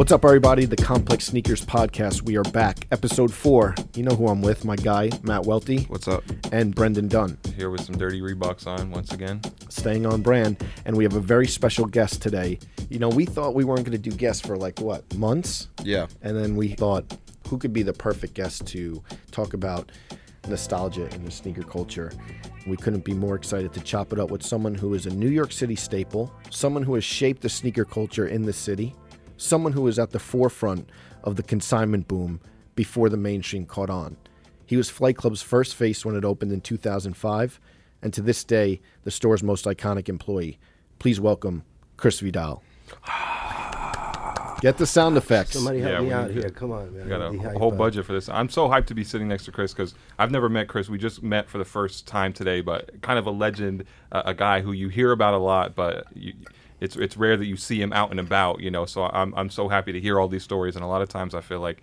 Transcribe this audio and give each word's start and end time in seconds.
What's 0.00 0.12
up, 0.12 0.24
everybody? 0.24 0.64
The 0.64 0.76
Complex 0.76 1.26
Sneakers 1.26 1.62
Podcast. 1.62 2.22
We 2.22 2.38
are 2.38 2.42
back. 2.42 2.86
Episode 2.90 3.30
four. 3.30 3.74
You 3.94 4.02
know 4.02 4.16
who 4.16 4.28
I'm 4.28 4.40
with, 4.40 4.64
my 4.64 4.74
guy, 4.74 5.10
Matt 5.22 5.44
Welty. 5.44 5.82
What's 5.88 6.08
up? 6.08 6.24
And 6.52 6.74
Brendan 6.74 7.06
Dunne. 7.06 7.36
Here 7.54 7.68
with 7.68 7.82
some 7.82 7.98
dirty 7.98 8.22
Reeboks 8.22 8.66
on 8.66 8.92
once 8.92 9.12
again. 9.12 9.42
Staying 9.68 10.06
on 10.06 10.22
brand. 10.22 10.64
And 10.86 10.96
we 10.96 11.04
have 11.04 11.16
a 11.16 11.20
very 11.20 11.46
special 11.46 11.84
guest 11.84 12.22
today. 12.22 12.58
You 12.88 12.98
know, 12.98 13.10
we 13.10 13.26
thought 13.26 13.54
we 13.54 13.64
weren't 13.64 13.84
going 13.84 13.92
to 13.92 13.98
do 13.98 14.10
guests 14.10 14.40
for 14.40 14.56
like, 14.56 14.80
what, 14.80 15.14
months? 15.16 15.68
Yeah. 15.82 16.06
And 16.22 16.34
then 16.34 16.56
we 16.56 16.68
thought, 16.68 17.14
who 17.48 17.58
could 17.58 17.74
be 17.74 17.82
the 17.82 17.92
perfect 17.92 18.32
guest 18.32 18.66
to 18.68 19.04
talk 19.32 19.52
about 19.52 19.92
nostalgia 20.48 21.14
in 21.14 21.26
the 21.26 21.30
sneaker 21.30 21.62
culture? 21.62 22.10
We 22.66 22.78
couldn't 22.78 23.04
be 23.04 23.12
more 23.12 23.34
excited 23.34 23.74
to 23.74 23.80
chop 23.80 24.14
it 24.14 24.18
up 24.18 24.30
with 24.30 24.42
someone 24.42 24.74
who 24.74 24.94
is 24.94 25.04
a 25.04 25.10
New 25.10 25.28
York 25.28 25.52
City 25.52 25.76
staple, 25.76 26.32
someone 26.48 26.84
who 26.84 26.94
has 26.94 27.04
shaped 27.04 27.42
the 27.42 27.50
sneaker 27.50 27.84
culture 27.84 28.28
in 28.28 28.40
the 28.40 28.52
city, 28.54 28.94
someone 29.40 29.72
who 29.72 29.82
was 29.82 29.98
at 29.98 30.10
the 30.10 30.18
forefront 30.18 30.88
of 31.24 31.36
the 31.36 31.42
consignment 31.42 32.06
boom 32.06 32.40
before 32.74 33.08
the 33.08 33.16
mainstream 33.16 33.64
caught 33.64 33.90
on. 33.90 34.16
He 34.66 34.76
was 34.76 34.90
Flight 34.90 35.16
Club's 35.16 35.42
first 35.42 35.74
face 35.74 36.04
when 36.04 36.14
it 36.14 36.24
opened 36.24 36.52
in 36.52 36.60
2005, 36.60 37.60
and 38.02 38.12
to 38.12 38.22
this 38.22 38.44
day, 38.44 38.80
the 39.02 39.10
store's 39.10 39.42
most 39.42 39.64
iconic 39.64 40.08
employee. 40.08 40.58
Please 40.98 41.20
welcome 41.20 41.64
Chris 41.96 42.20
Vidal. 42.20 42.62
Get 44.60 44.76
the 44.76 44.86
sound 44.86 45.16
effects. 45.16 45.52
Somebody 45.52 45.80
help 45.80 45.92
Yeah, 45.94 46.00
me 46.02 46.12
out 46.12 46.30
here. 46.30 46.50
Come 46.50 46.70
on, 46.72 46.94
man. 46.94 47.04
We 47.04 47.08
got 47.08 47.54
a 47.54 47.58
whole 47.58 47.72
up. 47.72 47.78
budget 47.78 48.04
for 48.04 48.12
this. 48.12 48.28
I'm 48.28 48.50
so 48.50 48.68
hyped 48.68 48.86
to 48.86 48.94
be 48.94 49.04
sitting 49.04 49.26
next 49.26 49.46
to 49.46 49.52
Chris 49.52 49.72
because 49.72 49.94
I've 50.18 50.30
never 50.30 50.50
met 50.50 50.68
Chris. 50.68 50.90
We 50.90 50.98
just 50.98 51.22
met 51.22 51.48
for 51.48 51.56
the 51.56 51.64
first 51.64 52.06
time 52.06 52.34
today, 52.34 52.60
but 52.60 53.00
kind 53.00 53.18
of 53.18 53.26
a 53.26 53.30
legend, 53.30 53.84
uh, 54.12 54.22
a 54.26 54.34
guy 54.34 54.60
who 54.60 54.72
you 54.72 54.90
hear 54.90 55.12
about 55.12 55.32
a 55.32 55.38
lot, 55.38 55.74
but 55.74 56.04
you, 56.14 56.34
it's 56.80 56.96
it's 56.96 57.16
rare 57.16 57.36
that 57.36 57.46
you 57.46 57.56
see 57.56 57.80
him 57.80 57.92
out 57.92 58.10
and 58.10 58.18
about. 58.18 58.60
You 58.60 58.70
know, 58.70 58.86
so 58.86 59.04
I'm 59.04 59.34
I'm 59.36 59.50
so 59.50 59.68
happy 59.68 59.92
to 59.92 60.00
hear 60.00 60.18
all 60.18 60.28
these 60.28 60.42
stories, 60.42 60.76
and 60.76 60.84
a 60.84 60.88
lot 60.88 61.02
of 61.02 61.08
times 61.08 61.34
I 61.34 61.40
feel 61.40 61.60
like 61.60 61.82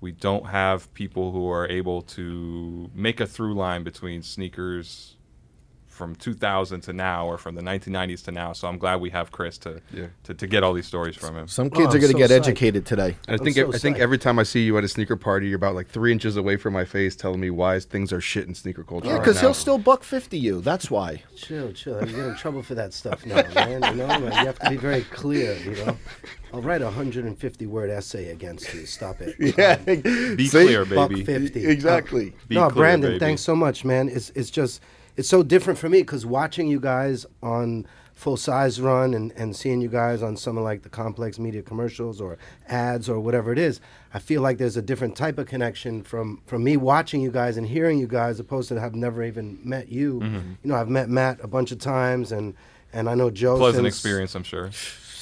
we 0.00 0.12
don't 0.12 0.46
have 0.46 0.92
people 0.94 1.32
who 1.32 1.50
are 1.50 1.68
able 1.68 2.02
to 2.02 2.90
make 2.94 3.20
a 3.20 3.26
through 3.26 3.54
line 3.54 3.84
between 3.84 4.22
sneakers 4.22 5.16
from 6.00 6.14
2000 6.16 6.80
to 6.80 6.92
now 6.94 7.26
or 7.26 7.36
from 7.38 7.54
the 7.54 7.60
1990s 7.62 8.24
to 8.24 8.32
now. 8.32 8.54
So 8.54 8.66
I'm 8.68 8.78
glad 8.78 9.00
we 9.02 9.10
have 9.10 9.30
Chris 9.30 9.58
to 9.58 9.80
Yeah. 9.92 10.06
to, 10.24 10.34
to 10.34 10.46
get 10.46 10.62
all 10.64 10.72
these 10.72 10.86
stories 10.86 11.14
from 11.14 11.36
him. 11.36 11.46
Some 11.46 11.66
Oh, 11.66 11.76
kids 11.76 11.94
are 11.94 11.98
going 11.98 12.12
to 12.12 12.18
so 12.18 12.18
get 12.18 12.30
psyched. 12.30 12.36
educated 12.48 12.86
today. 12.86 13.16
I 13.28 13.36
think 13.36 13.54
so 13.56 13.68
I 13.72 13.76
think 13.78 13.98
psyched. 13.98 14.00
every 14.00 14.16
time 14.18 14.38
I 14.38 14.44
see 14.44 14.64
you 14.64 14.78
at 14.78 14.84
a 14.84 14.88
sneaker 14.88 15.16
party, 15.16 15.48
you're 15.48 15.56
about 15.56 15.74
like 15.74 15.88
three 15.88 16.10
inches 16.10 16.36
away 16.38 16.56
from 16.56 16.72
my 16.72 16.86
face, 16.86 17.14
telling 17.14 17.38
me 17.38 17.50
why 17.50 17.78
things 17.80 18.12
are 18.12 18.20
shit 18.20 18.48
in 18.48 18.54
sneaker 18.54 18.82
culture. 18.82 19.08
Yeah, 19.08 19.18
because 19.18 19.36
now. 19.36 19.40
he'll 19.42 19.54
still 19.54 19.78
buck 19.78 20.02
fifty 20.02 20.38
you. 20.38 20.62
That's 20.62 20.90
why. 20.90 21.22
Chill, 21.36 21.72
chill. 21.72 22.00
You 22.08 22.16
get 22.16 22.26
in 22.26 22.36
trouble 22.36 22.62
for 22.62 22.74
that 22.76 22.94
stuff 22.94 23.26
now, 23.26 23.42
man. 23.54 23.82
You 23.82 23.94
know, 23.96 24.06
man, 24.06 24.22
you 24.24 24.30
have 24.30 24.58
to 24.60 24.70
be 24.70 24.76
very 24.78 25.02
clear. 25.02 25.54
You 25.58 25.72
know, 25.84 25.96
I'll 26.54 26.62
write 26.62 26.80
a 26.82 26.86
150 26.86 27.66
word 27.66 27.90
essay 27.90 28.30
against 28.30 28.72
you. 28.74 28.86
Stop 28.86 29.20
it. 29.20 29.36
Yeah, 29.58 29.76
Be 30.34 30.46
See? 30.46 30.64
clear, 30.64 30.84
Buck 30.86 31.12
50. 31.12 31.66
Exactly. 31.66 32.32
Be 32.48 32.54
no, 32.54 32.68
clear, 32.70 32.74
Brandon, 32.84 33.10
baby. 33.12 33.18
thanks 33.20 33.42
so 33.42 33.54
much, 33.54 33.84
man. 33.84 34.08
It's 34.08 34.30
it's 34.34 34.50
just 34.50 34.80
it's 35.20 35.28
so 35.28 35.42
different 35.42 35.78
for 35.78 35.90
me 35.90 36.00
because 36.00 36.24
watching 36.24 36.66
you 36.66 36.80
guys 36.80 37.26
on 37.42 37.86
full 38.14 38.38
size 38.38 38.80
run 38.80 39.12
and, 39.12 39.32
and 39.32 39.54
seeing 39.54 39.82
you 39.82 39.88
guys 39.88 40.22
on 40.22 40.34
some 40.34 40.56
of 40.56 40.64
like 40.64 40.80
the 40.80 40.88
complex 40.88 41.38
media 41.38 41.60
commercials 41.60 42.22
or 42.22 42.38
ads 42.68 43.06
or 43.06 43.20
whatever 43.20 43.52
it 43.52 43.58
is, 43.58 43.82
I 44.14 44.18
feel 44.18 44.40
like 44.40 44.56
there's 44.56 44.78
a 44.78 44.82
different 44.82 45.16
type 45.16 45.36
of 45.36 45.46
connection 45.46 46.02
from 46.02 46.40
from 46.46 46.64
me 46.64 46.78
watching 46.78 47.20
you 47.20 47.30
guys 47.30 47.58
and 47.58 47.66
hearing 47.66 47.98
you 47.98 48.06
guys 48.06 48.40
opposed 48.40 48.70
to 48.70 48.80
have 48.80 48.94
never 48.94 49.22
even 49.22 49.58
met 49.62 49.88
you. 49.90 50.20
Mm-hmm. 50.20 50.52
You 50.62 50.70
know, 50.70 50.74
I've 50.74 50.88
met 50.88 51.10
Matt 51.10 51.38
a 51.42 51.46
bunch 51.46 51.70
of 51.70 51.78
times 51.78 52.32
and 52.32 52.54
and 52.90 53.06
I 53.06 53.14
know 53.14 53.30
Joe. 53.30 53.58
Pleasant 53.58 53.84
since 53.84 53.94
experience, 53.94 54.34
I'm 54.34 54.42
sure. 54.42 54.70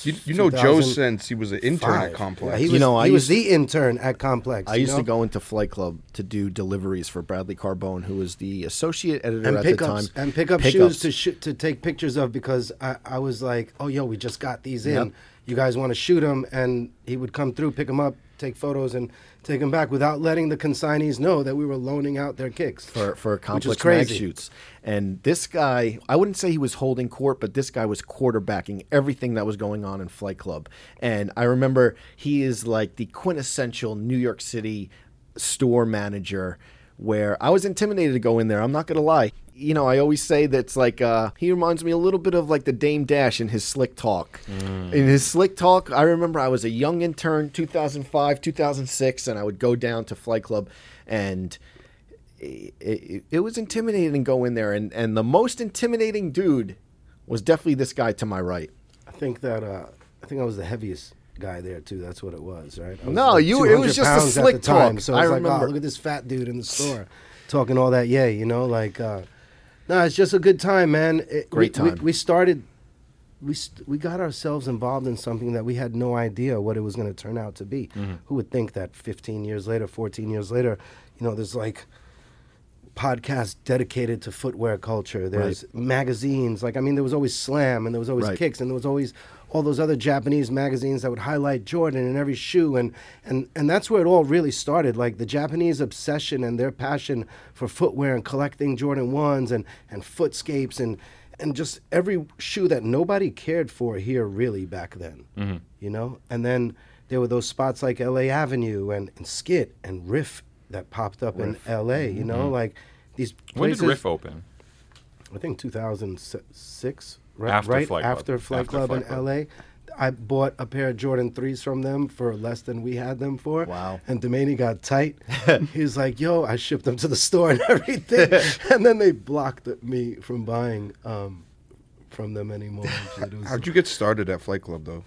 You, 0.05 0.15
you 0.25 0.35
know 0.35 0.51
Joe 0.51 0.81
2005. 0.81 0.95
since 0.95 1.29
he 1.29 1.35
was 1.35 1.53
an 1.53 1.59
intern 1.61 1.95
at 1.95 2.11
Yeah, 2.13 2.17
Complex. 2.17 2.59
he 2.59 2.65
was, 2.65 2.73
You 2.73 2.79
know, 2.79 2.97
I 2.97 3.07
he 3.07 3.13
was 3.13 3.29
used- 3.31 3.47
the 3.47 3.51
intern 3.51 3.99
at 3.99 4.19
Complex. 4.19 4.71
I 4.71 4.75
you 4.77 4.83
used 4.83 4.93
know? 4.93 4.99
to 4.99 5.05
go 5.05 5.23
into 5.23 5.41
Flight 5.41 5.71
Club 5.71 5.99
to 6.13 6.23
do 6.23 6.51
deliveries 6.51 7.09
for 7.09 7.23
Bradley 7.23 7.55
Carbone, 7.57 8.05
who 8.05 8.17
was 8.17 8.37
the 8.37 8.65
associate 8.65 9.21
editor 9.25 9.49
and 9.49 9.57
at 9.59 9.65
pickups 9.65 10.09
the 10.09 10.13
time. 10.15 10.23
and 10.25 10.35
pick 10.35 10.51
up 10.51 10.61
Pickups. 10.61 10.73
shoes 10.73 10.99
to 11.01 11.11
sh- 11.11 11.39
to 11.41 11.55
take 11.55 11.83
pictures 11.83 12.17
of 12.17 12.33
because 12.33 12.71
I, 12.81 12.97
I 13.05 13.19
was 13.19 13.43
like, 13.43 13.73
oh 13.81 13.89
yo, 13.89 14.05
we 14.05 14.17
just 14.17 14.41
got 14.41 14.63
these 14.63 14.87
in. 14.87 14.95
Yep. 14.95 15.13
You 15.47 15.57
guys 15.57 15.77
want 15.79 15.91
to 15.91 15.95
shoot 15.95 16.21
them? 16.21 16.45
And 16.53 16.91
he 17.07 17.17
would 17.17 17.33
come 17.33 17.55
through, 17.55 17.71
pick 17.73 17.87
them 17.87 18.01
up, 18.01 18.15
take 18.37 18.55
photos, 18.55 18.95
and 18.95 19.11
take 19.43 19.61
them 19.61 19.71
back 19.71 19.91
without 19.91 20.21
letting 20.21 20.49
the 20.49 20.57
consignees 20.57 21.19
know 21.19 21.43
that 21.43 21.57
we 21.57 21.65
were 21.65 21.77
loaning 21.77 22.19
out 22.19 22.37
their 22.37 22.51
kicks 22.51 22.85
for 22.85 23.15
for 23.15 23.39
complex 23.39 23.85
mag 23.85 24.09
shoots. 24.09 24.51
And 24.83 25.23
this 25.23 25.47
guy, 25.47 25.99
I 26.09 26.17
wouldn't 26.17 26.37
say 26.37 26.51
he 26.51 26.59
was 26.59 26.75
holding 26.75 27.09
court, 27.09 27.41
but 27.41 27.55
this 27.55 27.71
guy 27.71 27.87
was 27.87 28.03
quarterbacking 28.03 28.87
everything 28.91 29.35
that 29.35 29.47
was 29.47 29.57
going 29.57 29.85
on 29.85 30.01
in 30.01 30.09
Flight 30.09 30.39
Club. 30.39 30.69
And 31.01 31.33
I 31.37 31.45
remember 31.45 31.97
he 32.17 32.43
is 32.43 32.67
like 32.67 32.97
the 32.97 33.07
quintessential 33.07 33.95
New 33.95 34.17
York 34.17 34.41
City 34.41 34.91
store 35.37 35.87
manager 35.87 36.59
where 36.99 37.43
I 37.43 37.51
was 37.51 37.65
intimidated 37.65 38.13
to 38.13 38.19
go 38.19 38.39
in 38.39 38.49
there. 38.49 38.61
I'm 38.61 38.73
not 38.73 38.87
gonna 38.87 39.01
lie. 39.01 39.33
You 39.55 39.75
know, 39.75 39.87
I 39.87 39.99
always 39.99 40.23
say 40.23 40.47
that's 40.47 40.77
like 40.77 41.01
uh, 41.01 41.31
he 41.39 41.51
reminds 41.51 41.83
me 41.83 41.91
a 41.91 41.97
little 41.97 42.21
bit 42.21 42.35
of 42.35 42.51
like 42.51 42.65
the 42.65 42.73
Dame 42.73 43.05
Dash 43.05 43.41
in 43.41 43.49
his 43.49 43.65
slick 43.65 43.97
talk. 43.97 44.41
In 44.93 45.07
his 45.07 45.27
slick 45.27 45.57
talk, 45.57 45.91
I 45.91 46.03
remember 46.03 46.39
I 46.39 46.49
was 46.49 46.65
a 46.65 46.71
young 46.71 47.03
intern, 47.03 47.51
2005, 47.51 48.41
2006, 48.41 49.27
and 49.27 49.39
I 49.39 49.43
would 49.43 49.59
go 49.59 49.75
down 49.75 50.05
to 50.07 50.15
Flight 50.15 50.43
Club, 50.45 50.69
and 51.07 51.57
it, 52.39 52.75
it, 52.81 53.25
it 53.31 53.41
was 53.41 53.59
intimidating 53.59 54.13
to 54.13 54.19
go 54.21 54.45
in 54.45 54.55
there. 54.55 54.73
And, 54.73 54.93
and 54.93 55.17
the 55.17 55.25
most 55.25 55.61
intimidating 55.61 56.31
dude 56.31 56.77
was 57.27 57.43
definitely 57.43 57.75
this 57.75 57.93
guy 57.93 58.13
to 58.13 58.27
my 58.27 58.41
right. 58.41 58.71
I 59.07 59.11
think 59.11 59.41
that 59.41 59.63
uh, 59.65 59.87
I 60.23 60.27
think 60.27 60.41
I 60.41 60.45
was 60.45 60.57
the 60.57 60.65
heaviest 60.65 61.15
guy 61.39 61.61
there 61.61 61.81
too. 61.81 61.99
That's 61.99 62.23
what 62.23 62.35
it 62.35 62.43
was, 62.43 62.79
right? 62.79 63.03
Was 63.05 63.15
No, 63.15 63.37
you- 63.37 63.65
it 63.65 63.79
was 63.79 63.95
just 63.97 64.11
a 64.11 64.31
slick 64.31 64.63
time, 64.63 64.97
talk. 64.97 65.01
So 65.03 65.15
I 65.15 65.27
like, 65.27 65.37
remember. 65.43 65.65
oh, 65.65 65.67
look 65.69 65.77
at 65.77 65.83
this 65.83 65.97
fat 65.97 66.27
dude 66.29 66.49
in 66.49 66.59
the 66.59 66.65
store 66.65 67.07
talking 67.49 67.79
all 67.79 67.91
that 67.93 68.09
yay, 68.09 68.35
you 68.37 68.45
know, 68.47 68.67
like. 68.67 69.01
Uh, 69.01 69.23
no, 69.89 70.05
it's 70.05 70.15
just 70.15 70.35
a 70.35 70.39
good 70.39 70.61
time, 70.61 70.91
man. 70.91 71.25
It- 71.31 71.49
Great 71.51 71.79
we- 71.79 71.85
we- 71.85 71.91
time. 71.97 72.05
we 72.05 72.13
started 72.13 72.63
we 73.41 73.55
st- 73.55 73.87
we 73.89 73.97
got 73.99 74.19
ourselves 74.19 74.67
involved 74.67 75.07
in 75.07 75.17
something 75.17 75.53
that 75.53 75.65
we 75.65 75.77
had 75.77 75.95
no 75.95 76.17
idea 76.17 76.61
what 76.61 76.77
it 76.77 76.81
was 76.81 76.97
going 76.97 77.07
to 77.07 77.15
turn 77.15 77.39
out 77.39 77.55
to 77.55 77.65
be. 77.65 77.87
Mm-hmm. 77.95 78.15
Who 78.27 78.35
would 78.35 78.51
think 78.51 78.73
that 78.73 78.97
15 78.97 79.45
years 79.45 79.69
later, 79.69 79.87
14 79.87 80.29
years 80.29 80.51
later, 80.51 80.77
you 81.21 81.25
know, 81.25 81.37
there's 81.37 81.55
like 81.55 81.87
podcasts 82.97 83.55
dedicated 83.65 84.21
to 84.23 84.33
footwear 84.33 84.77
culture. 84.77 85.29
There's 85.29 85.65
magazines. 85.73 86.63
Like 86.65 86.77
I 86.77 86.81
mean, 86.81 86.97
there 86.97 87.05
was 87.05 87.15
always 87.15 87.35
Slam, 87.35 87.87
and 87.87 87.95
there 87.95 88.01
was 88.01 88.11
always 88.11 88.27
Right. 88.27 88.37
Kicks, 88.39 88.61
and 88.61 88.69
there 88.69 88.75
was 88.75 88.85
always 88.87 89.15
all 89.51 89.63
those 89.63 89.81
other 89.81 89.97
Japanese 89.97 90.51
magazines 90.51 91.03
that 91.03 91.11
would 91.11 91.21
highlight 91.21 91.65
Jordan 91.65 92.09
in 92.09 92.17
every 92.17 92.35
shoe, 92.35 92.77
and 92.77 92.93
and 93.25 93.49
and 93.57 93.69
that's 93.69 93.91
where 93.91 94.03
it 94.03 94.07
all 94.07 94.25
really 94.25 94.51
started. 94.51 94.97
Like 94.97 95.19
the 95.19 95.27
Japanese 95.27 95.81
obsession 95.81 96.45
and 96.45 96.59
their 96.59 96.71
passion 96.71 97.27
for 97.55 97.69
footwear 97.69 98.15
and 98.15 98.25
collecting 98.25 98.77
Jordan 98.77 99.13
ones 99.13 99.51
and 99.53 99.65
and 99.91 100.03
footscapes 100.03 100.81
and 100.81 100.99
and 101.41 101.55
just 101.55 101.81
every 101.93 102.25
shoe 102.39 102.69
that 102.69 102.83
nobody 102.83 103.31
cared 103.31 103.71
for 103.71 103.97
here 103.97 104.27
really 104.27 104.67
back 104.67 104.97
then. 104.97 105.25
Mm-hmm. 105.37 105.57
You 105.81 105.91
know, 105.91 106.19
and 106.29 106.45
then 106.45 106.77
there 107.09 107.21
were 107.21 107.29
those 107.29 107.47
spots 107.47 107.83
like 107.83 108.01
L.A. 108.01 108.29
Avenue 108.31 108.91
and, 108.91 109.11
and 109.17 109.27
Skit 109.27 109.75
and 109.83 110.09
Riff 110.09 110.43
that 110.71 110.91
popped 110.91 111.23
up 111.23 111.39
in 111.41 111.57
L.A. 111.67 112.11
You 112.11 112.25
know, 112.25 112.45
mm-hmm. 112.45 112.53
like 112.53 112.75
these 113.17 113.35
When 113.55 113.71
did 113.71 113.81
Riff 113.81 114.05
open? 114.05 114.45
I 115.35 115.39
think 115.39 115.59
2006 115.59 117.19
right 117.39 117.53
After 117.53 117.73
right 117.73 117.89
Flight 117.89 118.03
Club. 118.05 118.19
after 118.19 118.39
Flight 118.39 118.61
After 118.61 118.71
Club 118.71 118.89
Flight 118.89 119.03
in 119.03 119.09
Club. 119.09 119.25
LA. 119.25 119.43
I 120.01 120.11
bought 120.11 120.55
a 120.61 120.67
pair 120.67 120.91
of 120.91 120.97
Jordan 120.97 121.33
3s 121.33 121.61
from 121.63 121.83
them 121.83 122.07
for 122.07 122.37
less 122.37 122.61
than 122.63 122.83
we 122.83 122.95
had 122.95 123.19
them 123.19 123.37
for. 123.37 123.65
Wow. 123.65 124.01
And 124.07 124.21
Domaney 124.23 124.57
got 124.57 124.81
tight. 124.83 125.17
He's 125.73 125.97
like, 125.97 126.21
yo, 126.21 126.45
I 126.45 126.55
shipped 126.55 126.85
them 126.85 126.95
to 126.99 127.09
the 127.09 127.17
store 127.17 127.51
and 127.51 127.61
everything. 127.69 128.31
and 128.71 128.87
then 128.87 128.99
they 128.99 129.11
blocked 129.11 129.67
me 129.83 130.15
from 130.17 130.45
buying 130.45 130.93
um, 131.05 131.45
from 132.11 132.35
them 132.35 132.53
anymore. 132.53 132.87
and 132.87 132.95
shit. 133.17 133.33
It 133.33 133.39
was- 133.41 133.49
How'd 133.49 133.67
you 133.67 133.73
get 133.73 133.89
started 133.89 134.29
at 134.29 134.41
Flight 134.41 134.63
Club 134.63 134.85
though? 134.85 135.05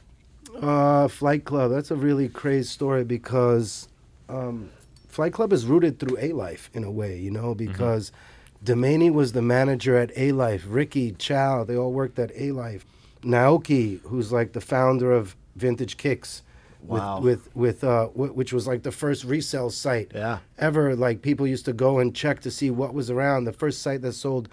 uh, 0.61 1.07
Flight 1.07 1.45
Club. 1.45 1.71
That's 1.71 1.91
a 1.91 1.95
really 1.95 2.27
crazy 2.27 2.67
story 2.67 3.05
because 3.05 3.87
um, 4.27 4.69
Flight 5.07 5.31
Club 5.31 5.53
is 5.53 5.65
rooted 5.65 5.99
through 5.99 6.17
A 6.19 6.33
Life 6.33 6.69
in 6.73 6.83
a 6.83 6.91
way, 6.91 7.17
you 7.17 7.31
know, 7.31 7.55
because 7.55 8.11
Domaney 8.63 9.11
was 9.11 9.31
the 9.33 9.41
manager 9.41 9.97
at 9.97 10.11
A 10.15 10.31
Life. 10.31 10.65
Ricky, 10.67 11.11
Chow, 11.13 11.63
they 11.63 11.75
all 11.75 11.91
worked 11.91 12.19
at 12.19 12.31
A 12.35 12.51
Life. 12.51 12.85
Naoki, 13.23 13.99
who's 14.03 14.31
like 14.31 14.53
the 14.53 14.61
founder 14.61 15.11
of 15.11 15.35
Vintage 15.55 15.97
Kicks. 15.97 16.43
Wow. 16.83 17.19
With 17.21 17.53
with, 17.55 17.55
with 17.55 17.83
uh, 17.83 18.07
wh- 18.07 18.35
which 18.35 18.51
was 18.53 18.65
like 18.67 18.81
the 18.81 18.91
first 18.91 19.23
resale 19.23 19.69
site 19.69 20.11
Yeah. 20.15 20.39
ever. 20.57 20.95
Like 20.95 21.21
people 21.21 21.45
used 21.45 21.65
to 21.65 21.73
go 21.73 21.99
and 21.99 22.15
check 22.15 22.39
to 22.41 22.49
see 22.51 22.71
what 22.71 22.93
was 22.95 23.11
around. 23.11 23.43
The 23.43 23.53
first 23.53 23.81
site 23.83 24.01
that 24.01 24.13
sold 24.13 24.49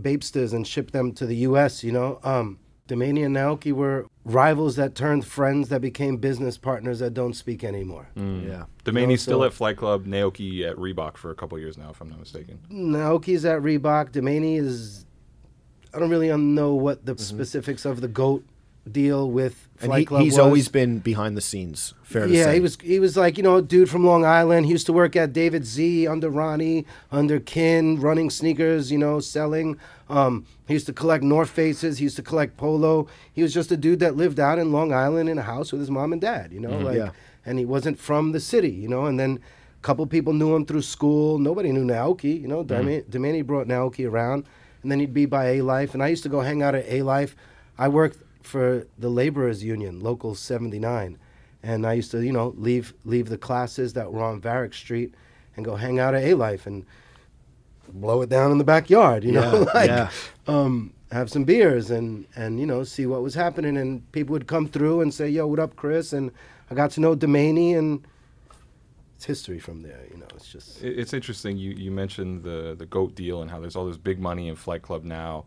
Bapesters 0.00 0.52
and 0.52 0.64
shipped 0.66 0.92
them 0.92 1.12
to 1.14 1.26
the 1.26 1.36
U.S. 1.38 1.82
You 1.82 1.90
know, 1.92 2.20
um, 2.22 2.58
Domaney 2.92 3.24
and 3.24 3.34
Naoki 3.34 3.72
were 3.72 4.06
rivals 4.24 4.76
that 4.76 4.94
turned 4.94 5.26
friends 5.26 5.70
that 5.70 5.80
became 5.80 6.18
business 6.18 6.58
partners 6.58 6.98
that 6.98 7.14
don't 7.14 7.34
speak 7.34 7.64
anymore. 7.64 8.08
Mm. 8.16 8.46
Yeah. 8.46 8.64
Domaney's 8.84 9.08
know, 9.08 9.16
still 9.16 9.40
so- 9.40 9.44
at 9.44 9.52
Flight 9.54 9.76
Club, 9.76 10.06
Naoki 10.06 10.68
at 10.68 10.76
Reebok 10.76 11.16
for 11.16 11.30
a 11.30 11.34
couple 11.34 11.58
years 11.58 11.78
now, 11.78 11.90
if 11.90 12.00
I'm 12.00 12.10
not 12.10 12.20
mistaken. 12.20 12.58
Naoki's 12.70 13.44
at 13.44 13.60
Reebok. 13.60 14.12
Domaney 14.12 14.58
is. 14.58 15.06
I 15.94 15.98
don't 15.98 16.10
really 16.10 16.34
know 16.36 16.74
what 16.74 17.04
the 17.04 17.12
mm-hmm. 17.12 17.22
specifics 17.22 17.84
of 17.84 18.00
the 18.00 18.08
goat 18.08 18.44
deal 18.90 19.30
with 19.30 19.68
Mm-hmm. 19.82 19.86
Flight 19.86 19.98
he, 19.98 20.04
Club 20.06 20.22
he's 20.22 20.32
was. 20.34 20.38
always 20.38 20.68
been 20.68 21.00
behind 21.00 21.36
the 21.36 21.40
scenes. 21.40 21.92
Fair 22.04 22.28
to 22.28 22.32
yeah, 22.32 22.44
say. 22.44 22.48
Yeah, 22.50 22.54
he 22.54 22.60
was 22.60 22.78
he 22.80 23.00
was 23.00 23.16
like 23.16 23.36
you 23.36 23.42
know 23.42 23.56
a 23.56 23.62
dude 23.62 23.90
from 23.90 24.06
Long 24.06 24.24
Island. 24.24 24.66
He 24.66 24.70
used 24.72 24.86
to 24.86 24.92
work 24.92 25.16
at 25.16 25.32
David 25.32 25.66
Z 25.66 26.06
under 26.06 26.30
Ronnie, 26.30 26.86
under 27.10 27.40
Kin, 27.40 27.98
running 28.00 28.30
sneakers. 28.30 28.92
You 28.92 28.98
know, 28.98 29.18
selling. 29.18 29.76
Um, 30.08 30.46
he 30.68 30.74
used 30.74 30.86
to 30.86 30.92
collect 30.92 31.24
North 31.24 31.50
Faces. 31.50 31.98
He 31.98 32.04
used 32.04 32.14
to 32.14 32.22
collect 32.22 32.56
polo. 32.56 33.08
He 33.32 33.42
was 33.42 33.52
just 33.52 33.72
a 33.72 33.76
dude 33.76 33.98
that 33.98 34.14
lived 34.16 34.38
out 34.38 34.60
in 34.60 34.70
Long 34.70 34.92
Island 34.92 35.28
in 35.28 35.36
a 35.36 35.42
house 35.42 35.72
with 35.72 35.80
his 35.80 35.90
mom 35.90 36.12
and 36.12 36.20
dad. 36.22 36.52
You 36.52 36.60
know, 36.60 36.78
like, 36.78 36.96
Yeah. 36.98 37.10
and 37.44 37.58
he 37.58 37.64
wasn't 37.64 37.98
from 37.98 38.30
the 38.30 38.38
city. 38.40 38.70
You 38.70 38.86
know, 38.86 39.06
and 39.06 39.18
then 39.18 39.40
a 39.80 39.82
couple 39.82 40.06
people 40.06 40.32
knew 40.32 40.54
him 40.54 40.64
through 40.64 40.82
school. 40.82 41.38
Nobody 41.38 41.72
knew 41.72 41.84
Naoki. 41.84 42.40
You 42.40 42.46
know, 42.46 42.62
mm 42.62 43.10
Domani 43.10 43.42
brought 43.42 43.66
Naoki 43.66 44.08
around, 44.08 44.44
and 44.84 44.92
then 44.92 45.00
he'd 45.00 45.12
be 45.12 45.26
by 45.26 45.46
A 45.54 45.62
Life, 45.62 45.92
and 45.92 46.04
I 46.04 46.06
used 46.08 46.22
to 46.22 46.28
go 46.28 46.40
hang 46.42 46.62
out 46.62 46.76
at 46.76 46.84
A 46.86 47.02
Life. 47.02 47.34
I 47.76 47.88
worked 47.88 48.18
for 48.42 48.86
the 48.98 49.08
laborers 49.08 49.62
union, 49.64 50.00
Local 50.00 50.34
79, 50.34 51.18
and 51.62 51.86
I 51.86 51.92
used 51.94 52.10
to, 52.10 52.24
you 52.24 52.32
know, 52.32 52.54
leave 52.56 52.92
leave 53.04 53.28
the 53.28 53.38
classes 53.38 53.92
that 53.94 54.12
were 54.12 54.22
on 54.22 54.40
Varick 54.40 54.74
Street 54.74 55.14
and 55.56 55.64
go 55.64 55.76
hang 55.76 55.98
out 55.98 56.14
at 56.14 56.22
A 56.24 56.34
Life 56.34 56.66
and 56.66 56.84
blow 57.92 58.22
it 58.22 58.28
down 58.28 58.50
in 58.52 58.58
the 58.58 58.64
backyard, 58.64 59.22
you 59.24 59.32
know, 59.32 59.52
Yeah, 59.52 59.58
like 59.74 59.88
yeah. 59.90 60.10
um, 60.46 60.92
have 61.10 61.30
some 61.30 61.44
beers 61.44 61.90
and 61.90 62.26
and 62.36 62.58
you 62.58 62.66
know 62.66 62.84
see 62.84 63.06
what 63.06 63.22
was 63.22 63.34
happening, 63.34 63.76
and 63.76 64.10
people 64.12 64.32
would 64.32 64.46
come 64.46 64.66
through 64.68 65.00
and 65.02 65.12
say, 65.12 65.28
"Yo, 65.28 65.46
what 65.46 65.58
up, 65.58 65.76
Chris?" 65.76 66.12
And 66.12 66.30
I 66.70 66.74
got 66.74 66.90
to 66.92 67.00
know 67.00 67.14
Domaney, 67.14 67.76
and 67.76 68.02
it's 69.16 69.26
history 69.26 69.58
from 69.58 69.82
there. 69.82 70.00
You 70.10 70.18
know, 70.18 70.26
it's 70.34 70.50
just 70.50 70.82
It- 70.82 70.98
It's 70.98 71.12
interesting. 71.12 71.58
You 71.58 71.72
you 71.72 71.90
mentioned 71.90 72.42
the 72.44 72.74
the 72.76 72.86
goat 72.86 73.14
deal 73.14 73.42
and 73.42 73.50
how 73.50 73.60
there's 73.60 73.76
all 73.76 73.86
this 73.86 73.98
big 73.98 74.18
money 74.18 74.48
in 74.48 74.56
Flight 74.56 74.82
Club 74.82 75.04
now. 75.04 75.44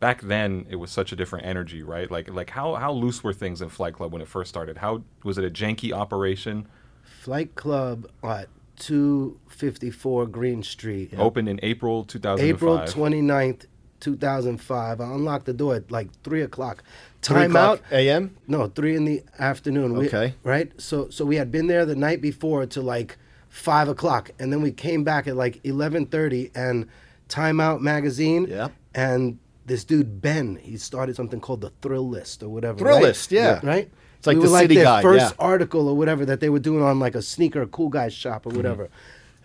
Back 0.00 0.20
then, 0.22 0.66
it 0.70 0.76
was 0.76 0.90
such 0.90 1.10
a 1.12 1.16
different 1.16 1.44
energy, 1.46 1.82
right? 1.82 2.08
Like 2.10 2.30
like 2.30 2.50
how 2.50 2.74
how 2.76 2.92
loose 2.92 3.24
were 3.24 3.32
things 3.32 3.60
in 3.60 3.68
Flight 3.68 3.94
Club 3.94 4.12
when 4.12 4.22
it 4.22 4.28
first 4.28 4.48
started? 4.48 4.78
How 4.78 5.02
was 5.24 5.38
it 5.38 5.44
a 5.44 5.50
janky 5.50 5.92
operation? 5.92 6.66
Flight 7.02 7.54
Club 7.56 8.08
at 8.22 8.48
254 8.76 10.26
Greene 10.26 10.62
Street. 10.62 11.12
Opened 11.18 11.48
in 11.48 11.58
April 11.62 12.04
2005. 12.04 12.48
April 12.56 12.78
29th, 12.78 13.66
2005. 14.00 15.00
I 15.00 15.04
unlocked 15.04 15.46
the 15.46 15.52
door 15.52 15.74
at 15.76 15.90
like 15.90 16.10
3 16.22 16.42
o'clock. 16.42 16.82
Three 17.22 17.34
Time 17.34 17.50
o'clock 17.50 17.82
a.m. 17.90 18.36
No, 18.46 18.68
3 18.68 18.94
in 18.96 19.04
the 19.04 19.22
afternoon. 19.38 19.94
We- 19.98 20.06
Okay. 20.06 20.34
right? 20.44 20.70
So 20.80 21.08
so 21.10 21.24
we 21.24 21.36
had 21.36 21.50
been 21.50 21.66
there 21.66 21.84
the 21.84 21.96
night 21.96 22.20
before 22.20 22.66
to 22.66 22.80
like 22.80 23.16
5 23.48 23.88
o'clock. 23.88 24.30
And 24.38 24.52
then 24.52 24.62
we 24.62 24.70
came 24.70 25.02
back 25.04 25.26
at 25.26 25.34
like 25.36 25.60
11.30 25.64 26.50
and 26.54 26.86
Time 27.28 27.60
Out 27.60 27.82
magazine. 27.82 28.46
Yep. 28.48 28.72
And 28.94 29.38
this 29.68 29.84
dude, 29.84 30.20
Ben, 30.20 30.56
he 30.56 30.76
started 30.76 31.14
something 31.16 31.40
called 31.40 31.60
the 31.60 31.70
Thrillist 31.82 32.42
or 32.42 32.48
whatever. 32.48 32.78
Thrill 32.78 32.96
right? 32.96 33.02
List, 33.04 33.30
yeah. 33.30 33.60
Right? 33.62 33.90
It's 34.18 34.26
like 34.26 34.36
we 34.36 34.44
the 34.44 34.50
like 34.50 34.62
city 34.64 34.74
their 34.76 34.84
guide, 34.84 35.02
first 35.02 35.30
yeah. 35.30 35.44
article 35.44 35.88
or 35.88 35.96
whatever 35.96 36.24
that 36.24 36.40
they 36.40 36.48
were 36.48 36.58
doing 36.58 36.82
on 36.82 36.98
like 36.98 37.14
a 37.14 37.22
sneaker 37.22 37.64
cool 37.66 37.88
guy 37.88 38.08
shop 38.08 38.42
Mm-hmm. 38.44 38.54
or 38.54 38.56
whatever. 38.56 38.88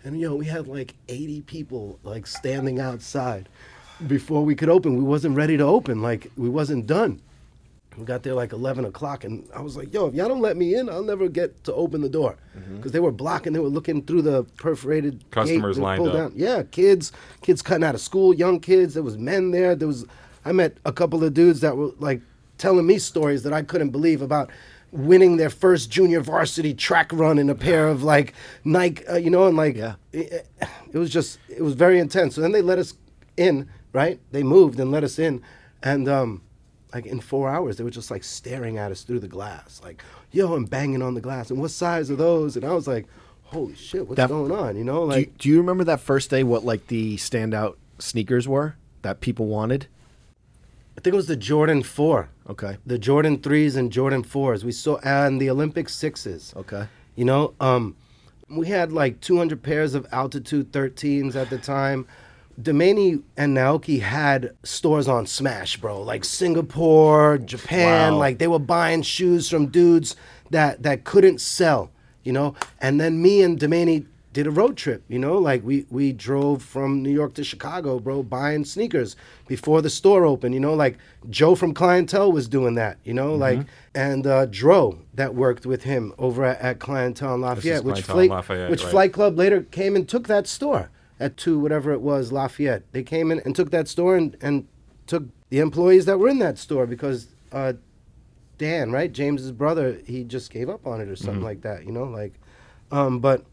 And 0.02 0.18
you 0.20 0.28
know, 0.28 0.34
we 0.34 0.46
had 0.46 0.66
like 0.66 0.94
80 1.08 1.42
people 1.42 1.98
like 2.02 2.26
standing 2.26 2.80
outside 2.80 3.48
before 4.06 4.44
we 4.44 4.54
could 4.54 4.68
open. 4.68 4.96
We 4.96 5.04
wasn't 5.04 5.36
ready 5.36 5.56
to 5.56 5.64
open. 5.64 6.02
Like 6.02 6.30
we 6.36 6.48
wasn't 6.48 6.86
done. 6.86 7.20
We 7.96 8.04
got 8.04 8.22
there 8.24 8.34
like 8.34 8.52
11 8.52 8.84
o'clock, 8.84 9.22
and 9.24 9.48
I 9.54 9.60
was 9.60 9.76
like, 9.76 9.94
yo, 9.94 10.06
if 10.06 10.14
y'all 10.14 10.28
don't 10.28 10.40
let 10.40 10.56
me 10.56 10.74
in, 10.74 10.88
I'll 10.88 11.04
never 11.04 11.28
get 11.28 11.62
to 11.64 11.74
open 11.74 12.00
the 12.00 12.08
door. 12.08 12.36
Mm-hmm. 12.58 12.76
Because 12.76 12.92
they 12.92 12.98
were 13.00 13.12
blocking, 13.12 13.52
they 13.52 13.60
were 13.60 13.68
looking 13.68 14.02
through 14.02 14.22
the 14.22 14.44
perforated 14.56 15.24
Customers 15.30 15.76
to 15.76 15.82
lined 15.82 16.06
up. 16.08 16.12
Down. 16.12 16.32
Yeah, 16.34 16.64
kids, 16.64 17.12
kids 17.42 17.62
cutting 17.62 17.84
out 17.84 17.94
of 17.94 18.00
school, 18.00 18.34
young 18.34 18.58
kids. 18.58 18.94
There 18.94 19.02
was 19.02 19.16
men 19.16 19.52
there. 19.52 19.76
There 19.76 19.86
was, 19.88 20.04
I 20.44 20.52
met 20.52 20.76
a 20.84 20.92
couple 20.92 21.22
of 21.22 21.34
dudes 21.34 21.60
that 21.60 21.76
were 21.76 21.92
like 21.98 22.20
telling 22.58 22.86
me 22.86 22.98
stories 22.98 23.42
that 23.44 23.52
I 23.52 23.62
couldn't 23.62 23.90
believe 23.90 24.22
about 24.22 24.50
winning 24.90 25.36
their 25.36 25.50
first 25.50 25.90
junior 25.90 26.20
varsity 26.20 26.72
track 26.74 27.10
run 27.12 27.38
in 27.38 27.50
a 27.50 27.54
pair 27.54 27.88
of 27.88 28.02
like 28.02 28.32
Nike, 28.64 29.06
uh, 29.06 29.16
you 29.16 29.30
know, 29.30 29.46
and 29.46 29.56
like, 29.56 29.76
Yeah. 29.76 29.94
it, 30.12 30.46
it 30.92 30.98
was 30.98 31.10
just, 31.10 31.38
it 31.48 31.62
was 31.62 31.74
very 31.74 31.98
intense. 31.98 32.34
So 32.34 32.40
then 32.40 32.52
they 32.52 32.62
let 32.62 32.78
us 32.78 32.94
in, 33.36 33.68
right? 33.92 34.20
They 34.30 34.42
moved 34.44 34.78
and 34.78 34.90
let 34.92 35.02
us 35.02 35.18
in, 35.18 35.42
and 35.82 36.08
um, 36.08 36.42
like 36.94 37.06
in 37.06 37.20
four 37.20 37.48
hours, 37.50 37.76
they 37.76 37.84
were 37.84 37.90
just 37.90 38.10
like 38.10 38.22
staring 38.24 38.78
at 38.78 38.90
us 38.92 39.02
through 39.02 39.18
the 39.20 39.28
glass, 39.28 39.80
like, 39.84 40.02
yo, 40.30 40.54
and 40.54 40.70
banging 40.70 41.02
on 41.02 41.14
the 41.14 41.20
glass. 41.20 41.50
And 41.50 41.60
what 41.60 41.70
size 41.72 42.10
are 42.10 42.16
those? 42.16 42.56
And 42.56 42.64
I 42.64 42.72
was 42.72 42.86
like, 42.86 43.06
holy 43.42 43.74
shit, 43.74 44.06
what's 44.06 44.16
That- 44.16 44.28
going 44.28 44.52
on? 44.52 44.76
You 44.76 44.84
know, 44.84 45.00
Do 45.10 45.14
you, 45.16 45.20
like, 45.22 45.38
do 45.38 45.48
you 45.48 45.58
remember 45.58 45.84
that 45.84 46.00
first 46.00 46.30
day? 46.30 46.42
What 46.44 46.64
like 46.64 46.86
the 46.86 47.16
standout 47.16 47.74
sneakers 47.98 48.46
were 48.48 48.76
that 49.02 49.20
people 49.20 49.46
wanted? 49.46 49.86
I 50.96 51.00
think 51.00 51.14
it 51.14 51.16
was 51.16 51.26
the 51.26 51.36
Jordan 51.36 51.82
4. 51.82 52.28
Okay. 52.50 52.76
The 52.86 52.98
Jordan 52.98 53.38
3s 53.38 53.76
and 53.76 53.90
Jordan 53.90 54.22
4s. 54.22 54.62
We 54.62 54.70
saw, 54.70 54.98
and 55.02 55.40
the 55.40 55.50
Olympic 55.50 55.88
6s. 55.88 56.54
Okay. 56.56 56.86
You 57.16 57.24
know, 57.24 57.54
um, 57.60 57.96
we 58.48 58.68
had 58.68 58.92
like 58.92 59.20
200 59.20 59.60
pairs 59.62 59.94
of 59.94 60.06
Altitude 60.12 60.70
13s 60.70 61.34
at 61.34 61.50
the 61.50 61.58
time. 61.58 62.06
Domaney 62.60 63.22
and 63.36 63.56
Naoki 63.56 64.00
had 64.00 64.54
stores 64.62 65.08
on 65.08 65.26
Smash, 65.26 65.76
bro. 65.76 66.00
Like 66.02 66.24
Singapore, 66.24 67.38
Japan. 67.38 68.12
Wow. 68.14 68.18
Like 68.18 68.38
they 68.38 68.48
were 68.48 68.58
buying 68.58 69.02
shoes 69.02 69.48
from 69.48 69.66
dudes 69.66 70.16
that 70.50 70.82
that 70.82 71.04
couldn't 71.04 71.40
sell, 71.40 71.90
you 72.22 72.32
know. 72.32 72.54
And 72.80 73.00
then 73.00 73.20
me 73.20 73.42
and 73.42 73.58
Domaney 73.58 74.06
did 74.32 74.46
a 74.46 74.50
road 74.50 74.76
trip, 74.76 75.02
you 75.08 75.18
know. 75.18 75.36
Like 75.38 75.64
we 75.64 75.86
we 75.90 76.12
drove 76.12 76.62
from 76.62 77.02
New 77.02 77.10
York 77.10 77.34
to 77.34 77.44
Chicago, 77.44 77.98
bro, 77.98 78.22
buying 78.22 78.64
sneakers 78.64 79.16
before 79.48 79.82
the 79.82 79.90
store 79.90 80.24
opened. 80.24 80.54
You 80.54 80.60
know, 80.60 80.74
like 80.74 80.98
Joe 81.30 81.56
from 81.56 81.74
Clientele 81.74 82.30
was 82.30 82.46
doing 82.46 82.76
that, 82.76 82.98
you 83.04 83.14
know, 83.14 83.34
like 83.34 83.66
and 83.96 84.26
uh, 84.26 84.46
Dro 84.46 85.00
that 85.14 85.34
worked 85.34 85.66
with 85.66 85.82
him 85.82 86.14
over 86.18 86.44
at, 86.44 86.60
at 86.60 86.78
Clientele 86.78 87.34
in 87.34 87.40
Lafayette, 87.40 87.82
which 87.84 88.02
Flight, 88.02 88.30
Lafayette, 88.30 88.70
which 88.70 88.82
right. 88.84 88.90
Flight 88.90 89.12
Club 89.12 89.36
later 89.36 89.62
came 89.62 89.96
and 89.96 90.08
took 90.08 90.28
that 90.28 90.46
store 90.46 90.90
at 91.20 91.36
two 91.36 91.58
whatever 91.58 91.92
it 91.92 92.00
was 92.00 92.32
Lafayette. 92.32 92.82
They 92.92 93.02
came 93.02 93.30
in 93.30 93.40
and 93.40 93.54
took 93.54 93.70
that 93.70 93.88
store 93.88 94.16
and, 94.16 94.36
and 94.40 94.66
took 95.06 95.24
the 95.50 95.60
employees 95.60 96.06
that 96.06 96.18
were 96.18 96.28
in 96.28 96.38
that 96.40 96.58
store 96.58 96.86
because 96.86 97.28
uh, 97.52 97.74
Dan, 98.58 98.92
right, 98.92 99.12
James's 99.12 99.52
brother, 99.52 99.98
he 100.06 100.24
just 100.24 100.50
gave 100.50 100.68
up 100.68 100.86
on 100.86 101.00
it 101.00 101.08
or 101.08 101.16
something 101.16 101.42
like 101.42 101.62
that, 101.62 101.84
you 101.84 101.92
know, 101.92 102.04
like. 102.04 102.34
Um, 102.90 103.18
but 103.18 103.44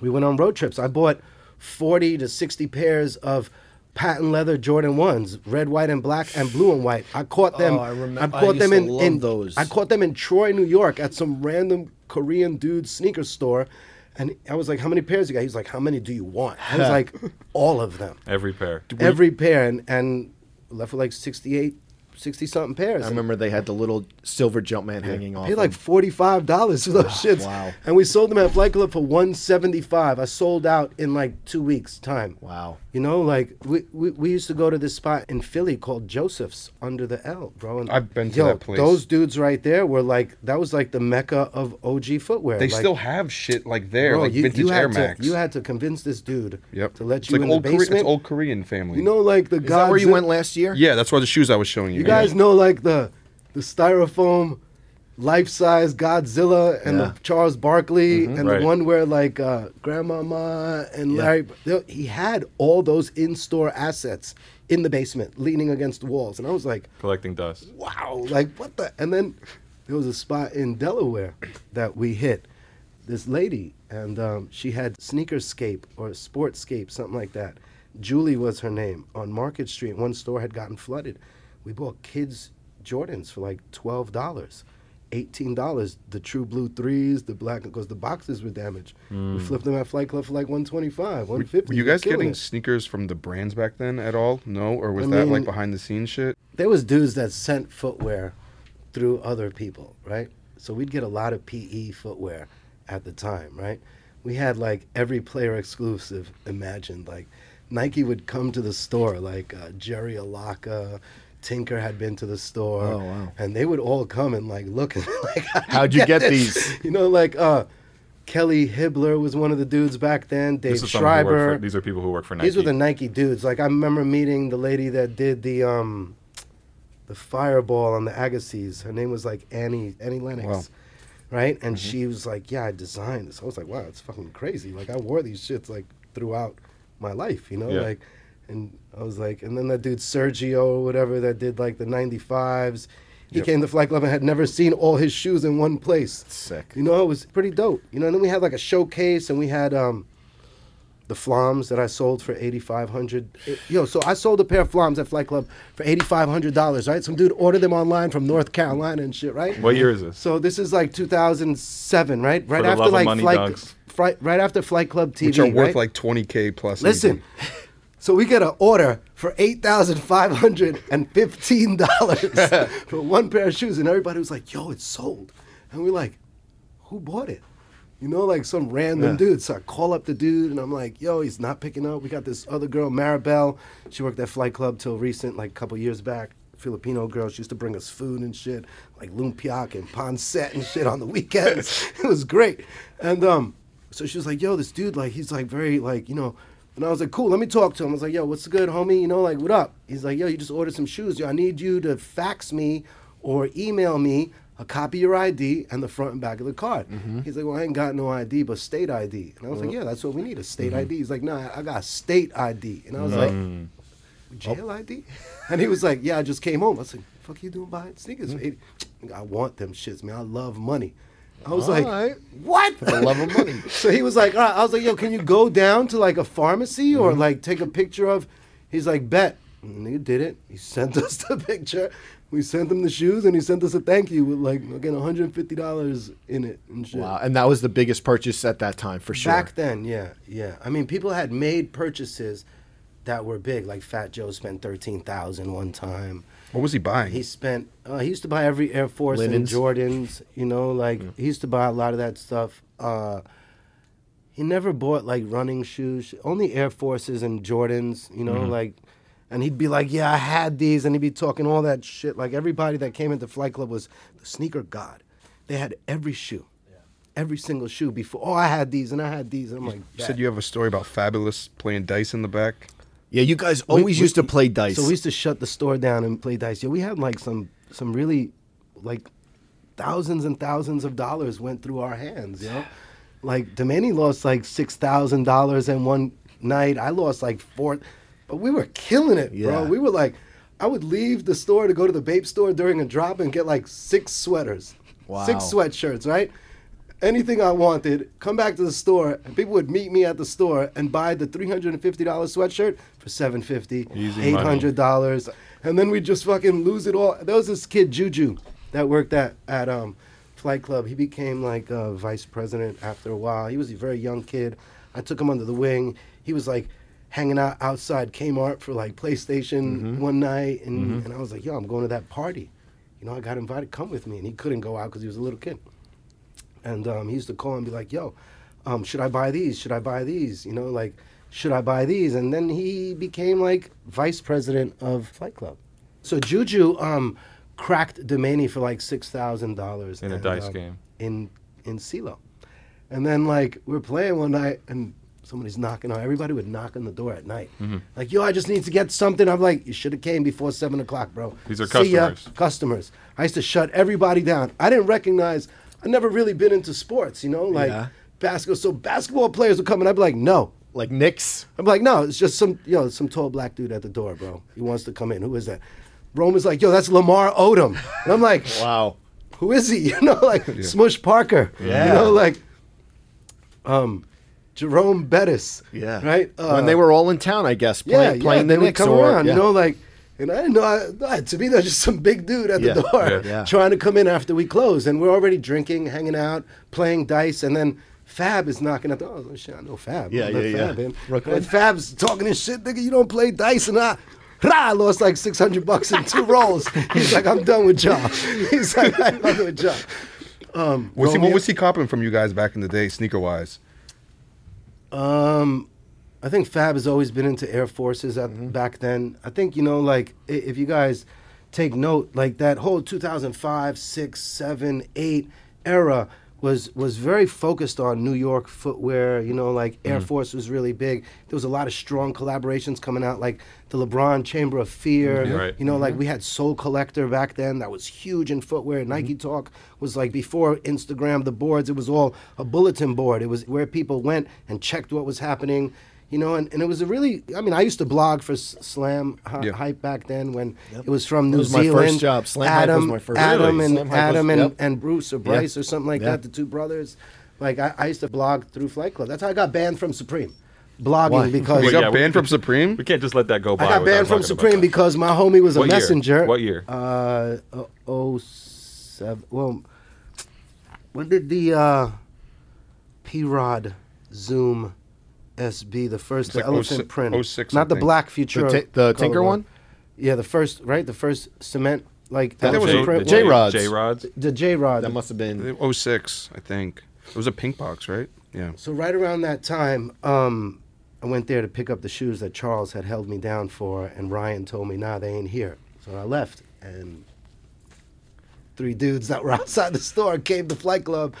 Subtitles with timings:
[0.00, 0.78] we went on road trips.
[0.78, 1.20] I bought
[1.58, 3.50] forty to sixty pairs of
[3.94, 7.04] patent leather Jordan ones, red, white, and black, and blue and white.
[7.14, 7.74] I caught them.
[7.74, 9.56] Oh, I remem- I caught used them in, in those.
[9.56, 13.66] I caught them in Troy, New York, at some random Korean dude sneaker store.
[14.16, 16.24] And I was like, "How many pairs you got?" He's like, "How many do you
[16.24, 17.14] want?" I was like,
[17.52, 18.84] "All of them." Every pair.
[19.00, 20.32] every pair and, and
[20.68, 21.74] left with like 68
[22.16, 23.04] sixty something pairs.
[23.04, 25.46] I remember they had the little silver Jumpman hanging off.
[25.48, 27.44] paid like forty five dollars for those shits.
[27.46, 27.72] wow.
[27.86, 30.18] And we sold them at Flight Club for one seventy five.
[30.18, 32.36] I sold out in like two weeks time.
[32.40, 32.78] Wow.
[32.92, 36.06] You know, like we, we we used to go to this spot in Philly called
[36.08, 37.80] Joseph's under the L, bro.
[37.80, 38.78] And I've been to yo, that place.
[38.78, 42.58] Those dudes right there were like that was like the mecca of OG footwear.
[42.58, 45.20] They Like, still have shit like there, bro, like you, vintage you Air had Max.
[45.20, 46.92] To, you had to convince this dude yep.
[46.94, 48.00] to let It's you like in old the Korean, basement.
[48.00, 48.98] it's old Korean family.
[48.98, 50.74] You know, like the Is that where you Godzilla- went last year?
[50.74, 52.01] Yeah, that's why the shoes I was showing you.
[52.02, 52.22] You yeah.
[52.22, 53.10] guys know like the
[53.52, 54.58] the styrofoam
[55.18, 57.12] life size Godzilla and Yeah.
[57.14, 58.60] the Charles Barkley and Right.
[58.60, 61.46] the one where like uh, Grandmama and Larry.
[61.64, 64.34] they- He had all those in store assets
[64.68, 67.68] in the basement, leaning against walls, and I was like, collecting dust.
[67.76, 68.92] wow, like what the?
[68.98, 69.34] And then
[69.86, 71.34] there was a spot in Delaware
[71.72, 72.48] that we hit.
[73.06, 77.58] This lady, and um, she had Sneakerscape or Sportscape, something like that.
[78.00, 79.98] Julie was her name on Market Street.
[79.98, 81.18] One store had gotten flooded.
[81.64, 82.50] We bought kids
[82.84, 84.64] Jordans for like twelve dollars.
[85.14, 88.94] Eighteen dollars, the true blue threes, the black because the boxes were damaged.
[89.10, 92.00] We flipped them at Flight Club for like one twenty five, one Were, you guys
[92.00, 94.40] getting sneakers from the brands back then at all?
[94.46, 96.36] No, or was I that like behind the scenes shit?
[96.54, 98.34] there was dudes that sent footwear
[98.92, 100.28] through other people, right?
[100.56, 102.46] So we'd get a lot of PE footwear
[102.88, 103.80] at the time, right?
[104.22, 107.08] We had like every player exclusive imagined.
[107.08, 107.26] Like
[107.70, 111.00] Nike would come to the store, like uh, Jerry Alaka,
[111.42, 113.32] Tinker had been to the store, Oh, wow.
[113.38, 116.84] and they would all come and like look and like, How'd you get this?" these?
[116.84, 117.64] You know, like uh,
[118.26, 120.56] Kelly Hibbler was one of the dudes back then.
[120.58, 121.54] Dave This is someone who worked Schreiber.
[121.56, 122.46] for, these are people who work for Nike.
[122.46, 123.42] These were the Nike dudes.
[123.44, 126.14] Like I remember meeting the lady that did the um
[127.08, 128.82] the fireball on the Agassis.
[128.82, 130.46] Her name was like Annie Annie Lennox.
[130.46, 130.62] Wow.
[131.38, 131.58] Right?
[131.62, 131.90] And Mm-hmm.
[131.90, 133.42] she was like, Yeah, I designed this.
[133.42, 134.70] I was like, Wow, it's fucking crazy.
[134.72, 136.54] Like I wore these shits like throughout
[137.00, 137.70] my life, you know?
[137.70, 137.80] Yeah.
[137.80, 138.00] Like
[138.52, 141.86] and I was like and then that dude Sergio or whatever that did like the
[141.86, 142.88] ninety fives.
[143.30, 146.22] He came to Flight Club and had never seen all his shoes in one place.
[146.28, 146.74] Sick.
[146.76, 147.82] You know, it was pretty dope.
[147.90, 150.06] You know, and then we had like a showcase and we had um
[151.08, 153.28] the Floms that I sold for eighty five hundred.
[153.68, 156.54] Yo, so I sold a pair of Floms at Flight Club for eighty five hundred
[156.54, 157.02] dollars, right?
[157.02, 159.58] Some dude ordered them online from North Carolina and shit, right?
[159.60, 160.18] What year is this?
[160.18, 162.44] So this is like two thousand seven, right?
[162.46, 163.74] Right the after love of like money, Flight, dunks.
[164.20, 165.76] Right after Flight Club TV, Which are worth right?
[165.76, 166.82] like 20k plus.
[166.82, 167.22] Listen.
[168.02, 172.18] So we get an order for eight thousand five hundred and fifteen dollars
[172.88, 175.32] for one pair of shoes, and everybody was like, "Yo, it's sold,"
[175.70, 176.18] and we're like,
[176.86, 177.40] "Who bought it?"
[178.00, 179.40] You know, like some random dude.
[179.40, 182.08] So I call up the dude, and I'm like, "Yo, he's not picking up." We
[182.08, 183.56] got this other girl, Maribel.
[183.90, 186.32] She worked at Flight Club till recent, like a couple years back.
[186.56, 187.28] Filipino girl.
[187.28, 188.64] She used to bring us food and shit,
[188.98, 191.92] like lumpia and pancit and shit on the weekends.
[192.02, 192.66] it was great.
[192.98, 193.54] And um,
[193.92, 196.34] so she was like, "Yo, this dude, like, he's like very like, you know."
[196.76, 198.46] And I was like, "Cool, let me talk to him." I was like, "Yo, what's
[198.46, 199.00] good, homie?
[199.00, 201.18] You know, like, what up?" He's like, "Yo, you just ordered some shoes.
[201.18, 202.84] Yo, I need you to fax me
[203.20, 206.52] or email me a copy of your ID and the front and back of the
[206.52, 207.20] card." Mm-hmm.
[207.22, 209.72] He's like, "Well, I ain't got no ID, but state ID." And I was like,
[209.72, 210.80] "Yeah, that's what we need, a state mm-hmm.
[210.80, 213.68] ID." He's like, "Nah, I got state ID." And I was like, mm.
[214.38, 214.74] jail oh.
[214.74, 215.04] ID?
[215.50, 216.80] And he was like, yeah, I just came home.
[216.80, 218.34] I said, fuck you doing buying sneakers?
[218.34, 218.46] Mm-hmm.
[219.04, 219.12] 80?
[219.12, 220.16] I want them shits, man.
[220.16, 220.94] I love money.
[221.46, 222.16] I was like, Alright.
[222.42, 222.74] what?
[222.76, 223.60] For the love of money.
[223.68, 224.54] so he was like, all right.
[224.54, 227.20] I was like, yo, can you go down to like a pharmacy or mm-hmm.
[227.20, 228.26] like take a picture of?
[228.70, 229.36] He's like, bet.
[229.62, 230.36] And he did it.
[230.48, 231.90] He sent us the picture.
[232.30, 234.94] We sent him the shoes and he sent us a thank you with like, again,
[234.94, 237.00] $150 in it and shit.
[237.00, 237.18] Wow.
[237.22, 239.30] And that was the biggest purchase at that time for sure.
[239.30, 240.56] Back then, yeah, yeah.
[240.64, 242.46] I mean, people had made purchases
[243.04, 243.66] that were big.
[243.66, 246.24] Like Fat Joe spent thirteen thousand one time.
[246.52, 247.12] What was he buying?
[247.12, 247.68] He spent.
[247.86, 249.52] Uh, he used to buy every Air Force Linens?
[249.52, 250.22] and Jordans.
[250.34, 252.62] You know, like he used to buy a lot of that stuff.
[252.78, 253.22] Uh,
[254.32, 256.14] he never bought like running shoes.
[256.24, 258.14] Only Air Forces and Jordans.
[258.16, 258.74] You know, like.
[259.30, 262.18] And he'd be like, "Yeah, I had these," and he'd be talking all that shit.
[262.18, 263.88] Like everybody that came into Flight Club was
[264.20, 265.02] the sneaker god.
[265.46, 266.44] They had every shoe,
[267.16, 268.20] every single shoe before.
[268.22, 269.50] Oh, I had these, and I had these.
[269.50, 272.28] And I'm like, you said you have a story about Fabolous playing dice in the
[272.28, 272.68] back.
[273.12, 274.76] Yeah, you guys always we- used to play dice.
[274.76, 276.62] So we used to shut the store down and play dice.
[276.62, 278.32] Yeah, we had like some some really
[278.82, 279.02] like
[279.76, 282.42] thousands and thousands of dollars went through our hands.
[282.42, 282.64] You know,
[283.22, 286.78] like Domani lost like six thousand dollars in one night.
[286.78, 287.78] I lost like four,
[288.28, 289.50] but we were killing it, Yeah.
[289.50, 289.64] bro.
[289.64, 290.14] We were like,
[290.58, 293.30] I would leave the store to go to the Bape store during a drop and
[293.32, 294.74] get like six sweaters,
[295.06, 295.26] Wow.
[295.26, 296.30] six sweatshirts, right?
[297.02, 300.24] Anything I wanted, come back to the store, and people would meet me at the
[300.24, 304.32] store and buy the three hundred and fifty dollars sweatshirt for seven fifty, Easy eight
[304.34, 304.46] money.
[304.48, 305.28] hundred dollars,
[305.64, 307.16] and then we just fucking lose it all.
[307.20, 308.36] There was this kid Juju
[308.70, 309.96] that worked at at um,
[310.36, 310.86] Flight Club.
[310.86, 313.48] He became like uh, vice president after a while.
[313.48, 314.56] He was a very young kid.
[314.94, 315.96] I took him under the wing.
[316.22, 316.68] He was like
[317.08, 320.00] hanging out outside Kmart for like PlayStation Mm-hmm.
[320.00, 322.48] one night, and, and I was like, "Yo, I'm going to that party."
[323.00, 323.72] You know, I got invited.
[323.72, 325.58] Come with me, and he couldn't go out because he was a little kid.
[326.64, 328.14] And um, he used to call and be like, "Yo,
[328.66, 329.58] um, should I buy these?
[329.58, 330.46] Should I buy these?
[330.46, 330.94] You know, like,
[331.30, 335.56] should I buy these?" And then he became like vice president of Flight Club.
[336.02, 337.16] So Juju um,
[337.56, 340.78] cracked Domani for like six thousand dollars In a dice game.
[340.98, 341.30] in
[341.64, 342.18] in CeeLo.
[342.90, 346.84] And then like we're playing one night and somebody's knocking on everybody would knock on
[346.84, 347.48] the door at night.
[347.60, 347.78] Mm-hmm.
[347.96, 349.28] Like, yo, I just need to get something.
[349.28, 351.34] I'm like, you should have came before seven o'clock, bro.
[351.46, 352.08] These are See ya.
[352.10, 352.36] customers.
[352.36, 352.92] Customers.
[353.16, 354.52] I used to shut everybody down.
[354.60, 355.48] I didn't recognize
[355.84, 357.86] I never really been into sports, you know, like Yeah.
[358.20, 358.56] basketball.
[358.56, 360.52] So basketball players would come and I'd be like, no.
[360.74, 361.46] Like Knicks.
[361.58, 364.14] I'm like, no, it's just some you know, some tall black dude at the door,
[364.14, 364.42] bro.
[364.54, 365.20] He wants to come in.
[365.22, 365.60] Who is that?
[366.14, 367.76] Rome Roman's like, yo, that's Lamar Odom.
[368.04, 368.96] And I'm like, Wow.
[369.36, 369.78] who is he?
[369.90, 371.52] You know, like Smush Parker.
[371.60, 371.86] Yeah.
[371.88, 372.40] You know, like
[373.64, 374.04] um
[374.54, 375.62] Jerome Bettis.
[375.72, 376.04] Yeah.
[376.04, 376.32] Right?
[376.38, 378.60] Uh, when they were all in town, I guess, yeah, playing, yeah, playing they the
[378.60, 379.32] would Knicks come or around, yeah.
[379.32, 379.76] you know, like
[380.22, 382.74] and I didn't know I, I- to me they're just some big dude at Yeah.
[382.74, 383.20] the door Yeah.
[383.24, 383.44] Yeah.
[383.44, 384.86] trying to come in after we close.
[384.86, 389.06] And we're already drinking, hanging out, playing dice, and then Fab is knocking at the
[389.06, 389.24] door.
[389.30, 390.12] Oh, shit, I know Fab.
[390.12, 390.66] Yeah, I let yeah, yeah.
[390.68, 390.94] Fab in.
[391.08, 391.36] Brooklyn.
[391.36, 393.96] And Fab's talking his shit, nigga, you don't play dice and I
[394.44, 396.66] Rah, I lost like 600 bucks in two rolls.
[396.92, 397.96] He's like, I'm done with y'all.
[398.50, 399.76] He's like, I'm done with y'all.
[400.54, 403.20] Um, Was he, what was he copping from you guys back in the day, sneaker
[403.20, 403.60] wise?
[404.90, 405.68] Um,
[406.22, 408.48] I think Fab has always been into Air Forces at, Mm-hmm.
[408.48, 409.16] back then.
[409.24, 411.04] I think you know, like if you guys
[411.50, 415.28] take note, like that whole 2005, six, seven, eight
[415.66, 416.08] era
[416.40, 419.20] was was very focused on New York footwear.
[419.20, 420.06] You know, like Air Mm-hmm.
[420.06, 421.04] Force was really big.
[421.28, 425.26] There was a lot of strong collaborations coming out, like the LeBron Chamber of Fear.
[425.26, 425.38] Mhm.
[425.38, 425.54] Right.
[425.58, 428.84] You know, like we had Sole Collector back then that was huge in footwear.
[428.84, 433.22] Nike Talk was like before Instagram, the boards, it was all a bulletin board.
[433.22, 435.72] It was where people went and checked what was happening.
[436.12, 438.36] You know, and, and it was a really, I mean, I used to blog for
[438.36, 439.52] Slam Hy- Yeah.
[439.52, 441.88] Hype back then when it was from New That was my Zealand.
[441.88, 442.26] first job.
[442.26, 443.64] Slam Hype was Adam, my first- Adam Really?
[443.64, 444.54] and Slam Hype was- Adam and, yep.
[444.58, 446.10] and Bruce or Bryce or something like Yeah.
[446.10, 446.98] that, the two brothers.
[447.40, 449.08] Like I, I used to blog through Flight Club.
[449.08, 450.34] That's how I got banned from Supreme.
[450.82, 451.30] Blogging Why?
[451.30, 452.76] because You got yeah, we- banned from Supreme?
[452.76, 453.64] We can't just let that go by.
[453.64, 455.70] I got banned from Supreme because my homie was a What
[456.06, 456.26] year?
[456.26, 456.64] What year?
[456.68, 459.24] Uh, oh, oh seven.
[459.30, 459.62] Well,
[460.92, 461.90] when did the uh,
[463.04, 463.74] P Rod
[464.12, 464.74] Zoom
[465.36, 467.26] SB the first It's the like elephant 06 print?
[467.26, 468.42] 06, not the black future.
[468.48, 469.44] The ti- the Tinker one?
[469.96, 473.04] Yeah, the first right, the first cement like that was elephant a- print.
[473.04, 473.54] the J Rods.
[473.54, 474.06] J Rods.
[474.16, 474.84] The J Rod.
[474.84, 475.56] That must have been.
[475.72, 476.82] 06, I think.
[477.08, 478.08] It was a pink box, right?
[478.32, 478.52] Yeah.
[478.56, 480.60] So right around that time, um,
[481.02, 483.86] I went there to pick up the shoes that Charles had held me down for,
[483.86, 487.04] and Ryan told me, "Nah, they ain't here." So I left, and
[488.56, 491.14] three dudes that were outside the store came to Flight Club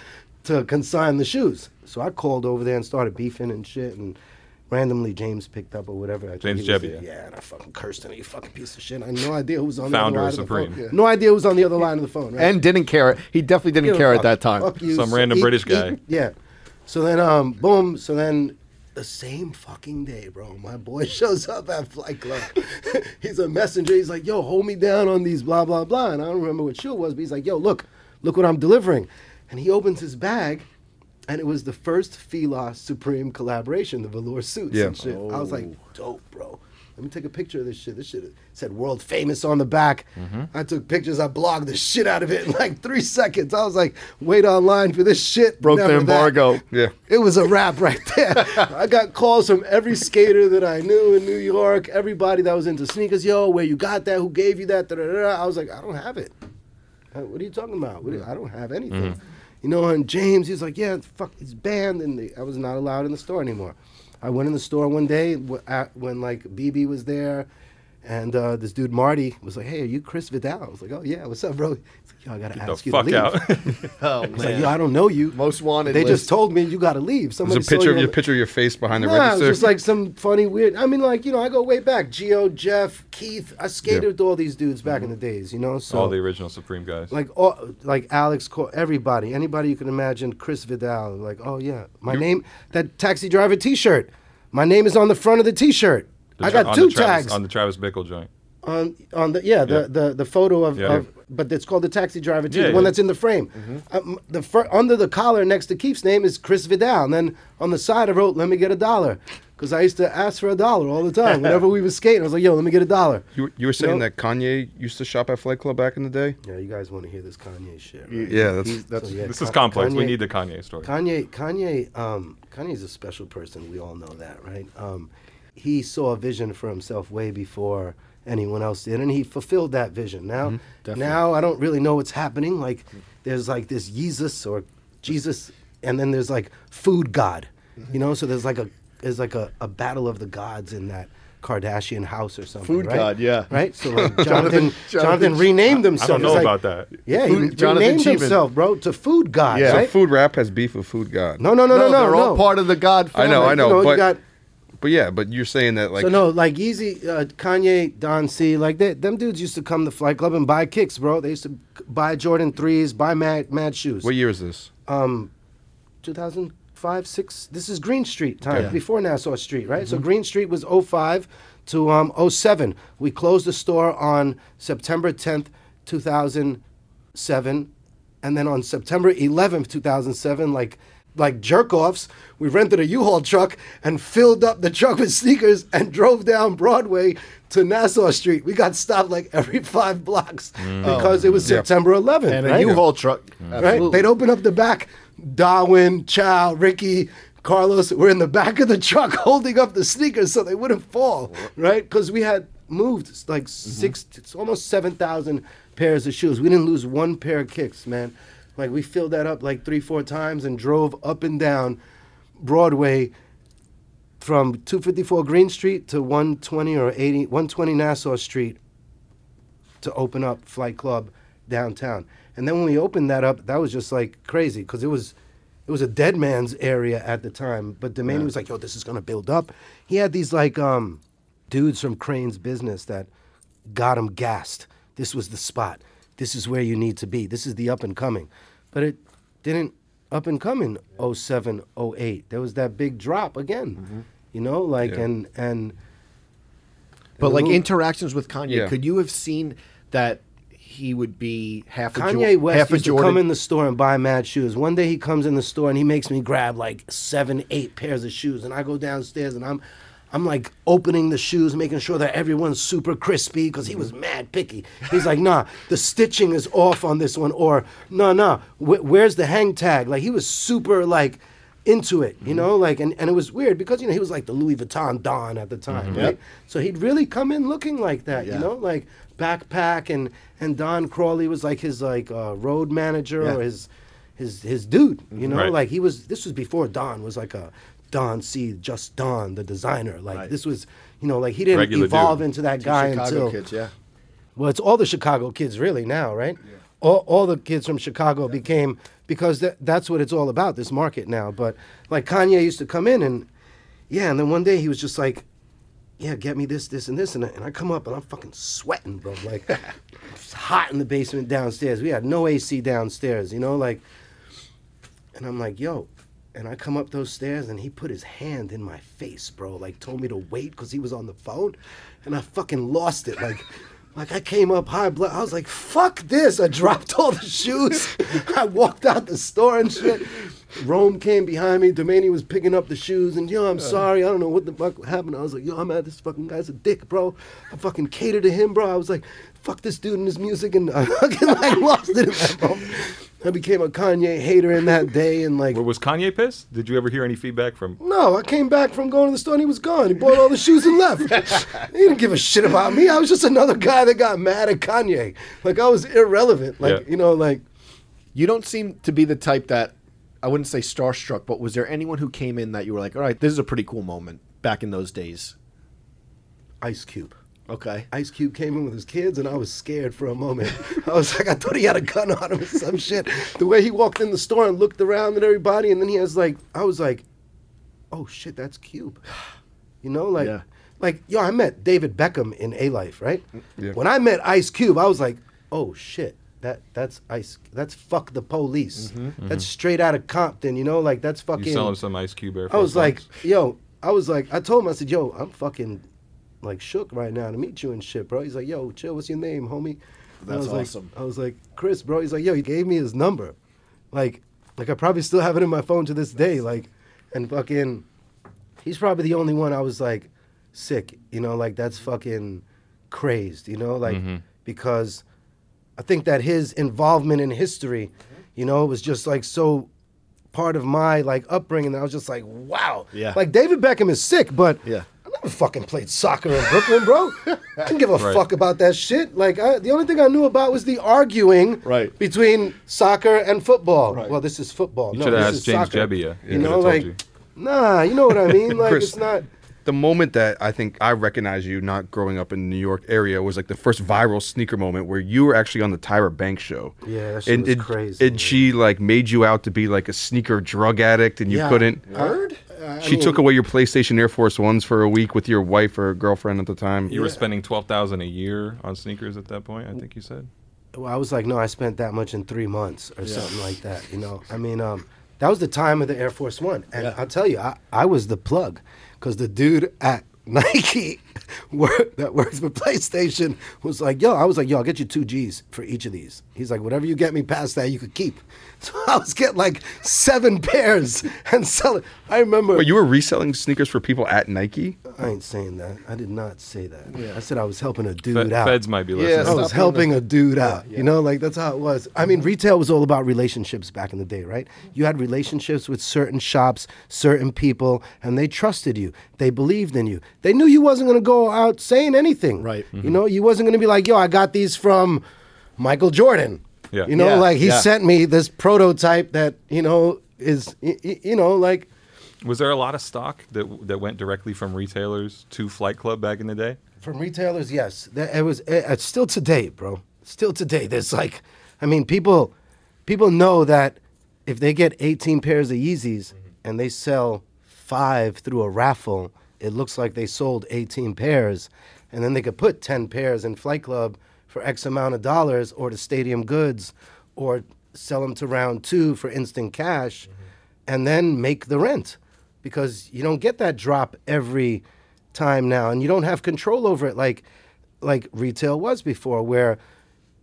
[0.44, 1.70] to consign the shoes.
[1.84, 4.18] So I called over there and started beefing and shit, and
[4.70, 6.26] randomly James picked up or whatever.
[6.28, 7.02] I think James he was Jebbia.
[7.02, 8.12] Yeah, and I fucking cursed him.
[8.12, 9.02] You fucking piece of shit.
[9.02, 10.72] I had no idea who was on the of other line of the Supreme.
[10.74, 10.88] phone.
[10.92, 12.34] No idea who was on the other line of the phone.
[12.34, 12.44] Right?
[12.44, 13.16] And didn't care.
[13.32, 14.62] He definitely didn't Give a care at that time.
[14.62, 14.94] Fuck you.
[14.94, 15.92] Some So random eat- British guy.
[15.92, 16.30] eat- yeah.
[16.86, 17.96] So then, um, boom.
[17.96, 18.56] So then,
[18.94, 22.42] the same fucking day, bro, my boy shows up at Flight Club.
[23.20, 23.94] he's a messenger.
[23.94, 26.62] He's like, "Yo, hold me down on these blah blah blah." And I don't remember
[26.64, 27.84] what shoe it was, but he's like, "Yo, look,
[28.22, 29.08] look what I'm delivering."
[29.52, 30.62] And he opens his bag,
[31.28, 34.86] and it was the first Fila Supreme collaboration, the velour suits Yeah.
[34.86, 35.14] and shit.
[35.14, 36.58] I was like, "Dope, bro."
[36.96, 37.96] Let me take a picture of this shit.
[37.96, 40.04] This shit said world famous on the back.
[40.14, 40.42] Mm-hmm.
[40.54, 41.20] I took pictures.
[41.20, 43.54] I blogged the shit out of it in like three seconds.
[43.54, 45.60] I was like, wait online for this shit.
[45.62, 46.00] Broke the Never that.
[46.00, 46.60] embargo.
[46.70, 46.88] Yeah.
[47.08, 48.34] It was a wrap right there.
[48.56, 52.66] I got calls from every skater that I knew in New York, everybody that was
[52.66, 53.24] into sneakers.
[53.24, 54.18] Yo, where you got that?
[54.18, 54.88] Who gave you that?
[54.88, 55.42] Da, da, da, da.
[55.42, 56.30] I was like, I don't have it.
[57.14, 58.04] Uh, What are you talking about?
[58.04, 59.18] What you- I don't have anything.
[59.62, 62.02] You know, and James, he's like, yeah, fuck, it's banned.
[62.02, 63.74] And the, I was not allowed in the store anymore.
[64.20, 67.46] I went in the store one day when like BB was there.
[68.04, 70.90] And uh, this dude Marty was like, "Hey, are you Chris Vidal?" I was like,
[70.90, 73.06] "Oh yeah, what's up, bro?" He's like, "Yo, I gotta Get ask the you fuck
[73.06, 73.92] to leave." out.
[74.02, 75.92] Oh He's like, "Yo, I don't know you." Most wanted.
[75.92, 76.08] They list.
[76.22, 77.32] just told me you gotta leave.
[77.32, 79.14] Somebody There's a saw picture you of your picture of your face behind the Nah,
[79.14, 79.48] it register.
[79.48, 80.74] was just like some funny weird.
[80.74, 82.10] I mean, like you know, I go way back.
[82.10, 83.54] Geo, Jeff, Keith.
[83.60, 84.08] I skated Yeah.
[84.08, 85.52] with all these dudes back in the days.
[85.52, 87.12] You know, so All the original Supreme guys.
[87.12, 90.32] like all, like Alex, Cor- everybody, anybody you can imagine.
[90.32, 91.14] Chris Vidal.
[91.18, 92.42] Like, oh yeah, my name.
[92.72, 94.10] That taxi driver T-shirt.
[94.50, 96.08] My name is on the front of the T-shirt.
[96.38, 98.30] The I got two the Travis, tags on the Travis Bickle joint.
[98.64, 99.86] on on the yeah the Yeah.
[99.88, 100.94] the, the photo of, Yeah.
[100.96, 103.50] of but it's called the taxi driver too Yeah, the one that's in the frame
[103.90, 107.36] um, the fir- under the collar next to Keith's name is Chris Vidal and then
[107.60, 109.18] on the side I wrote let me get a dollar
[109.56, 112.20] because I used to ask for a dollar all the time whenever we was skating
[112.20, 114.04] I was like yo let me get a dollar you, were- you were saying know-
[114.04, 116.36] that Kanye used to shop at Flight Club back in the day?
[116.46, 118.28] yeah you guys want to hear this Kanye shit right?
[118.30, 119.92] Yeah, that's, that's So, yeah, This is Ka- complex.
[119.94, 120.84] we need the Kanye story.
[120.84, 123.70] Kanye, Kanye, um, Kanye's a special person.
[123.72, 124.66] We all know that, right?
[124.76, 125.10] Um,
[125.54, 127.94] he saw a vision for himself way before
[128.26, 130.26] anyone else did, and he fulfilled that vision.
[130.26, 130.98] Now, mm-hmm.
[130.98, 132.60] now I don't really know what's happening.
[132.60, 132.84] Like,
[133.24, 134.64] there's like this Jesus or
[135.02, 135.50] Jesus,
[135.82, 137.48] and then there's like food god,
[137.92, 138.14] you know.
[138.14, 138.68] So there's like a
[139.00, 141.08] there's like a, a battle of the gods in that
[141.42, 142.66] Kardashian house or something.
[142.66, 142.96] Food right?
[142.96, 143.46] god, yeah.
[143.50, 143.74] Right.
[143.74, 146.08] So like Jonathan, Jonathan, Jonathan- renamed I himself.
[146.08, 146.88] don't know like- about that.
[147.04, 148.20] Yeah, Food- he Jonathan renamed Cheban.
[148.20, 149.60] himself, bro, to food god.
[149.60, 149.72] Yeah.
[149.72, 151.40] So food rap has beef with food god.
[151.40, 152.00] No, no, no, no, no.
[152.00, 153.10] they're all part of the God.
[153.14, 153.44] I know.
[153.44, 154.16] I know, You know, you but got-
[154.82, 158.56] but yeah, but you're saying that like so no, like Yeezy, uh, Kanye, Don C,
[158.56, 161.20] like they, them dudes used to come to Flight Club and buy kicks, bro.
[161.20, 164.02] They used to buy Jordan threes, buy Mad Mad shoes.
[164.04, 164.70] what year is this?
[164.88, 165.30] Um,
[166.02, 167.48] 2005, six.
[167.52, 168.68] This is Greene Street time Yeah.
[168.70, 169.84] before Nassau Street, right?
[169.84, 169.90] Mm-hmm.
[169.90, 171.28] So Greene Street was 05
[171.66, 172.74] to um 07.
[172.98, 175.46] We closed the store on September 10th,
[175.86, 177.72] 2007,
[178.24, 180.78] and then on September 11th, 2007, like
[181.16, 185.66] like jerk offs, we rented a U-Haul truck and filled up the truck with sneakers
[185.72, 187.16] and drove down Broadway
[187.50, 188.44] to Nassau Street.
[188.44, 190.82] We got stopped like every five blocks mm.
[190.82, 191.46] because it was.
[191.46, 192.32] September 11th.
[192.32, 192.64] and right?
[192.64, 193.22] a U-Haul truck.
[193.40, 193.80] Right?
[193.92, 194.88] They'd open up the back.
[195.34, 197.08] Darwin, Chow, Ricky,
[197.42, 200.82] Carlos were in the back of the truck holding up the sneakers so they wouldn't
[200.90, 201.82] fall, right?
[201.82, 203.70] Because we had moved like mm-hmm.
[203.70, 205.44] six, it's almost 7,000
[205.76, 206.40] pairs of shoes.
[206.40, 208.16] We didn't lose one pair of kicks, man.
[208.56, 211.80] Like we filled that up like three, four times and drove up and down
[212.40, 213.12] Broadway
[214.20, 218.58] from 254 Greene Street to 120 or 80, 120 Nassau Street
[219.80, 221.10] to open up Flight Club
[221.48, 222.06] downtown.
[222.36, 225.14] And then when we opened that up, that was just like crazy because it was
[225.66, 227.76] it was a dead man's area at the time.
[227.78, 229.52] But Domaney was like, "Yo, this is gonna build up."
[229.86, 231.00] He had these like um,
[231.50, 233.06] dudes from Crain's business that
[233.74, 234.66] got him gassed.
[234.96, 235.80] This was the spot.
[236.22, 237.26] This is where you need to be.
[237.26, 238.28] This is the up and coming.
[238.70, 238.96] But it
[239.42, 239.74] didn't
[240.12, 242.30] up and come in 07, 08.
[242.30, 243.74] There was that big drop again.
[243.74, 244.00] Mm-hmm.
[244.32, 245.00] You know, like Yeah.
[245.00, 245.72] and and
[247.18, 248.68] But like Who- interactions with Kanye, Yeah.
[248.68, 249.56] could you have seen
[249.90, 253.26] that he would be half a Kanye Jo- West half a used to come in
[253.26, 254.54] the store and buy mad shoes.
[254.56, 257.74] One day he comes in the store and he makes me grab like seven, eight
[257.74, 259.60] pairs of shoes, and I go downstairs and I'm,
[260.12, 264.00] I'm like opening the shoes, making sure that everyone's super crispy because he was mm-hmm.
[264.00, 264.64] mad picky.
[264.90, 269.16] He's like, nah, the stitching is off on this one, or no, nah, wh- where's
[269.16, 269.88] the hang tag?
[269.88, 271.18] Like he was super like
[271.64, 272.36] into it, you mm-hmm.
[272.36, 274.56] know, like and, and it was weird because you know he was like the Louis
[274.56, 275.72] Vuitton Don at the mm-hmm.
[275.72, 276.18] time, right?
[276.46, 278.86] So he'd really come in looking like that, you know, like
[279.18, 283.36] backpack and and Don Crawley was like his like uh, road manager Yeah.
[283.36, 283.68] or his
[284.16, 285.52] his his dude, you know, Right.
[285.52, 286.06] like he was.
[286.06, 287.50] This was before Don was like a
[287.92, 290.00] Don C, just Don, the designer.
[290.00, 290.30] Like Right.
[290.30, 290.66] this was,
[291.00, 292.24] you know, like he didn't Regular evolve dude.
[292.24, 293.68] into that Two guy Chicago until kids, yeah.
[294.34, 296.36] well, it's all the Chicago kids really now, right?
[296.80, 298.76] All, all the kids from Chicago became
[299.06, 301.30] because that, that's what it's all about, this market now.
[301.30, 301.54] But
[301.90, 303.28] like Kanye used to come in and
[303.88, 305.22] yeah, and then one day he was just like,
[305.98, 308.02] yeah, get me this, this, and this, and I, and I come up and I'm
[308.02, 309.14] fucking sweating, bro.
[309.24, 309.48] Like
[310.12, 311.80] it's hot in the basement downstairs.
[311.82, 313.80] We had no AC downstairs, you know, like.
[315.14, 315.86] And I'm like, yo.
[316.34, 319.56] And I come up those stairs and he put his hand in my face, bro.
[319.56, 321.56] Like told me to wait because he was on the phone.
[322.04, 323.20] And I fucking lost it.
[323.20, 323.44] Like,
[323.94, 325.12] like I came up high blood.
[325.12, 326.40] I was like, fuck this.
[326.40, 327.96] I dropped all the shoes.
[328.36, 330.06] I walked out the store and shit.
[330.64, 331.70] Rome came behind me.
[331.70, 334.02] Domani was picking up the shoes and yo, I'm sorry.
[334.02, 335.16] I don't know what the fuck happened.
[335.16, 335.84] I was like, yo, I'm mad.
[335.84, 337.14] This fucking guy's a dick, bro.
[337.52, 338.70] I fucking catered to him, bro.
[338.70, 341.98] I was like, fuck this dude and his music, and I fucking like lost it
[341.98, 342.70] in that moment.
[343.24, 346.52] I became a Kanye hater in that day, and like, Well, was Kanye pissed?
[346.52, 347.76] Did you ever hear any feedback from?
[347.80, 349.88] no, I came back from going to the store and he was gone.
[349.88, 351.02] He bought all the shoes and left.
[351.72, 352.88] he didn't give a shit about me.
[352.88, 355.14] I was just another guy that got mad at Kanye.
[355.44, 356.60] Like I was irrelevant.
[356.60, 356.90] Like Yeah.
[356.90, 357.40] you know, like
[358.14, 359.74] You don't seem to be the type that
[360.22, 362.94] I wouldn't say starstruck, but was there anyone who came in that you were like,
[362.94, 365.36] all right, this is a pretty cool moment back in those days?
[366.60, 367.14] Ice Cube.
[367.52, 367.84] Okay.
[367.92, 370.50] Ice Cube came in with his kids, and I was scared for a moment.
[370.86, 373.06] I was like, I thought he had a gun on him or some shit.
[373.38, 375.96] The way he walked in the store and looked around at everybody, and then he
[375.96, 377.04] has like, I was like,
[377.92, 378.98] oh shit, that's Cube.
[379.82, 380.42] You know, like, Yeah.
[380.80, 383.22] like yo, I met David Beckham in A Life, right?
[383.58, 383.72] Yeah.
[383.72, 385.18] When I met Ice Cube, I was like,
[385.50, 386.16] oh shit.
[386.40, 387.38] That, that's ice.
[387.52, 388.90] That's fuck the police.
[388.90, 389.28] Mm-hmm.
[389.28, 389.48] That's mm-hmm.
[389.48, 390.56] straight out of Compton.
[390.56, 391.44] You know, like that's fucking.
[391.44, 394.40] You sell him some Ice Cube Air I was like, yo, I was like, I
[394.40, 395.84] told him, I said, yo, I'm fucking
[396.42, 398.22] like shook right now to meet you and shit, bro.
[398.22, 399.78] He's like, yo, chill, what's your name, homie?
[400.20, 400.90] And I That's was like- awesome.
[400.96, 402.00] I was like, Chris, bro.
[402.00, 403.34] He's like, yo, he gave me his number.
[403.92, 404.22] Like,
[404.58, 406.40] like I probably still have it in my phone to this day.
[406.40, 406.68] Like,
[407.14, 407.84] and fucking,
[408.64, 410.10] he's probably the only one I was like
[410.52, 412.42] sick, you know, like that's fucking
[412.90, 414.16] crazed, you know, like mm-hmm.
[414.44, 415.04] because
[415.78, 417.90] I think that his involvement in history,
[418.34, 419.68] you know, was just like so
[420.32, 422.86] part of my like upbringing that I was just like, wow.
[422.92, 423.12] Yeah.
[423.16, 424.84] Like David Beckham is sick, but Yeah.
[425.24, 427.10] I'm not never fucking played soccer in Brooklyn, bro.
[427.26, 427.36] I
[427.68, 428.14] didn't give a Right.
[428.14, 429.16] fuck about that shit.
[429.16, 431.96] Like, I, the only thing I knew about was the arguing Right.
[431.98, 433.94] between soccer and football.
[433.94, 434.92] Well, this is football.
[434.94, 435.86] You no, should have this asked is James soccer.
[435.86, 436.16] Jebbia.
[436.26, 436.94] You know, like, you.
[437.36, 438.56] nah, you know what I mean?
[438.62, 439.22] Like, Chris, it's not.
[439.64, 442.82] the moment that I think I recognize you not growing up in the New York
[442.88, 446.14] area was like the first viral sneaker moment where you were actually on the Tyra
[446.14, 446.74] Banks show.
[446.84, 449.68] Yeah, that shit and was it, crazy, And she like made you out to be
[449.68, 451.48] like a sneaker drug addict, and you Yeah.
[451.48, 451.88] couldn't.
[451.92, 452.36] Word?
[452.82, 455.94] She took away your PlayStation Air Force Ones for a week with your wife or
[455.94, 456.88] girlfriend at the time.
[456.90, 459.68] You were spending twelve thousand a year on sneakers at that point.
[459.68, 460.28] I think you said.
[460.74, 463.60] Well, I was like, no, I spent that much in three months or something like
[463.60, 463.92] that.
[463.92, 464.86] You know, I mean, um,
[465.18, 467.84] that was the time of the Air Force One, and I'll tell you, I, I
[467.84, 468.60] was the plug
[468.94, 471.00] because the dude at Nike
[471.52, 474.84] work, that works for PlayStation was like, yo, I was like, yo, I'll get you
[474.84, 476.22] two G's for each of these.
[476.34, 478.18] He's like, whatever you get me past that, you could keep.
[478.62, 481.82] So I was getting like seven pairs and selling.
[482.08, 482.56] I remember.
[482.56, 484.78] But you were reselling sneakers for people at Nike.
[485.00, 485.78] I ain't saying that.
[485.88, 487.16] I did not say that.
[487.16, 488.46] I said I was helping a dude Fe- out.
[488.46, 489.26] Feds might be Yeah, listening.
[489.26, 490.70] I was helping a dude out.
[490.70, 491.88] You know, like that's how it was.
[491.96, 494.46] I mean, retail was all about relationships back in the day, right?
[494.74, 498.92] You had relationships with certain shops, certain people, and they trusted you.
[499.18, 500.00] They believed in you.
[500.22, 502.42] They knew you wasn't going to go out saying anything.
[502.42, 502.66] Right.
[502.72, 502.92] You mm-hmm.
[502.92, 505.02] know, you wasn't going to be like, "Yo, I got these from
[505.56, 506.86] Michael Jordan." Yeah.
[506.86, 507.60] You know, Yeah, like he yeah.
[507.60, 511.68] sent me this prototype that, you know, is y- y- you know, like
[512.24, 516.00] Was there a lot of stock that that went directly from retailers to Flight Club
[516.00, 516.56] back in the day?
[516.80, 517.88] From retailers, yes.
[517.92, 519.82] There- It was it, it's still today, bro.
[520.02, 520.66] Still today.
[520.66, 521.22] There's like,
[521.60, 522.32] I mean, people,
[522.86, 523.78] people know that
[524.26, 526.28] if they get 18 pairs of Yeezys mm-hmm.
[526.44, 531.50] and they sell five through a raffle, it looks like they sold 18 pairs,
[531.90, 535.52] and then they could put 10 pairs in Flight Club for X amount of dollars,
[535.52, 536.72] or to Stadium Goods,
[537.16, 540.22] or sell them to Round Two for instant cash, mm-hmm.
[540.68, 541.98] and then make the rent.
[542.40, 544.64] Because you don't get that drop every
[545.12, 547.22] time now and you don't have control over it like
[547.80, 549.58] like retail was before where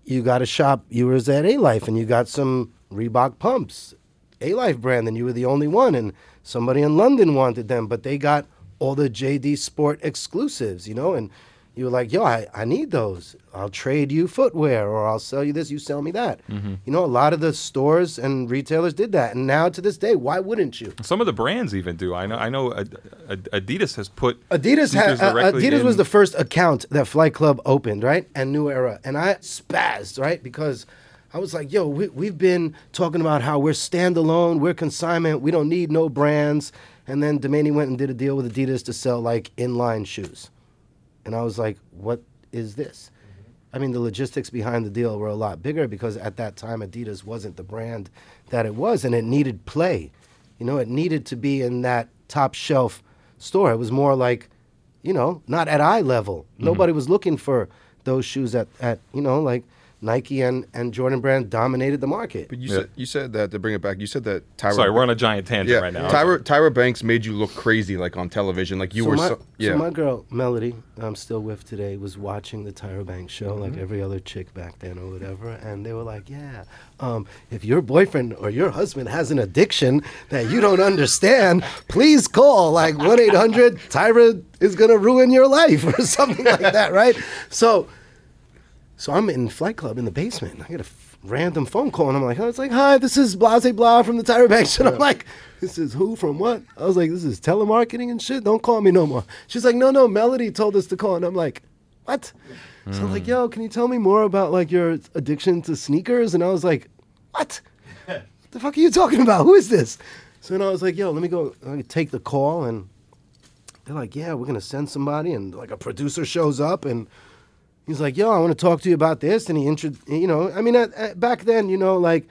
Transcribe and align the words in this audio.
you 0.03 0.21
got 0.21 0.41
a 0.41 0.45
shop 0.45 0.85
you 0.89 1.07
was 1.07 1.29
at 1.29 1.45
A 1.45 1.57
Life 1.57 1.87
and 1.87 1.97
you 1.97 2.05
got 2.05 2.27
some 2.27 2.73
Reebok 2.91 3.37
pumps. 3.37 3.93
A 4.41 4.53
Life 4.53 4.79
brand 4.79 5.07
and 5.07 5.17
you 5.17 5.25
were 5.25 5.33
the 5.33 5.45
only 5.45 5.67
one 5.67 5.93
and 5.93 6.13
somebody 6.41 6.81
in 6.81 6.97
London 6.97 7.35
wanted 7.35 7.67
them 7.67 7.87
but 7.87 8.03
they 8.03 8.17
got 8.17 8.45
all 8.79 8.95
the 8.95 9.09
JD 9.09 9.57
Sport 9.57 9.99
exclusives 10.01 10.87
you 10.87 10.93
know 10.95 11.13
and 11.13 11.29
you 11.75 11.85
were 11.85 11.91
like 11.91 12.11
yo 12.11 12.23
I, 12.23 12.47
I 12.53 12.65
need 12.65 12.91
those 12.91 13.35
I'll 13.53 13.69
trade 13.69 14.11
you 14.11 14.27
footwear 14.27 14.89
or 14.89 15.07
I'll 15.07 15.19
sell 15.19 15.43
you 15.43 15.53
this 15.53 15.71
you 15.71 15.79
sell 15.79 16.01
me 16.01 16.11
that 16.11 16.41
you 16.49 16.77
know 16.87 17.05
a 17.05 17.13
lot 17.19 17.31
of 17.31 17.39
the 17.39 17.53
stores 17.53 18.19
and 18.19 18.49
retailers 18.49 18.93
did 18.93 19.11
that 19.13 19.35
and 19.35 19.47
now 19.47 19.69
to 19.69 19.79
this 19.81 19.97
day 19.97 20.15
why 20.15 20.39
wouldn't 20.39 20.81
you 20.81 20.93
Some 21.01 21.21
of 21.21 21.25
the 21.25 21.33
brands 21.33 21.73
even 21.73 21.95
do. 21.95 22.13
I 22.13 22.25
know. 22.25 22.35
I 22.35 22.49
know. 22.49 22.73
Ad- 22.73 22.97
Ad- 23.29 23.49
Adidas 23.53 23.95
has 23.95 24.09
put 24.09 24.33
Adidas 24.49 24.93
has, 24.93 25.21
uh, 25.21 25.33
Adidas 25.53 25.83
was 25.83 25.95
the 25.97 26.05
first 26.05 26.35
account 26.35 26.85
that 26.89 27.05
Flight 27.07 27.33
Club 27.33 27.61
opened, 27.65 28.03
right? 28.03 28.27
And 28.35 28.51
New 28.51 28.69
Era, 28.69 28.99
and 29.05 29.17
I 29.17 29.35
spazzed, 29.35 30.19
right? 30.19 30.41
Because 30.43 30.85
I 31.33 31.37
was 31.37 31.53
like, 31.53 31.71
"Yo, 31.71 31.87
we, 31.87 32.07
we've 32.09 32.37
been 32.37 32.75
talking 32.91 33.21
about 33.21 33.41
how 33.43 33.59
we're 33.59 33.73
standalone, 33.73 34.59
we're 34.59 34.73
consignment, 34.73 35.41
we 35.41 35.51
don't 35.51 35.69
need 35.69 35.91
no 35.91 36.09
brands." 36.09 36.71
And 37.09 37.23
then 37.23 37.39
Domani 37.39 37.71
went 37.71 37.89
and 37.89 37.97
did 37.97 38.11
a 38.11 38.13
deal 38.13 38.35
with 38.35 38.53
Adidas 38.53 38.85
to 38.85 38.93
sell 38.93 39.19
like 39.19 39.51
inline 39.57 40.05
shoes, 40.05 40.51
and 41.25 41.35
I 41.35 41.41
was 41.41 41.57
like, 41.57 41.77
"What 41.89 42.21
is 42.51 42.75
this?" 42.75 43.09
Mm-hmm. 43.09 43.75
I 43.75 43.79
mean, 43.79 43.91
the 43.93 43.99
logistics 43.99 44.51
behind 44.51 44.85
the 44.85 44.91
deal 44.91 45.17
were 45.17 45.27
a 45.27 45.33
lot 45.35 45.63
bigger 45.63 45.87
because 45.87 46.17
at 46.17 46.37
that 46.37 46.55
time 46.55 46.81
Adidas 46.81 47.23
wasn't 47.23 47.57
the 47.57 47.63
brand 47.63 48.11
that 48.51 48.67
it 48.67 48.75
was, 48.75 49.03
and 49.03 49.15
it 49.15 49.23
needed 49.23 49.65
play. 49.65 50.11
You 50.59 50.67
know, 50.67 50.77
it 50.77 50.87
needed 50.87 51.25
to 51.27 51.35
be 51.35 51.63
in 51.63 51.81
that 51.81 52.09
top 52.27 52.53
shelf 52.53 53.01
store. 53.39 53.71
It 53.71 53.77
was 53.77 53.91
more 53.91 54.15
like, 54.15 54.47
you 55.01 55.13
know, 55.13 55.41
not 55.47 55.67
at 55.67 55.81
eye 55.81 56.01
level. 56.01 56.45
Mm-hmm. 56.53 56.65
Nobody 56.65 56.93
was 56.93 57.09
looking 57.09 57.37
for 57.37 57.69
those 58.03 58.23
shoes 58.23 58.53
at, 58.53 58.67
at 58.79 58.99
you 59.13 59.21
know, 59.21 59.41
like 59.41 59.63
Nike 60.01 60.41
and, 60.41 60.65
and 60.73 60.93
Jordan 60.93 61.19
Brand 61.19 61.49
dominated 61.49 61.99
the 61.99 62.07
market. 62.07 62.47
But 62.49 62.59
you 62.59 62.69
Yeah. 62.69 62.75
said 62.81 62.89
you 62.95 63.05
said 63.05 63.33
that 63.33 63.51
to 63.51 63.59
bring 63.59 63.73
it 63.73 63.81
back. 63.81 63.99
You 63.99 64.07
said 64.07 64.23
that 64.23 64.43
Tyra. 64.57 64.73
Sorry, 64.73 64.91
we're 64.91 65.01
on 65.01 65.09
a 65.09 65.15
giant 65.15 65.45
tangent 65.47 65.69
yeah, 65.75 65.79
right 65.79 65.91
now. 65.93 66.09
Tyra 66.09 66.39
Tyra 66.39 66.73
Banks 66.73 67.03
made 67.03 67.25
you 67.25 67.33
look 67.33 67.53
crazy 67.53 67.97
like 67.97 68.15
on 68.15 68.29
television. 68.29 68.79
Like 68.79 68.95
you 68.95 69.03
so 69.03 69.09
were 69.09 69.15
my, 69.17 69.27
so, 69.27 69.39
yeah. 69.57 69.71
so 69.71 69.77
my 69.77 69.89
girl 69.89 70.25
Melody, 70.31 70.73
I'm 70.97 71.15
still 71.15 71.41
with 71.41 71.65
today, 71.65 71.97
was 71.97 72.17
watching 72.17 72.63
the 72.63 72.71
Tyra 72.71 73.05
Banks 73.05 73.33
show 73.33 73.55
like 73.55 73.69
Mm-hmm. 73.73 73.81
every 73.81 74.01
other 74.01 74.19
chick 74.19 74.53
back 74.53 74.79
then 74.79 74.97
or 74.97 75.09
whatever, 75.11 75.49
and 75.49 75.85
they 75.85 75.93
were 75.93 76.03
like, 76.03 76.29
"Yeah, 76.29 76.63
um, 76.99 77.27
if 77.51 77.63
your 77.65 77.81
boyfriend 77.81 78.33
or 78.35 78.49
your 78.49 78.69
husband 78.71 79.09
has 79.09 79.31
an 79.31 79.39
addiction 79.39 80.01
that 80.29 80.49
you 80.49 80.59
don't 80.61 80.79
understand, 80.79 81.63
please 81.87 82.27
call 82.27 82.71
like 82.71 82.97
one 82.97 83.19
eight 83.19 83.35
hundred 83.35 83.77
Tyra 83.89 84.41
is 84.59 84.75
gonna 84.75 84.97
ruin 84.97 85.29
your 85.29 85.47
life 85.47 85.83
or 85.99 86.01
something 86.03 86.45
like 86.45 86.59
that, 86.61 86.93
right?" 86.93 87.15
So, 87.49 87.87
so 88.99 89.13
I'm 89.13 89.29
in 89.29 89.47
Flight 89.47 89.77
Club 89.77 89.97
in 89.97 90.03
the 90.03 90.11
basement. 90.11 90.59
I 90.59 90.67
get 90.67 90.81
a 90.81 90.83
f- 90.83 91.17
random 91.23 91.65
phone 91.65 91.89
call, 91.89 92.09
and 92.09 92.17
I'm 92.17 92.23
like, 92.25 92.37
oh, 92.37 92.49
it's 92.49 92.57
like, 92.57 92.69
hi, 92.69 92.97
this 92.97 93.15
is 93.15 93.33
Blase 93.33 93.71
Blah 93.71 94.03
from 94.03 94.17
the 94.17 94.23
Tyra 94.23 94.49
Banks. 94.49 94.77
And 94.79 94.89
I'm 94.89 94.97
like, 94.97 95.25
this 95.61 95.77
is 95.77 95.93
who 95.93 96.17
from 96.17 96.37
what? 96.37 96.61
I 96.75 96.83
was 96.83 96.97
like, 96.97 97.09
this 97.09 97.23
is 97.23 97.39
telemarketing 97.39 98.11
and 98.11 98.21
shit. 98.21 98.43
Don't 98.43 98.61
call 98.61 98.81
me 98.81 98.91
no 98.91 99.07
more. 99.07 99.23
She's 99.47 99.63
like, 99.63 99.77
no, 99.77 99.89
no, 99.89 100.05
Melody 100.05 100.51
told 100.51 100.75
us 100.75 100.85
to 100.87 100.97
call. 100.97 101.15
And 101.15 101.23
I'm 101.23 101.33
like, 101.33 101.63
what? 102.03 102.33
So 102.91 103.03
I'm 103.03 103.11
like, 103.13 103.23
hmm. 103.23 103.29
yo, 103.29 103.47
can 103.47 103.61
you 103.61 103.69
tell 103.69 103.87
me 103.87 103.97
more 103.97 104.23
about 104.23 104.51
like 104.51 104.69
your 104.69 104.97
addiction 105.15 105.61
to 105.61 105.77
sneakers? 105.77 106.33
And 106.33 106.43
I 106.43 106.49
was 106.49 106.65
like, 106.65 106.89
what? 107.31 107.61
the 108.05 108.59
fuck 108.59 108.75
are 108.75 108.81
you 108.81 108.91
talking 108.91 109.21
about? 109.21 109.45
Who 109.45 109.53
is 109.53 109.69
this? 109.69 109.97
So 110.41 110.53
then 110.53 110.61
I 110.61 110.69
was 110.69 110.81
like, 110.81 110.97
yo, 110.97 111.11
let 111.11 111.21
me 111.21 111.29
go 111.29 111.55
take 111.87 112.11
the 112.11 112.19
call. 112.19 112.65
And 112.65 112.89
they're 113.85 113.95
like, 113.95 114.13
yeah, 114.13 114.33
we're 114.33 114.45
going 114.45 114.55
to 114.55 114.61
send 114.61 114.89
somebody. 114.89 115.31
And 115.31 115.55
like 115.55 115.71
a 115.71 115.77
producer 115.77 116.25
shows 116.25 116.59
up 116.59 116.83
and 116.83 117.07
he's 117.89 118.01
like, 118.01 118.17
"Yo, 118.17 118.31
I 118.31 118.39
want 118.39 118.51
to 118.57 118.61
talk 118.65 118.81
to 118.81 118.89
you 118.89 118.95
about 118.95 119.19
this." 119.19 119.49
And 119.49 119.57
he 119.57 119.67
intro, 119.67 119.91
you 120.07 120.27
know, 120.27 120.51
I 120.51 120.61
mean, 120.61 120.75
at, 120.75 120.93
at, 120.93 121.19
back 121.19 121.43
then, 121.43 121.69
you 121.69 121.77
know, 121.77 121.97
like, 121.97 122.27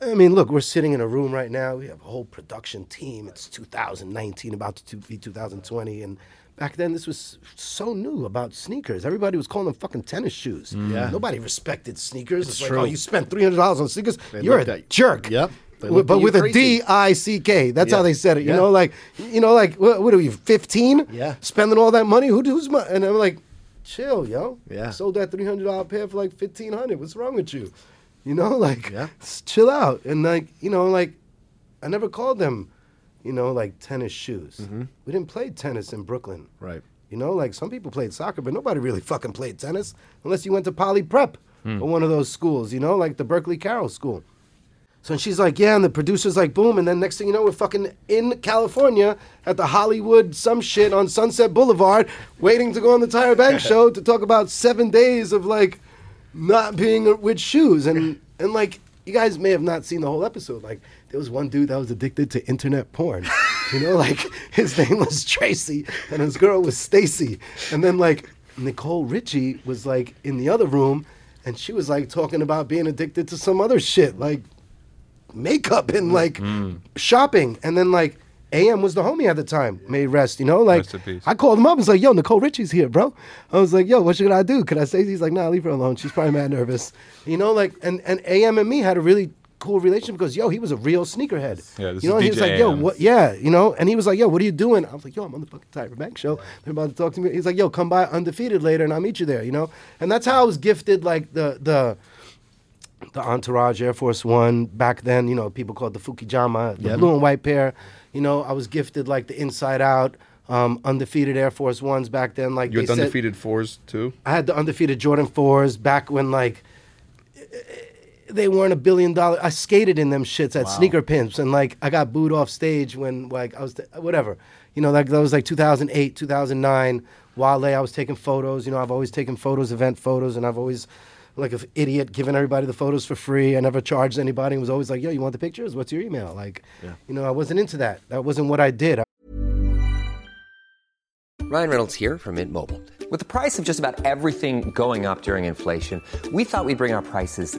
I 0.00 0.14
mean, 0.14 0.34
look, 0.34 0.50
we're 0.50 0.60
sitting 0.60 0.92
in 0.92 1.00
a 1.00 1.06
room 1.06 1.32
right 1.32 1.50
now. 1.50 1.76
We 1.76 1.86
have 1.88 2.00
a 2.00 2.04
whole 2.04 2.24
production 2.24 2.84
team. 2.86 3.28
It's 3.28 3.48
2019, 3.48 4.54
about 4.54 4.76
to 4.76 4.96
be 4.96 5.16
2020, 5.16 6.02
and 6.02 6.18
back 6.56 6.76
then, 6.76 6.92
this 6.92 7.06
was 7.06 7.38
so 7.56 7.94
new 7.94 8.24
about 8.26 8.52
sneakers. 8.54 9.04
Everybody 9.04 9.36
was 9.36 9.46
calling 9.46 9.66
them 9.66 9.74
fucking 9.74 10.02
tennis 10.02 10.32
shoes. 10.32 10.72
Yeah. 10.72 11.10
nobody 11.10 11.38
respected 11.38 11.98
sneakers. 11.98 12.48
It's, 12.48 12.60
like, 12.60 12.68
true. 12.68 12.80
oh, 12.80 12.84
you 12.84 12.96
spent 12.96 13.30
300 13.30 13.56
dollars 13.56 13.80
on 13.80 13.88
sneakers. 13.88 14.18
They 14.32 14.42
You're 14.42 14.58
a 14.60 14.80
jerk. 14.82 15.30
Yep. 15.30 15.50
But 15.80 16.20
with 16.20 16.36
a 16.36 16.40
crazy. 16.40 16.78
D 16.78 16.82
I 16.86 17.12
C 17.12 17.40
K. 17.40 17.72
That's 17.72 17.92
how 17.92 18.02
they 18.02 18.14
said 18.14 18.36
it. 18.36 18.42
You 18.42 18.50
Yeah. 18.50 18.56
know, 18.56 18.70
like, 18.70 18.92
you 19.18 19.40
know, 19.40 19.52
like, 19.52 19.74
what, 19.74 20.00
what 20.00 20.14
are 20.14 20.20
you, 20.20 20.30
15? 20.30 21.08
Yeah. 21.10 21.34
Spending 21.40 21.76
all 21.78 21.90
that 21.90 22.06
money? 22.06 22.28
Who, 22.28 22.40
who's 22.42 22.68
my, 22.68 22.82
and 22.86 23.04
I'm 23.04 23.14
like, 23.14 23.38
chill, 23.84 24.28
yo. 24.28 24.58
Yeah. 24.70 24.90
Sold 24.90 25.14
that 25.14 25.30
three 25.30 25.44
hundred 25.44 25.64
dollar 25.64 25.84
pair 25.84 26.06
for 26.08 26.16
like 26.18 26.32
fifteen 26.36 26.72
hundred. 26.72 27.00
What's 27.00 27.16
wrong 27.16 27.34
with 27.34 27.52
you? 27.54 27.72
You 28.24 28.34
know, 28.34 28.56
like 28.68 28.90
Yeah. 28.90 29.08
chill 29.44 29.70
out. 29.70 30.04
And 30.04 30.22
like, 30.22 30.48
you 30.60 30.70
know, 30.70 30.86
like 30.86 31.12
I 31.82 31.88
never 31.88 32.08
called 32.08 32.38
them, 32.38 32.70
you 33.24 33.32
know, 33.32 33.52
like 33.52 33.78
tennis 33.80 34.12
shoes. 34.12 34.58
Mm-hmm. 34.62 34.82
We 35.06 35.12
didn't 35.12 35.28
play 35.28 35.50
tennis 35.50 35.92
in 35.92 36.02
Brooklyn. 36.02 36.46
Right. 36.60 36.82
You 37.10 37.16
know, 37.18 37.32
like 37.32 37.52
some 37.54 37.68
people 37.70 37.90
played 37.90 38.12
soccer, 38.14 38.40
but 38.40 38.54
nobody 38.54 38.80
really 38.80 39.00
fucking 39.00 39.32
played 39.32 39.58
tennis 39.58 39.94
unless 40.24 40.46
you 40.46 40.52
went 40.52 40.64
to 40.66 40.72
Poly 40.72 41.02
Prep 41.02 41.36
Hmm. 41.62 41.80
or 41.80 41.88
one 41.88 42.02
of 42.02 42.08
those 42.10 42.28
schools, 42.28 42.72
you 42.72 42.80
know, 42.80 42.96
like 42.96 43.18
the 43.18 43.22
Berkeley 43.24 43.56
Carroll 43.56 43.88
School. 43.88 44.24
So 45.02 45.14
and 45.14 45.20
she's 45.20 45.40
like, 45.40 45.58
yeah, 45.58 45.74
and 45.74 45.84
the 45.84 45.90
producer's 45.90 46.36
like, 46.36 46.54
boom, 46.54 46.78
and 46.78 46.86
then 46.86 47.00
next 47.00 47.18
thing 47.18 47.26
you 47.26 47.32
know, 47.32 47.42
we're 47.42 47.50
fucking 47.50 47.92
in 48.06 48.38
California 48.38 49.18
at 49.46 49.56
the 49.56 49.66
Hollywood 49.66 50.34
some 50.36 50.60
shit 50.60 50.92
on 50.92 51.08
Sunset 51.08 51.52
Boulevard, 51.52 52.08
waiting 52.38 52.72
to 52.72 52.80
go 52.80 52.94
on 52.94 53.00
the 53.00 53.08
Tyra 53.08 53.36
Banks 53.36 53.62
show 53.66 53.90
to 53.90 54.00
talk 54.00 54.22
about 54.22 54.48
seven 54.48 54.90
days 54.90 55.32
of 55.32 55.44
like 55.44 55.80
not 56.34 56.76
being 56.76 57.20
with 57.20 57.40
shoes, 57.40 57.86
and 57.86 58.20
and 58.38 58.52
like 58.52 58.78
you 59.04 59.12
guys 59.12 59.40
may 59.40 59.50
have 59.50 59.60
not 59.60 59.84
seen 59.84 60.02
the 60.02 60.06
whole 60.06 60.24
episode. 60.24 60.62
Like 60.62 60.80
there 61.10 61.18
was 61.18 61.30
one 61.30 61.48
dude 61.48 61.68
that 61.70 61.76
was 61.76 61.90
addicted 61.90 62.30
to 62.30 62.46
internet 62.46 62.92
porn. 62.92 63.26
You 63.72 63.80
know, 63.80 63.96
like 63.96 64.20
his 64.52 64.78
name 64.78 64.98
was 64.98 65.24
Tracy 65.24 65.84
and 66.12 66.22
his 66.22 66.36
girl 66.36 66.62
was 66.62 66.78
Stacy, 66.78 67.40
and 67.72 67.82
then 67.82 67.98
like 67.98 68.30
Nicole 68.56 69.04
Richie 69.04 69.60
was 69.64 69.84
like 69.84 70.14
in 70.22 70.36
the 70.36 70.48
other 70.48 70.66
room, 70.66 71.06
and 71.44 71.58
she 71.58 71.72
was 71.72 71.88
like 71.88 72.08
talking 72.08 72.40
about 72.40 72.68
being 72.68 72.86
addicted 72.86 73.26
to 73.28 73.36
some 73.36 73.60
other 73.60 73.80
shit, 73.80 74.16
like 74.20 74.42
makeup 75.34 75.90
and 75.90 76.10
mm, 76.10 76.14
like 76.14 76.34
mm. 76.34 76.78
shopping. 76.96 77.58
And 77.62 77.76
then 77.76 77.92
like 77.92 78.18
AM 78.52 78.82
was 78.82 78.94
the 78.94 79.02
homie 79.02 79.28
at 79.28 79.36
the 79.36 79.44
time, 79.44 79.80
May 79.88 80.06
rest, 80.06 80.38
you 80.38 80.46
know? 80.46 80.62
Like 80.62 80.80
Rest 80.82 80.94
in 80.94 81.00
peace. 81.00 81.22
I 81.26 81.34
called 81.34 81.58
him 81.58 81.66
up 81.66 81.72
and 81.72 81.78
was 81.78 81.88
like, 81.88 82.00
yo, 82.00 82.12
Nicole 82.12 82.40
Richie's 82.40 82.70
here, 82.70 82.88
bro. 82.88 83.14
I 83.50 83.58
was 83.58 83.72
like, 83.72 83.86
yo, 83.86 84.00
what 84.02 84.16
should 84.16 84.30
I 84.30 84.42
do? 84.42 84.64
Could 84.64 84.78
I 84.78 84.84
say 84.84 85.04
he's 85.04 85.20
like, 85.20 85.32
nah, 85.32 85.48
leave 85.48 85.64
her 85.64 85.70
alone. 85.70 85.96
She's 85.96 86.12
probably 86.12 86.32
mad 86.32 86.50
nervous. 86.50 86.92
You 87.24 87.36
know, 87.36 87.52
like 87.52 87.72
and, 87.82 88.00
and 88.02 88.20
AM 88.26 88.58
and 88.58 88.68
me 88.68 88.80
had 88.80 88.96
a 88.96 89.00
really 89.00 89.30
cool 89.62 89.78
relationship 89.78 90.16
because 90.16 90.36
yo, 90.36 90.48
he 90.48 90.58
was 90.58 90.72
a 90.72 90.76
real 90.76 91.04
sneakerhead. 91.04 91.78
Yeah, 91.78 91.92
this 91.92 92.02
you 92.02 92.10
know, 92.10 92.18
is 92.18 92.24
he 92.24 92.30
was 92.30 92.40
like, 92.40 92.58
yo, 92.58 92.74
what 92.74 93.00
yeah, 93.00 93.32
you 93.32 93.50
know, 93.50 93.74
and 93.74 93.88
he 93.88 93.94
was 93.94 94.06
like, 94.06 94.18
yo, 94.18 94.26
what 94.28 94.42
are 94.42 94.44
you 94.44 94.52
doing? 94.52 94.84
I 94.84 94.92
was 94.92 95.04
like, 95.04 95.14
yo, 95.14 95.22
I'm 95.22 95.34
on 95.34 95.40
the 95.40 95.46
fucking 95.46 95.68
Tyra 95.72 95.96
Banks 95.96 96.20
show. 96.20 96.36
They're 96.64 96.72
about 96.72 96.90
to 96.90 96.94
talk 96.94 97.14
to 97.14 97.20
me. 97.20 97.32
He's 97.32 97.46
like, 97.46 97.56
yo, 97.56 97.70
come 97.70 97.88
by 97.88 98.04
undefeated 98.06 98.62
later 98.62 98.82
and 98.82 98.92
I'll 98.92 99.00
meet 99.00 99.20
you 99.20 99.26
there, 99.26 99.44
you 99.44 99.52
know? 99.52 99.70
And 100.00 100.10
that's 100.10 100.26
how 100.26 100.40
I 100.40 100.44
was 100.44 100.58
gifted 100.58 101.04
like 101.04 101.32
the 101.32 101.58
the 101.60 101.96
the 103.12 103.20
Entourage 103.20 103.80
Air 103.82 103.92
Force 103.92 104.24
One 104.24 104.66
back 104.66 105.02
then. 105.02 105.28
You 105.28 105.34
know, 105.34 105.50
people 105.50 105.74
called 105.74 105.94
the 105.94 106.00
Fukijama, 106.00 106.76
the 106.78 106.96
blue 106.98 107.12
and 107.12 107.22
white 107.22 107.42
pair. 107.42 107.74
You 108.12 108.20
know, 108.20 108.42
I 108.42 108.52
was 108.52 108.66
gifted 108.66 109.08
like 109.08 109.26
the 109.26 109.40
Inside 109.40 109.80
Out, 109.80 110.16
um, 110.48 110.80
undefeated 110.84 111.36
Air 111.36 111.50
Force 111.50 111.80
Ones 111.82 112.08
back 112.08 112.34
then. 112.34 112.54
Like 112.54 112.72
You 112.72 112.80
had 112.80 112.88
the 112.88 112.92
undefeated 112.92 113.36
fours 113.36 113.80
too. 113.86 114.12
I 114.26 114.32
had 114.32 114.46
the 114.46 114.54
undefeated 114.56 114.98
Jordan 114.98 115.26
fours 115.26 115.76
back 115.76 116.10
when 116.10 116.30
like 116.30 116.62
they 118.28 118.48
weren't 118.48 118.72
a 118.72 118.76
billion 118.76 119.12
dollar. 119.12 119.38
I 119.42 119.50
skated 119.50 119.98
in 119.98 120.10
them 120.10 120.24
shits 120.24 120.58
at 120.58 120.68
sneaker 120.68 121.02
pimps, 121.02 121.38
and 121.38 121.52
like 121.52 121.76
I 121.82 121.90
got 121.90 122.12
booed 122.12 122.32
off 122.32 122.48
stage 122.48 122.96
when 122.96 123.28
like 123.28 123.54
I 123.54 123.62
was 123.62 123.74
whatever. 123.96 124.36
You 124.74 124.82
know, 124.82 124.90
like 124.90 125.08
that 125.08 125.20
was 125.20 125.32
like 125.32 125.44
2008, 125.44 126.16
2009. 126.16 127.06
Wale, 127.36 127.64
I 127.64 127.80
was 127.80 127.92
taking 127.92 128.14
photos. 128.16 128.66
You 128.66 128.72
know, 128.72 128.78
I've 128.78 128.90
always 128.90 129.10
taken 129.10 129.36
photos, 129.36 129.72
event 129.72 129.98
photos, 129.98 130.36
and 130.36 130.46
I've 130.46 130.58
always 130.58 130.86
like 131.36 131.52
an 131.52 131.60
idiot 131.74 132.12
giving 132.12 132.34
everybody 132.34 132.66
the 132.66 132.72
photos 132.72 133.04
for 133.04 133.14
free. 133.14 133.56
I 133.56 133.60
never 133.60 133.80
charged 133.80 134.18
anybody. 134.18 134.56
It 134.56 134.60
was 134.60 134.70
always 134.70 134.90
like, 134.90 135.02
yo, 135.02 135.10
you 135.10 135.20
want 135.20 135.32
the 135.32 135.38
pictures? 135.38 135.74
What's 135.74 135.92
your 135.92 136.02
email? 136.02 136.34
Like, 136.34 136.62
you 136.82 137.14
know, 137.14 137.24
I 137.24 137.30
wasn't 137.30 137.60
into 137.60 137.76
that. 137.78 138.00
That 138.08 138.24
wasn't 138.24 138.48
what 138.48 138.60
I 138.60 138.70
did. 138.70 139.02
Ryan 141.42 141.68
Reynolds 141.68 141.94
here 141.94 142.16
from 142.16 142.36
Mint 142.36 142.50
Mobile. 142.50 142.80
With 143.10 143.18
the 143.20 143.26
price 143.26 143.58
of 143.58 143.66
just 143.66 143.78
about 143.78 144.06
everything 144.06 144.70
going 144.70 145.04
up 145.04 145.20
during 145.22 145.44
inflation, 145.44 146.02
we 146.32 146.44
thought 146.44 146.64
we'd 146.64 146.78
bring 146.78 146.94
our 146.94 147.02
prices 147.02 147.58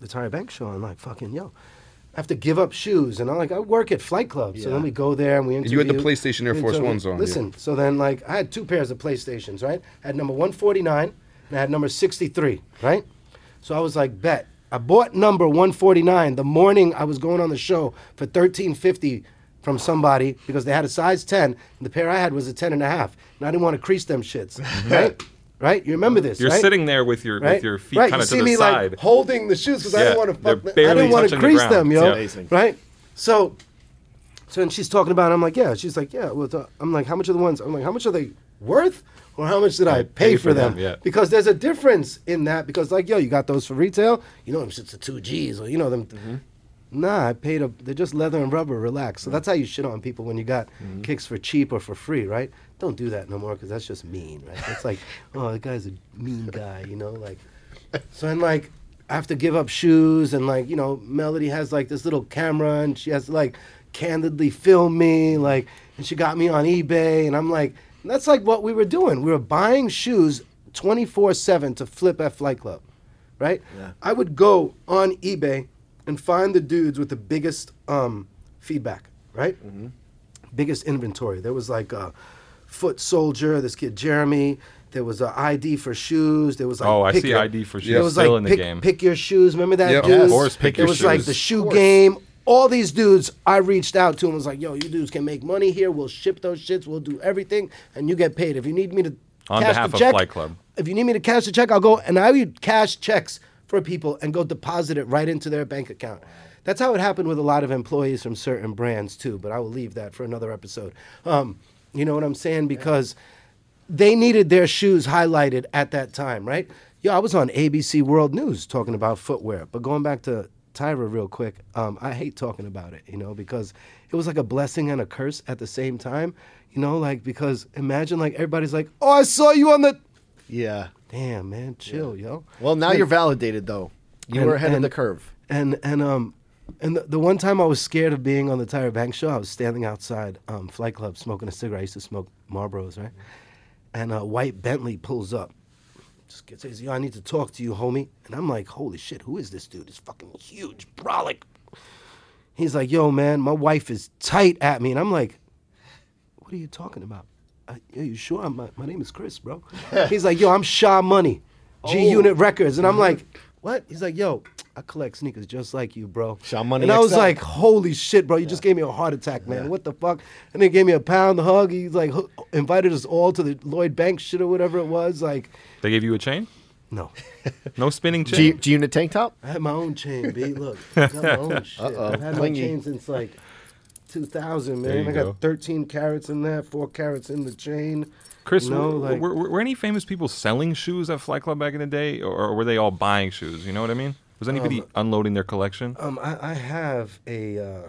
the 0.00 0.08
Tyra 0.08 0.30
Banks 0.30 0.54
show, 0.54 0.66
I'm 0.68 0.82
like, 0.82 0.98
fucking 0.98 1.32
yo, 1.32 1.52
I 2.14 2.16
have 2.16 2.26
to 2.28 2.34
give 2.34 2.58
up 2.58 2.72
shoes. 2.72 3.20
And 3.20 3.30
I'm 3.30 3.36
like, 3.38 3.52
I 3.52 3.58
work 3.58 3.90
at 3.92 4.00
Flight 4.00 4.30
Club. 4.30 4.56
So 4.58 4.70
then 4.70 4.82
we 4.82 4.90
go 4.90 5.14
there 5.14 5.38
and 5.38 5.46
we 5.46 5.56
And 5.56 5.70
you 5.70 5.78
had 5.78 5.88
the 5.88 5.94
PlayStation 5.94 6.46
Air 6.46 6.54
Force 6.54 6.74
interview- 6.74 6.86
Ones 6.88 7.06
on, 7.06 7.12
yeah. 7.14 7.18
Listen, 7.18 7.52
so 7.56 7.74
then 7.74 7.98
like 7.98 8.28
I 8.28 8.36
had 8.36 8.52
two 8.52 8.64
pairs 8.64 8.90
of 8.90 8.98
PlayStations, 8.98 9.62
right? 9.62 9.80
I 10.02 10.06
had 10.08 10.16
number 10.16 10.32
149 10.32 11.12
and 11.48 11.56
I 11.56 11.60
had 11.60 11.70
number 11.70 11.88
63, 11.88 12.60
right? 12.82 13.04
So 13.60 13.74
I 13.74 13.80
was 13.80 13.96
like, 13.96 14.20
bet. 14.20 14.46
I 14.72 14.78
bought 14.78 15.14
number 15.14 15.46
149 15.46 16.34
the 16.34 16.42
morning 16.44 16.94
I 16.94 17.04
was 17.04 17.18
going 17.18 17.40
on 17.40 17.48
the 17.48 17.56
show 17.56 17.90
for 18.16 18.24
1350 18.24 19.22
from 19.62 19.78
somebody 19.78 20.36
because 20.46 20.64
they 20.64 20.72
had 20.72 20.84
a 20.84 20.88
size 20.88 21.24
10 21.24 21.44
and 21.52 21.56
the 21.80 21.88
pair 21.90 22.10
I 22.10 22.16
had 22.16 22.32
was 22.32 22.48
a 22.48 22.52
10 22.52 22.72
and 22.72 22.82
a 22.82 22.88
half. 22.88 23.16
And 23.38 23.46
I 23.48 23.50
didn't 23.50 23.62
want 23.62 23.74
to 23.74 23.78
crease 23.82 24.04
them 24.04 24.20
shits, 24.22 24.58
right? 24.90 25.20
Right? 25.64 25.84
You 25.86 25.92
remember 25.92 26.20
this, 26.20 26.38
You're 26.38 26.50
right? 26.50 26.60
sitting 26.60 26.84
there 26.84 27.06
with 27.06 27.24
your 27.24 27.40
right? 27.40 27.54
with 27.54 27.64
your 27.64 27.78
feet 27.78 27.98
right. 27.98 28.10
kind 28.10 28.20
you 28.20 28.24
of 28.24 28.28
see 28.28 28.36
to 28.36 28.44
the 28.44 28.50
me 28.50 28.56
side. 28.56 28.90
like 28.92 29.00
holding 29.00 29.48
the 29.48 29.56
shoes 29.56 29.78
because 29.78 29.94
I 29.94 29.98
Yeah, 30.00 30.04
didn't 30.10 30.18
want 30.18 30.30
to 30.36 30.42
they're 30.42 30.54
fuck. 30.56 30.62
them. 30.62 30.72
I 30.72 30.74
barely 30.74 31.00
didn't 31.00 31.12
want 31.12 31.28
to 31.30 31.36
touching 31.36 31.40
the 31.40 31.46
crease 31.46 31.66
ground. 31.68 31.74
them, 31.74 31.90
yo. 31.92 32.02
Yeah. 32.04 32.12
Amazing. 32.12 32.48
Right? 32.50 32.78
So, 33.14 33.56
so 34.48 34.60
and 34.60 34.70
she's 34.70 34.90
talking 34.90 35.10
about. 35.12 35.30
It, 35.30 35.34
I'm 35.34 35.40
like, 35.40 35.56
yeah. 35.56 35.72
She's 35.72 35.96
like, 35.96 36.12
yeah. 36.12 36.30
Well, 36.32 36.48
the- 36.48 36.68
I'm 36.80 36.92
like, 36.92 37.06
how 37.06 37.16
much 37.16 37.30
are 37.30 37.32
the 37.32 37.38
ones? 37.38 37.60
I'm 37.62 37.72
like, 37.72 37.82
how 37.82 37.92
much 37.92 38.04
are 38.04 38.10
they 38.12 38.30
worth? 38.60 39.02
Or 39.38 39.46
how 39.48 39.58
much 39.58 39.78
did 39.78 39.88
I 39.88 40.02
pay, 40.02 40.36
for 40.36 40.52
them? 40.52 40.76
yeah. 40.78 40.96
Because 41.02 41.30
there's 41.30 41.46
a 41.48 41.54
difference 41.54 42.18
in 42.26 42.44
that. 42.44 42.66
Because 42.66 42.92
like, 42.92 43.08
yo, 43.08 43.16
you 43.16 43.28
got 43.28 43.46
those 43.46 43.66
for 43.66 43.72
retail. 43.74 44.22
You 44.44 44.52
know 44.52 44.60
them 44.60 44.68
shits 44.70 44.92
are 44.92 44.98
two 44.98 45.18
G's, 45.20 45.58
or 45.60 45.68
you 45.70 45.78
know 45.78 45.88
them. 45.88 46.04
Mm-hmm. 46.06 46.34
Nah, 46.94 47.28
I 47.28 47.32
paid 47.32 47.60
a. 47.62 47.68
They're 47.82 47.94
just 47.94 48.14
leather 48.14 48.42
and 48.42 48.52
rubber. 48.52 48.78
Relax. 48.78 49.22
So 49.22 49.30
that's 49.30 49.46
how 49.46 49.52
you 49.54 49.66
shit 49.66 49.84
on 49.84 50.00
people 50.00 50.24
when 50.24 50.38
you 50.38 50.44
got 50.44 50.68
Mm-hmm. 50.82 51.02
kicks 51.02 51.26
for 51.26 51.36
cheap 51.38 51.72
or 51.72 51.80
for 51.80 51.94
free, 51.94 52.26
right? 52.26 52.50
Don't 52.78 52.96
do 52.96 53.10
that 53.10 53.28
no 53.28 53.38
more 53.38 53.54
because 53.54 53.68
that's 53.68 53.86
just 53.86 54.04
mean, 54.04 54.42
right? 54.46 54.56
That's 54.66 54.84
like, 54.84 54.98
oh, 55.34 55.52
the 55.52 55.58
guy's 55.58 55.86
a 55.86 55.92
mean 56.16 56.46
guy, 56.46 56.84
you 56.88 56.96
know, 56.96 57.10
like. 57.10 57.38
So 58.10 58.28
and 58.28 58.40
like, 58.40 58.70
I 59.10 59.14
have 59.14 59.26
to 59.28 59.34
give 59.34 59.54
up 59.54 59.68
shoes 59.68 60.34
and 60.34 60.46
like, 60.46 60.68
you 60.68 60.76
know, 60.76 61.00
Melody 61.04 61.48
has 61.48 61.72
like 61.72 61.88
this 61.88 62.04
little 62.04 62.24
camera 62.24 62.80
and 62.80 62.98
she 62.98 63.10
has 63.10 63.26
to 63.26 63.32
like 63.32 63.56
candidly 63.92 64.50
film 64.50 64.96
me, 64.98 65.36
like, 65.38 65.66
and 65.96 66.04
she 66.06 66.14
got 66.16 66.36
me 66.36 66.48
on 66.48 66.64
eBay 66.64 67.26
and 67.26 67.36
I'm 67.36 67.50
like, 67.50 67.74
that's 68.04 68.26
like 68.26 68.42
what 68.42 68.62
we 68.62 68.72
were 68.72 68.84
doing. 68.84 69.22
We 69.22 69.30
were 69.30 69.38
buying 69.38 69.88
shoes 69.88 70.42
24 70.74 71.34
seven 71.34 71.74
to 71.76 71.86
flip 71.86 72.20
at 72.20 72.32
Flight 72.34 72.58
Club, 72.60 72.80
right? 73.38 73.62
Yeah. 73.78 73.92
I 74.02 74.12
would 74.12 74.34
go 74.34 74.74
on 74.88 75.12
eBay 75.18 75.68
and 76.06 76.20
find 76.20 76.54
the 76.54 76.60
dudes 76.60 76.98
with 76.98 77.08
the 77.08 77.16
biggest 77.16 77.72
um, 77.88 78.28
feedback, 78.60 79.08
right? 79.32 79.56
Biggest 80.54 80.84
inventory. 80.84 81.40
There 81.40 81.52
was 81.52 81.68
like 81.68 81.92
a 81.92 82.12
Foot 82.66 83.00
Soldier, 83.00 83.60
this 83.60 83.74
kid 83.74 83.96
Jeremy. 83.96 84.58
There 84.92 85.02
was 85.04 85.20
an 85.20 85.32
ID 85.34 85.76
for 85.76 85.92
shoes. 85.94 86.56
There 86.56 86.68
was 86.68 86.80
like 86.80 86.88
Oh, 86.88 87.02
I 87.02 87.12
pick 87.12 87.22
see 87.22 87.28
your- 87.30 87.40
ID 87.40 87.64
for 87.64 87.80
shoes 87.80 87.90
There 87.92 88.02
was 88.02 88.12
still 88.12 88.32
like 88.32 88.38
in 88.38 88.44
the 88.44 88.50
pick, 88.50 88.58
game. 88.58 88.80
pick 88.80 89.02
your 89.02 89.16
shoes. 89.16 89.54
Remember 89.54 89.74
that 89.76 89.90
Yep. 89.90 90.04
dude? 90.04 90.12
Yes. 90.12 90.22
Of 90.24 90.30
course, 90.30 90.56
pick 90.56 90.76
There 90.76 90.84
your 90.84 90.90
was 90.90 91.02
like 91.02 91.24
the 91.24 91.34
shoe 91.34 91.68
game. 91.70 92.18
All 92.46 92.68
these 92.68 92.92
dudes, 92.92 93.32
I 93.46 93.56
reached 93.56 93.96
out 93.96 94.18
to 94.18 94.26
and 94.26 94.34
was 94.34 94.44
like, 94.46 94.60
"Yo, 94.60 94.74
you 94.74 94.80
dudes 94.82 95.10
can 95.10 95.24
make 95.24 95.42
money 95.42 95.70
here. 95.72 95.90
We'll 95.90 96.08
ship 96.08 96.40
those 96.42 96.60
shits. 96.60 96.86
We'll 96.86 97.00
do 97.00 97.18
everything, 97.22 97.70
and 97.94 98.08
you 98.08 98.14
get 98.14 98.36
paid. 98.36 98.56
If 98.56 98.66
you 98.66 98.72
need 98.74 98.92
me 98.92 99.02
to 99.02 99.16
On 99.48 99.62
cash 99.62 99.72
behalf 99.72 99.90
the 99.90 99.94
of 99.96 99.98
check, 100.00 100.10
Flight 100.12 100.28
Club. 100.28 100.56
if 100.76 100.86
you 100.86 100.94
need 100.94 101.04
me 101.04 101.14
to 101.14 101.20
cash 101.20 101.46
the 101.46 101.52
check, 101.52 101.72
I'll 101.72 101.80
go 101.80 101.98
and 101.98 102.18
I 102.18 102.30
would 102.30 102.60
cash 102.60 103.00
checks 103.00 103.40
for 103.74 103.82
people 103.82 104.18
and 104.22 104.32
go 104.32 104.44
deposit 104.44 104.96
it 104.96 105.04
right 105.04 105.28
into 105.28 105.50
their 105.50 105.64
bank 105.64 105.90
account. 105.90 106.22
that's 106.62 106.80
how 106.80 106.94
it 106.94 107.00
happened 107.00 107.28
with 107.28 107.38
a 107.38 107.42
lot 107.42 107.64
of 107.64 107.70
employees 107.70 108.22
from 108.22 108.36
certain 108.36 108.72
brands 108.72 109.16
too. 109.16 109.36
But 109.38 109.52
I 109.52 109.58
will 109.58 109.68
leave 109.68 109.94
that 109.94 110.14
for 110.14 110.24
another 110.24 110.52
episode. 110.52 110.94
Um, 111.26 111.58
you 111.92 112.04
know 112.04 112.14
what 112.14 112.24
I'm 112.24 112.34
saying? 112.34 112.68
Because 112.68 113.16
they 113.88 114.14
needed 114.14 114.48
their 114.48 114.66
shoes 114.66 115.06
highlighted 115.06 115.66
at 115.74 115.90
that 115.90 116.12
time, 116.12 116.46
right? 116.46 116.70
Yeah, 117.02 117.16
I 117.16 117.18
was 117.18 117.34
on 117.34 117.48
ABC 117.50 118.00
World 118.00 118.34
News 118.34 118.64
talking 118.64 118.94
about 118.94 119.18
footwear. 119.18 119.66
But 119.66 119.82
going 119.82 120.02
back 120.02 120.22
to 120.22 120.48
Tyra 120.72 121.10
real 121.10 121.28
quick, 121.28 121.56
um, 121.74 121.98
I 122.00 122.12
hate 122.12 122.36
talking 122.36 122.66
about 122.66 122.94
it, 122.94 123.02
you 123.06 123.18
know, 123.18 123.34
because 123.34 123.74
it 124.10 124.16
was 124.16 124.26
like 124.26 124.38
a 124.38 124.44
blessing 124.44 124.90
and 124.90 125.00
a 125.00 125.06
curse 125.06 125.42
at 125.48 125.58
the 125.58 125.66
same 125.66 125.98
time, 125.98 126.34
you 126.72 126.80
know, 126.80 126.98
like 126.98 127.24
because 127.24 127.66
imagine 127.74 128.18
like 128.18 128.34
everybody's 128.34 128.72
like, 128.72 128.88
oh, 129.02 129.10
I 129.10 129.24
saw 129.24 129.50
you 129.50 129.72
on 129.72 129.82
the. 129.82 129.98
Yeah. 130.48 130.88
Damn, 131.14 131.48
man, 131.48 131.76
chill, 131.78 132.16
yo. 132.16 132.42
Well, 132.58 132.74
now 132.74 132.88
And- 132.88 132.98
you're 132.98 133.06
validated 133.06 133.66
though. 133.66 133.92
You 134.26 134.40
and- 134.40 134.50
were 134.50 134.56
ahead 134.56 134.72
of 134.74 134.82
the 134.82 134.90
curve. 134.90 135.32
And 135.48 135.78
and 135.84 136.02
um 136.02 136.34
and 136.80 136.96
the, 136.96 137.02
the 137.02 137.20
one 137.20 137.38
time 137.38 137.60
I 137.60 137.66
was 137.66 137.80
scared 137.80 138.12
of 138.12 138.24
being 138.24 138.50
on 138.50 138.58
the 138.58 138.66
Tyra 138.66 138.92
Banks 138.92 139.16
show, 139.18 139.28
I 139.28 139.36
was 139.36 139.48
standing 139.48 139.84
outside 139.84 140.38
um, 140.48 140.66
Flight 140.66 140.94
Club 140.96 141.16
smoking 141.16 141.46
a 141.46 141.52
cigarette. 141.52 141.78
I 141.78 141.82
used 141.82 141.92
to 141.92 142.00
smoke 142.00 142.26
Marlboros, 142.50 142.98
right? 142.98 143.12
And 143.92 144.12
a 144.12 144.24
white 144.24 144.60
Bentley 144.60 144.96
pulls 144.96 145.32
up. 145.32 145.52
Just 146.26 146.46
gets 146.46 146.62
says, 146.62 146.82
"Yo, 146.82 146.90
I 146.90 146.98
need 146.98 147.12
to 147.12 147.20
talk 147.20 147.52
to 147.52 147.62
you, 147.62 147.74
homie." 147.74 148.08
And 148.26 148.34
I'm 148.34 148.48
like, 148.48 148.66
"Holy 148.66 148.98
shit, 148.98 149.22
who 149.22 149.38
is 149.38 149.50
this 149.50 149.68
dude? 149.68 149.86
This 149.86 149.98
fucking 149.98 150.30
huge 150.40 150.88
brolic." 150.96 151.42
He's 152.54 152.74
like, 152.74 152.90
"Yo, 152.90 153.12
man, 153.12 153.40
my 153.40 153.52
wife 153.52 153.88
is 153.88 154.10
tight 154.18 154.56
at 154.60 154.82
me," 154.82 154.90
and 154.90 154.98
I'm 154.98 155.12
like, 155.12 155.38
"What 156.36 156.52
are 156.52 156.56
you 156.56 156.66
talking 156.66 157.04
about?" 157.04 157.26
I, 157.68 157.72
"Are 157.96 158.02
you 158.02 158.14
sure? 158.16 158.44
I'm, 158.44 158.56
my, 158.56 158.68
my 158.76 158.86
name 158.86 159.00
is 159.00 159.10
Chris, 159.10 159.38
bro." 159.38 159.62
He's 160.08 160.24
like, 160.24 160.38
"Yo, 160.40 160.50
I'm 160.50 160.62
Sha 160.62 161.00
Money, 161.02 161.42
G 161.88 161.98
Oh. 162.08 162.10
Unit 162.10 162.36
Records," 162.36 162.78
and 162.78 162.86
I'm 162.86 162.98
like, 162.98 163.24
"What?" 163.62 163.84
He's 163.88 164.02
like, 164.02 164.16
"Yo, 164.16 164.42
I 164.76 164.82
collect 164.82 165.16
sneakers 165.18 165.46
just 165.46 165.72
like 165.74 165.96
you, 165.96 166.06
bro." 166.06 166.38
Sha 166.42 166.62
Money 166.62 166.82
And 166.84 166.92
I 166.92 166.98
was 166.98 167.12
XL. 167.12 167.18
like, 167.18 167.38
"Holy 167.38 167.94
shit, 167.94 168.26
bro! 168.26 168.36
You 168.36 168.46
just 168.46 168.62
gave 168.62 168.76
me 168.76 168.82
a 168.82 168.90
heart 168.90 169.14
attack, 169.14 169.46
man. 169.46 169.68
What 169.70 169.84
the 169.84 169.92
fuck?" 169.92 170.20
And 170.52 170.60
they 170.62 170.68
gave 170.68 170.84
me 170.86 170.92
a 170.92 171.00
pound 171.00 171.40
hug. 171.40 171.70
He's 171.70 171.94
like, 171.94 172.10
hoo- 172.10 172.30
invited 172.52 172.92
us 172.92 173.04
all 173.04 173.32
to 173.32 173.42
the 173.42 173.58
Lloyd 173.64 173.96
Banks 173.96 174.22
shit 174.22 174.40
or 174.40 174.46
whatever 174.46 174.78
it 174.78 174.86
was. 174.86 175.22
Like, 175.22 175.50
They 175.82 175.90
gave 175.90 176.04
you 176.04 176.14
a 176.14 176.18
chain? 176.18 176.46
no. 176.90 177.10
No 177.76 177.90
spinning 177.90 178.24
G, 178.24 178.36
chain? 178.36 178.60
G 178.60 178.70
unit 178.72 178.92
tank 178.92 179.12
top. 179.12 179.36
I 179.42 179.48
had 179.48 179.60
my 179.60 179.70
own 179.70 179.94
chain, 179.94 180.30
B. 180.32 180.46
Look, 180.54 180.78
I 180.96 181.06
got 181.08 181.22
my 181.22 181.36
own 181.36 181.62
shit. 181.64 181.84
Uh-oh. 181.84 182.12
I've 182.12 182.20
had 182.20 182.36
my 182.38 182.50
chain 182.52 182.80
since 182.82 183.08
like 183.08 183.32
2000, 184.14 184.82
There 184.82 184.94
man. 185.02 185.08
I 185.08 185.12
got 185.12 185.24
go. 185.24 185.36
13 185.40 185.86
carats 185.86 186.28
in 186.28 186.42
there, 186.42 186.62
four 186.62 186.88
carats 186.88 187.28
in 187.30 187.44
the 187.44 187.52
chain. 187.54 188.06
Chris, 188.44 188.64
you 188.64 188.70
know, 188.70 188.90
were, 188.90 189.10
like, 189.10 189.20
were, 189.20 189.34
were 189.34 189.60
any 189.60 189.74
famous 189.74 190.04
people 190.04 190.28
selling 190.28 190.74
shoes 190.74 191.08
at 191.10 191.20
Flight 191.20 191.42
Club 191.42 191.58
back 191.58 191.72
in 191.74 191.80
the 191.80 191.86
day, 191.86 192.20
or, 192.20 192.54
were 192.54 192.64
they 192.64 192.76
all 192.76 192.90
buying 192.90 193.30
shoes? 193.30 193.66
You 193.66 193.72
know 193.72 193.80
what 193.80 193.90
I 193.90 193.94
mean? 193.94 194.14
Was 194.38 194.48
anybody 194.48 194.80
Um, 194.82 194.86
unloading 194.96 195.34
their 195.34 195.44
collection? 195.44 195.96
Um, 195.98 196.18
I, 196.22 196.50
I 196.50 196.54
have 196.54 197.18
a 197.26 197.58
uh, 197.58 197.88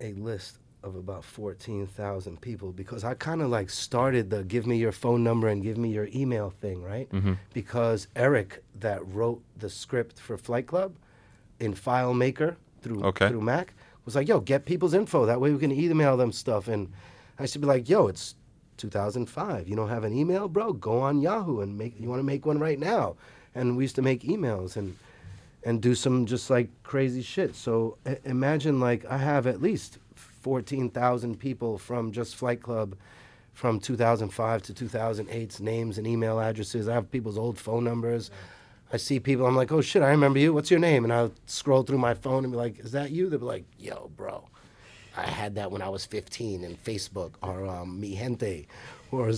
a 0.00 0.12
list 0.14 0.58
of 0.82 0.96
about 0.96 1.24
fourteen 1.24 1.86
thousand 1.86 2.40
people 2.42 2.72
because 2.72 3.04
I 3.04 3.14
kind 3.14 3.40
of 3.40 3.48
like 3.48 3.70
started 3.70 4.28
the 4.28 4.44
give 4.44 4.66
me 4.66 4.76
your 4.76 4.92
phone 4.92 5.24
number 5.24 5.48
and 5.48 5.62
give 5.62 5.78
me 5.78 5.90
your 5.90 6.08
email 6.14 6.50
thing, 6.60 6.82
right? 6.82 7.08
Mhm. 7.10 7.38
Because 7.54 8.08
Eric, 8.14 8.62
that 8.80 9.00
wrote 9.06 9.40
the 9.56 9.70
script 9.70 10.20
for 10.20 10.36
Flight 10.36 10.66
Club, 10.66 10.96
in 11.60 11.72
FileMaker 11.74 12.56
through 12.82 13.02
Okay. 13.04 13.28
through 13.28 13.40
Mac, 13.40 13.72
was 14.04 14.14
like, 14.14 14.28
"Yo, 14.28 14.40
get 14.40 14.64
people's 14.64 14.94
info. 14.94 15.26
That 15.26 15.40
way 15.40 15.52
we 15.52 15.58
can 15.58 15.72
email 15.72 16.16
them 16.16 16.32
stuff." 16.32 16.68
And 16.68 16.92
I 17.38 17.46
should 17.46 17.60
be 17.60 17.66
like, 17.66 17.88
"Yo, 17.88 18.06
it's 18.06 18.34
2005. 18.76 19.68
You 19.68 19.76
don't 19.76 19.88
have 19.88 20.04
an 20.04 20.16
email, 20.16 20.48
bro? 20.48 20.72
Go 20.72 21.00
on 21.00 21.20
Yahoo 21.20 21.60
and 21.60 21.78
make. 21.78 21.98
You 21.98 22.08
want 22.08 22.20
to 22.20 22.24
make 22.24 22.46
one 22.46 22.58
right 22.58 22.78
now?" 22.78 23.16
And 23.54 23.76
we 23.76 23.84
used 23.84 23.96
to 23.96 24.02
make 24.02 24.22
emails 24.22 24.76
and 24.76 24.96
and 25.64 25.80
do 25.80 25.94
some 25.94 26.26
just 26.26 26.50
like 26.50 26.68
crazy 26.82 27.22
shit. 27.22 27.54
So 27.54 27.96
I- 28.04 28.18
imagine 28.24 28.80
like 28.80 29.04
I 29.06 29.16
have 29.18 29.46
at 29.46 29.62
least 29.62 29.98
14,000 30.14 31.38
people 31.40 31.78
from 31.78 32.12
just 32.12 32.36
Flight 32.36 32.62
Club 32.62 32.96
from 33.54 33.80
2005 33.80 34.62
to 34.62 34.74
2008's 34.74 35.60
names 35.60 35.96
and 35.96 36.06
email 36.06 36.38
addresses. 36.38 36.86
I 36.88 36.94
have 36.94 37.10
people's 37.10 37.38
old 37.38 37.58
phone 37.58 37.84
numbers. 37.84 38.30
I 38.94 38.96
see 38.96 39.18
people, 39.18 39.44
I'm 39.44 39.56
like, 39.56 39.72
oh 39.72 39.80
shit, 39.80 40.02
I 40.02 40.10
remember 40.10 40.38
you. 40.38 40.54
What's 40.54 40.70
your 40.70 40.78
name? 40.78 41.02
And 41.02 41.12
I'll 41.12 41.32
scroll 41.46 41.82
through 41.82 41.98
my 41.98 42.14
phone 42.14 42.44
and 42.44 42.52
be 42.52 42.56
like, 42.56 42.78
is 42.78 42.92
that 42.92 43.10
you? 43.10 43.28
They'll 43.28 43.40
be 43.40 43.44
like, 43.44 43.64
yo, 43.76 44.08
bro, 44.16 44.48
I 45.16 45.26
had 45.26 45.56
that 45.56 45.72
when 45.72 45.82
I 45.82 45.88
was 45.88 46.06
15 46.06 46.62
in 46.62 46.76
Facebook 46.76 47.32
or 47.42 47.66
um, 47.66 48.00
Mi 48.00 48.14
Gente 48.14 48.68
or 49.10 49.32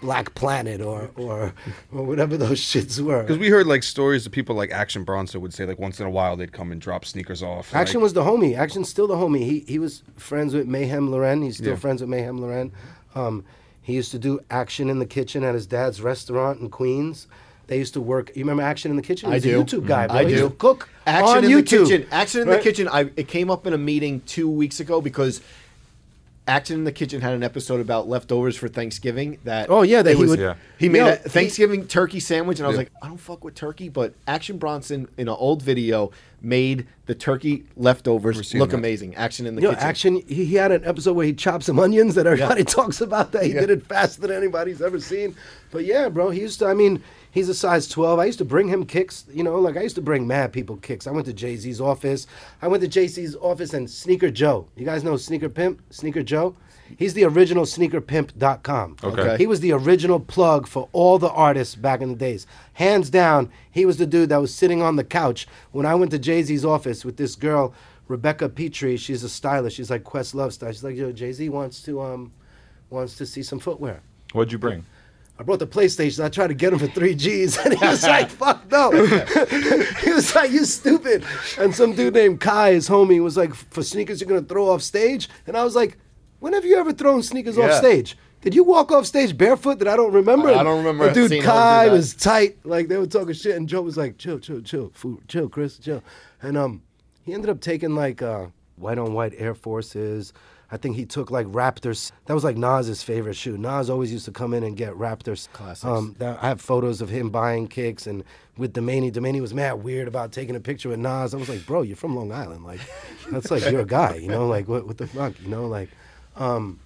Black 0.00 0.34
Planet 0.34 0.80
or, 0.80 1.10
or, 1.16 1.52
or 1.92 2.04
whatever 2.04 2.38
those 2.38 2.58
shits 2.72 2.98
were. 3.00 3.20
Because 3.20 3.36
we 3.36 3.50
heard 3.50 3.66
like 3.66 3.82
stories 3.82 4.24
of 4.24 4.32
people 4.32 4.56
like 4.56 4.70
Action 4.70 5.04
Bronson 5.04 5.42
would 5.42 5.52
say 5.52 5.66
like 5.66 5.78
once 5.78 6.00
in 6.00 6.06
a 6.06 6.10
while 6.10 6.34
they'd 6.34 6.52
come 6.52 6.72
and 6.72 6.80
drop 6.80 7.04
sneakers 7.04 7.42
off. 7.42 7.74
Action 7.74 8.00
like, 8.00 8.04
was 8.04 8.14
the 8.14 8.22
homie. 8.22 8.56
Action's 8.56 8.88
still 8.88 9.06
the 9.06 9.16
homie. 9.16 9.40
He 9.44 9.60
he 9.68 9.78
was 9.78 10.02
friends 10.16 10.54
with 10.54 10.66
Mayhem 10.66 11.10
Lauren. 11.10 11.42
He's 11.42 11.58
still 11.58 11.72
Yeah. 11.72 11.76
friends 11.76 12.00
with 12.00 12.08
Mayhem 12.08 12.38
Lauren. 12.38 12.72
Um, 13.14 13.44
he 13.82 13.92
used 13.92 14.10
to 14.12 14.18
do 14.18 14.40
Action 14.50 14.88
in 14.88 15.00
the 15.00 15.06
Kitchen 15.06 15.44
at 15.44 15.54
his 15.54 15.66
dad's 15.66 16.00
restaurant 16.00 16.60
in 16.60 16.70
Queens. 16.70 17.26
They 17.68 17.78
used 17.78 17.94
to 17.94 18.00
work. 18.00 18.30
You 18.34 18.42
remember 18.42 18.62
Action 18.62 18.90
in 18.90 18.96
the 18.96 19.02
Kitchen? 19.02 19.32
I 19.32 19.38
do. 19.38 19.60
a 19.60 19.64
YouTube 19.64 19.86
guy. 19.86 20.06
Mhm. 20.06 20.10
I 20.10 20.24
do. 20.24 20.50
cook 20.50 20.88
Action 21.06 21.38
on 21.38 21.44
in 21.44 21.50
YouTube. 21.50 21.88
the 21.88 21.96
kitchen. 21.96 22.06
Action 22.10 22.40
in 22.42 22.48
Right? 22.48 22.56
the 22.58 22.62
kitchen. 22.62 22.88
I 22.88 23.10
it 23.16 23.28
came 23.28 23.50
up 23.50 23.66
in 23.66 23.72
a 23.72 23.78
meeting 23.78 24.20
two 24.26 24.48
weeks 24.50 24.80
ago 24.80 25.00
because 25.00 25.40
Action 26.48 26.78
in 26.78 26.84
the 26.84 26.90
Kitchen 26.92 27.20
had 27.20 27.34
an 27.34 27.44
episode 27.44 27.80
about 27.80 28.08
leftovers 28.08 28.56
for 28.56 28.66
Thanksgiving. 28.66 29.38
That 29.44 29.70
Oh, 29.70 29.82
yeah, 29.82 30.02
that 30.02 30.10
he 30.10 30.16
he 30.16 30.20
would. 30.22 30.28
would- 30.30 30.38
Yeah. 30.40 30.54
He 30.76 30.88
made 30.88 30.98
Yo, 30.98 31.06
a 31.06 31.10
he- 31.12 31.28
Thanksgiving 31.28 31.86
turkey 31.86 32.18
sandwich, 32.18 32.58
and 32.58 32.66
I 32.66 32.68
was 32.68 32.74
Yeah. 32.74 32.78
like, 32.80 32.90
I 33.00 33.06
don't 33.06 33.16
fuck 33.20 33.44
with 33.44 33.54
turkey, 33.54 33.88
but 33.88 34.14
Action 34.26 34.58
Bronson 34.58 35.06
in 35.16 35.28
an 35.28 35.36
old 35.38 35.62
video 35.62 36.10
made 36.42 36.86
the 37.06 37.14
turkey 37.14 37.62
leftovers 37.76 38.52
look 38.54 38.70
that. 38.70 38.76
amazing. 38.76 39.14
Action 39.14 39.46
in 39.46 39.54
the 39.54 39.62
Yo, 39.62 39.70
kitchen. 39.70 39.84
Action. 39.84 40.22
He, 40.26 40.44
he 40.46 40.54
had 40.56 40.72
an 40.72 40.82
episode 40.84 41.12
where 41.12 41.26
he 41.26 41.32
chopped 41.32 41.62
some 41.62 41.78
onions 41.78 42.16
that 42.16 42.26
everybody 42.26 42.64
talks 42.64 43.00
about. 43.00 43.30
That 43.30 43.44
he 43.44 43.52
Yeah. 43.54 43.60
did 43.60 43.70
it 43.70 43.86
faster 43.86 44.20
than 44.22 44.32
anybody's 44.32 44.82
ever 44.82 44.98
seen. 44.98 45.36
But 45.70 45.84
yeah, 45.84 46.08
bro, 46.08 46.30
he 46.30 46.40
used 46.40 46.58
to. 46.58 46.66
I 46.66 46.74
mean, 46.74 47.04
he's 47.32 47.48
a 47.48 47.54
size 47.54 47.88
twelve. 47.88 48.20
I 48.20 48.26
used 48.26 48.38
to 48.38 48.44
bring 48.44 48.68
him 48.68 48.86
kicks. 48.86 49.24
You 49.32 49.42
know, 49.42 49.58
like 49.58 49.76
I 49.76 49.82
used 49.82 49.96
to 49.96 50.02
bring 50.02 50.26
mad 50.28 50.52
people 50.52 50.76
kicks. 50.76 51.08
I 51.08 51.10
went 51.10 51.26
to 51.26 51.32
Jay 51.32 51.56
Z's 51.56 51.80
office. 51.80 52.28
I 52.60 52.68
went 52.68 52.82
to 52.82 52.88
Jay 52.88 53.08
Z's 53.08 53.34
office 53.34 53.74
and 53.74 53.90
Sneaker 53.90 54.30
Joe. 54.30 54.68
You 54.76 54.84
guys 54.84 55.02
know 55.02 55.16
Sneaker 55.16 55.48
Pimp, 55.48 55.82
Sneaker 55.90 56.22
Joe. 56.22 56.54
He's 56.98 57.14
the 57.14 57.24
original 57.24 57.64
sneakerpimp.com. 57.64 58.96
Okay. 59.02 59.36
He 59.38 59.46
was 59.46 59.60
the 59.60 59.72
original 59.72 60.20
plug 60.20 60.66
for 60.66 60.88
all 60.92 61.18
the 61.18 61.30
artists 61.30 61.74
back 61.74 62.00
in 62.02 62.10
the 62.10 62.16
days. 62.16 62.46
Hands 62.74 63.08
down, 63.08 63.50
he 63.70 63.86
was 63.86 63.96
the 63.96 64.06
dude 64.06 64.28
that 64.28 64.40
was 64.40 64.54
sitting 64.54 64.82
on 64.82 64.96
the 64.96 65.04
couch 65.04 65.48
when 65.70 65.86
I 65.86 65.94
went 65.94 66.10
to 66.10 66.18
Jay 66.18 66.42
Z's 66.42 66.64
office 66.64 67.04
with 67.04 67.16
this 67.16 67.34
girl, 67.34 67.72
Rebecca 68.08 68.48
Petrie. 68.48 68.96
She's 68.96 69.24
a 69.24 69.28
stylist. 69.28 69.76
She's 69.76 69.90
like 69.90 70.04
Questlove 70.04 70.52
style. 70.52 70.70
She's 70.72 70.84
like, 70.84 70.96
yo, 70.96 71.12
Jay 71.12 71.32
Z 71.32 71.48
wants 71.48 71.80
to 71.82 72.02
um 72.02 72.32
wants 72.90 73.16
to 73.16 73.26
see 73.26 73.42
some 73.42 73.58
footwear. 73.58 74.02
What'd 74.32 74.52
you 74.52 74.58
bring? 74.58 74.84
I 75.42 75.44
brought 75.44 75.58
the 75.58 75.66
PlayStation. 75.66 76.22
I 76.22 76.28
tried 76.28 76.46
to 76.46 76.54
get 76.54 76.72
him 76.72 76.78
for 76.78 76.86
three 76.86 77.16
G's, 77.16 77.58
and 77.58 77.74
he 77.76 77.84
was 77.84 78.04
like, 78.04 78.30
"Fuck 78.30 78.70
no!" 78.70 78.92
he 80.04 80.12
was 80.12 80.32
like, 80.36 80.52
"You 80.52 80.64
stupid." 80.64 81.24
And 81.58 81.74
some 81.74 81.96
dude 81.96 82.14
named 82.14 82.40
Kai, 82.40 82.74
his 82.74 82.88
homie, 82.88 83.20
was 83.20 83.36
like, 83.36 83.52
"For 83.52 83.82
sneakers, 83.82 84.20
you're 84.20 84.28
gonna 84.28 84.42
throw 84.42 84.70
off 84.70 84.82
stage?" 84.82 85.28
And 85.48 85.56
I 85.56 85.64
was 85.64 85.74
like, 85.74 85.98
"When 86.38 86.52
have 86.52 86.64
you 86.64 86.76
ever 86.76 86.92
thrown 86.92 87.24
sneakers 87.24 87.58
off 87.58 87.72
stage? 87.72 88.16
Did 88.42 88.54
you 88.54 88.62
walk 88.62 88.92
off 88.92 89.04
stage 89.04 89.36
barefoot 89.36 89.80
that 89.80 89.88
I 89.88 89.96
don't 89.96 90.12
remember?" 90.12 90.50
I 90.50 90.62
don't 90.62 90.78
remember 90.78 91.12
The 91.12 91.28
dude 91.28 91.42
Kai 91.42 91.88
was 91.88 92.14
tight. 92.14 92.64
Like 92.64 92.86
they 92.86 92.96
were 92.96 93.06
talking 93.06 93.34
shit, 93.34 93.56
and 93.56 93.68
Joe 93.68 93.82
was 93.82 93.96
like, 93.96 94.18
"Chill, 94.18 94.38
chill, 94.38 94.60
chill, 94.60 94.92
food, 94.94 95.26
chill, 95.26 95.48
Chris, 95.48 95.76
chill." 95.76 96.04
And 96.40 96.56
um, 96.56 96.82
he 97.24 97.34
ended 97.34 97.50
up 97.50 97.60
taking 97.60 97.96
like 97.96 98.22
uh, 98.22 98.46
white 98.76 98.98
on 98.98 99.12
white 99.12 99.34
Air 99.36 99.54
Forces. 99.54 100.32
I 100.72 100.78
think 100.78 100.96
he 100.96 101.04
took 101.04 101.30
like 101.30 101.46
Raptors. 101.48 102.12
That 102.24 102.34
was 102.34 102.44
like 102.44 102.56
Nas's 102.56 103.02
favorite 103.02 103.36
shoe. 103.36 103.58
Nas 103.58 103.90
always 103.90 104.10
used 104.10 104.24
to 104.24 104.32
come 104.32 104.54
in 104.54 104.64
and 104.64 104.74
get 104.74 104.94
Raptors. 104.94 105.52
Classics. 105.52 105.84
Um, 105.84 106.16
that, 106.18 106.42
I 106.42 106.48
have 106.48 106.62
photos 106.62 107.02
of 107.02 107.10
him 107.10 107.28
buying 107.28 107.68
kicks 107.68 108.06
and 108.06 108.24
with 108.56 108.72
Domaney. 108.72 109.12
Domaney 109.12 109.42
was 109.42 109.52
mad 109.52 109.74
weird 109.74 110.08
about 110.08 110.32
taking 110.32 110.56
a 110.56 110.60
picture 110.60 110.88
with 110.88 110.98
Nas. 110.98 111.34
I 111.34 111.36
was 111.36 111.50
like, 111.50 111.66
bro, 111.66 111.82
you're 111.82 111.94
from 111.94 112.16
Long 112.16 112.32
Island. 112.32 112.64
Like, 112.64 112.80
that's 113.30 113.50
like 113.50 113.70
you're 113.70 113.82
a 113.82 113.86
guy, 113.86 114.14
you 114.14 114.28
know? 114.28 114.46
Like, 114.48 114.66
what, 114.66 114.86
what 114.86 114.96
the 114.96 115.06
fuck, 115.06 115.38
you 115.42 115.48
know? 115.48 115.66
Like, 115.66 115.90
um, 116.36 116.80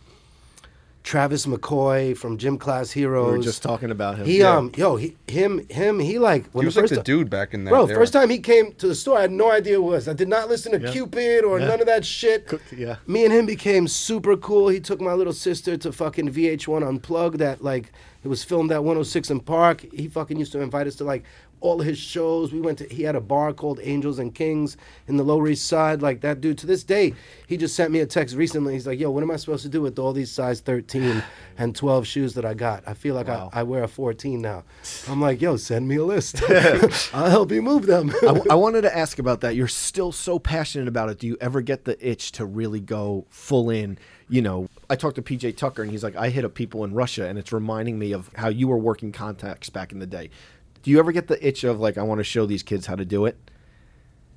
Travis 1.07 1.47
McCoy 1.47 2.17
from 2.17 2.37
Gym 2.37 2.59
Class 2.59 2.91
Heroes. 2.91 3.31
We 3.31 3.39
were 3.39 3.45
just 3.45 3.63
talking 3.63 3.93
about 3.93 4.19
him. 4.19 4.27
He 4.27 4.41
Yeah. 4.41 4.57
um 4.57 4.73
yo 4.77 4.97
he 4.97 5.15
him 5.29 5.65
him 5.69 6.01
he 6.01 6.19
like 6.19 6.47
when 6.51 6.65
He 6.65 6.67
was 6.67 6.75
the 6.75 6.81
like 6.81 6.91
first 6.91 6.99
the 6.99 7.03
ti- 7.05 7.13
dude 7.19 7.31
back 7.31 7.55
in 7.55 7.63
that 7.65 7.71
bro 7.71 7.87
era. 7.87 7.95
first 7.95 8.13
time 8.13 8.29
he 8.29 8.39
came 8.41 8.73
to 8.73 8.89
the 8.89 8.95
store 8.97 9.19
I 9.19 9.21
had 9.23 9.31
no 9.31 9.49
idea 9.53 9.77
who 9.77 9.83
it 9.87 9.91
was 9.95 10.09
I 10.09 10.15
did 10.15 10.29
not 10.29 10.49
listen 10.49 10.73
to 10.73 10.81
Yeah. 10.81 10.91
Cupid 10.91 11.45
or 11.45 11.61
Yeah. 11.61 11.69
none 11.69 11.81
of 11.81 11.87
that 11.87 12.05
shit 12.05 12.49
Cook- 12.49 12.61
yeah. 12.77 12.97
me 13.07 13.25
and 13.25 13.33
him 13.33 13.47
became 13.47 13.87
super 13.87 14.37
cool 14.37 14.67
he 14.69 14.81
took 14.81 15.01
my 15.01 15.13
little 15.13 15.33
sister 15.33 15.77
to 15.77 15.93
fucking 15.93 16.29
VH1 16.33 16.83
Unplugged 16.83 17.39
that 17.39 17.63
like 17.63 17.93
it 18.25 18.29
was 18.29 18.43
filmed 18.43 18.73
at 18.73 18.83
106 18.83 19.31
in 19.31 19.39
Park 19.39 19.87
he 19.93 20.09
fucking 20.09 20.37
used 20.37 20.51
to 20.51 20.61
invite 20.61 20.89
us 20.89 20.97
to 20.97 21.05
like 21.05 21.23
all 21.61 21.81
his 21.81 21.99
shows. 21.99 22.53
We 22.53 22.61
went 22.61 22.79
to 22.79 22.85
he 22.87 23.03
had 23.03 23.17
a 23.17 23.21
bar 23.21 23.53
called 23.53 23.81
Angels 23.83 24.19
and 24.19 24.35
Kings 24.35 24.77
in 25.09 25.17
the 25.17 25.25
Lower 25.25 25.49
East 25.49 25.67
Side. 25.67 26.03
Like 26.03 26.21
that 26.21 26.41
dude 26.41 26.59
to 26.59 26.67
this 26.67 26.85
day, 26.85 27.15
he 27.47 27.57
just 27.57 27.75
sent 27.75 27.91
me 27.91 28.01
a 28.01 28.07
text 28.07 28.35
recently. 28.37 28.75
He's 28.75 28.87
like, 28.87 28.99
"Yo, 28.99 29.11
what 29.11 29.23
am 29.23 29.31
I 29.31 29.37
supposed 29.37 29.63
to 29.63 29.69
do 29.69 29.81
with 29.81 29.99
all 29.99 30.13
these 30.13 30.31
size 30.31 30.61
13 30.61 31.23
and 31.59 31.75
12 31.75 32.07
shoes 32.07 32.35
that 32.35 32.45
I 32.45 32.55
got? 32.55 32.83
I 32.87 32.95
feel 32.95 33.15
like 33.15 33.29
I, 33.29 33.49
I 33.53 33.63
wear 33.63 33.83
a 33.83 33.89
14 33.89 34.41
now." 34.41 34.65
I'm 35.09 35.21
like, 35.21 35.41
"Yo, 35.41 35.57
send 35.57 35.89
me 35.89 35.97
a 35.97 36.05
list. 36.05 36.43
I'll 37.15 37.31
help 37.31 37.51
you 37.53 37.63
move 37.63 37.87
them." 37.87 38.11
I, 38.23 38.27
w- 38.27 38.47
I 38.51 38.55
wanted 38.67 38.83
to 38.83 38.97
ask 38.97 39.19
about 39.19 39.41
that. 39.41 39.57
You're 39.57 39.69
still 39.69 40.13
so 40.13 40.39
passionate 40.39 40.89
about 40.89 41.09
it. 41.11 41.19
Do 41.19 41.27
you 41.27 41.37
ever 41.41 41.61
get 41.61 41.85
the 41.85 41.97
itch 42.07 42.33
to 42.33 42.45
really 42.45 42.81
go 42.81 43.27
full 43.31 43.71
in? 43.71 43.99
You 44.29 44.43
know, 44.43 44.69
I 44.91 44.97
talked 44.97 45.15
to 45.17 45.23
PJ 45.23 45.57
Tucker 45.57 45.83
and 45.83 45.91
he's 45.93 46.03
like, 46.03 46.17
I 46.17 46.31
hit 46.31 46.45
up 46.45 46.55
people 46.55 46.83
in 46.83 46.93
Russia 46.95 47.29
and 47.29 47.39
it's 47.39 47.53
reminding 47.53 47.97
me 47.97 48.11
of 48.11 48.29
how 48.35 48.49
you 48.49 48.67
were 48.67 48.77
working 48.77 49.13
contacts 49.13 49.71
back 49.71 49.93
in 49.93 50.01
the 50.01 50.07
day. 50.07 50.31
Do 50.87 50.93
you 50.93 51.01
ever 51.01 51.11
get 51.11 51.27
the 51.27 51.45
itch 51.45 51.65
of 51.65 51.81
like, 51.81 51.99
I 51.99 52.03
want 52.05 52.21
to 52.21 52.25
show 52.25 52.47
these 52.47 52.63
kids 52.63 52.87
how 52.87 52.95
to 52.95 53.05
do 53.05 53.25
it? 53.27 53.37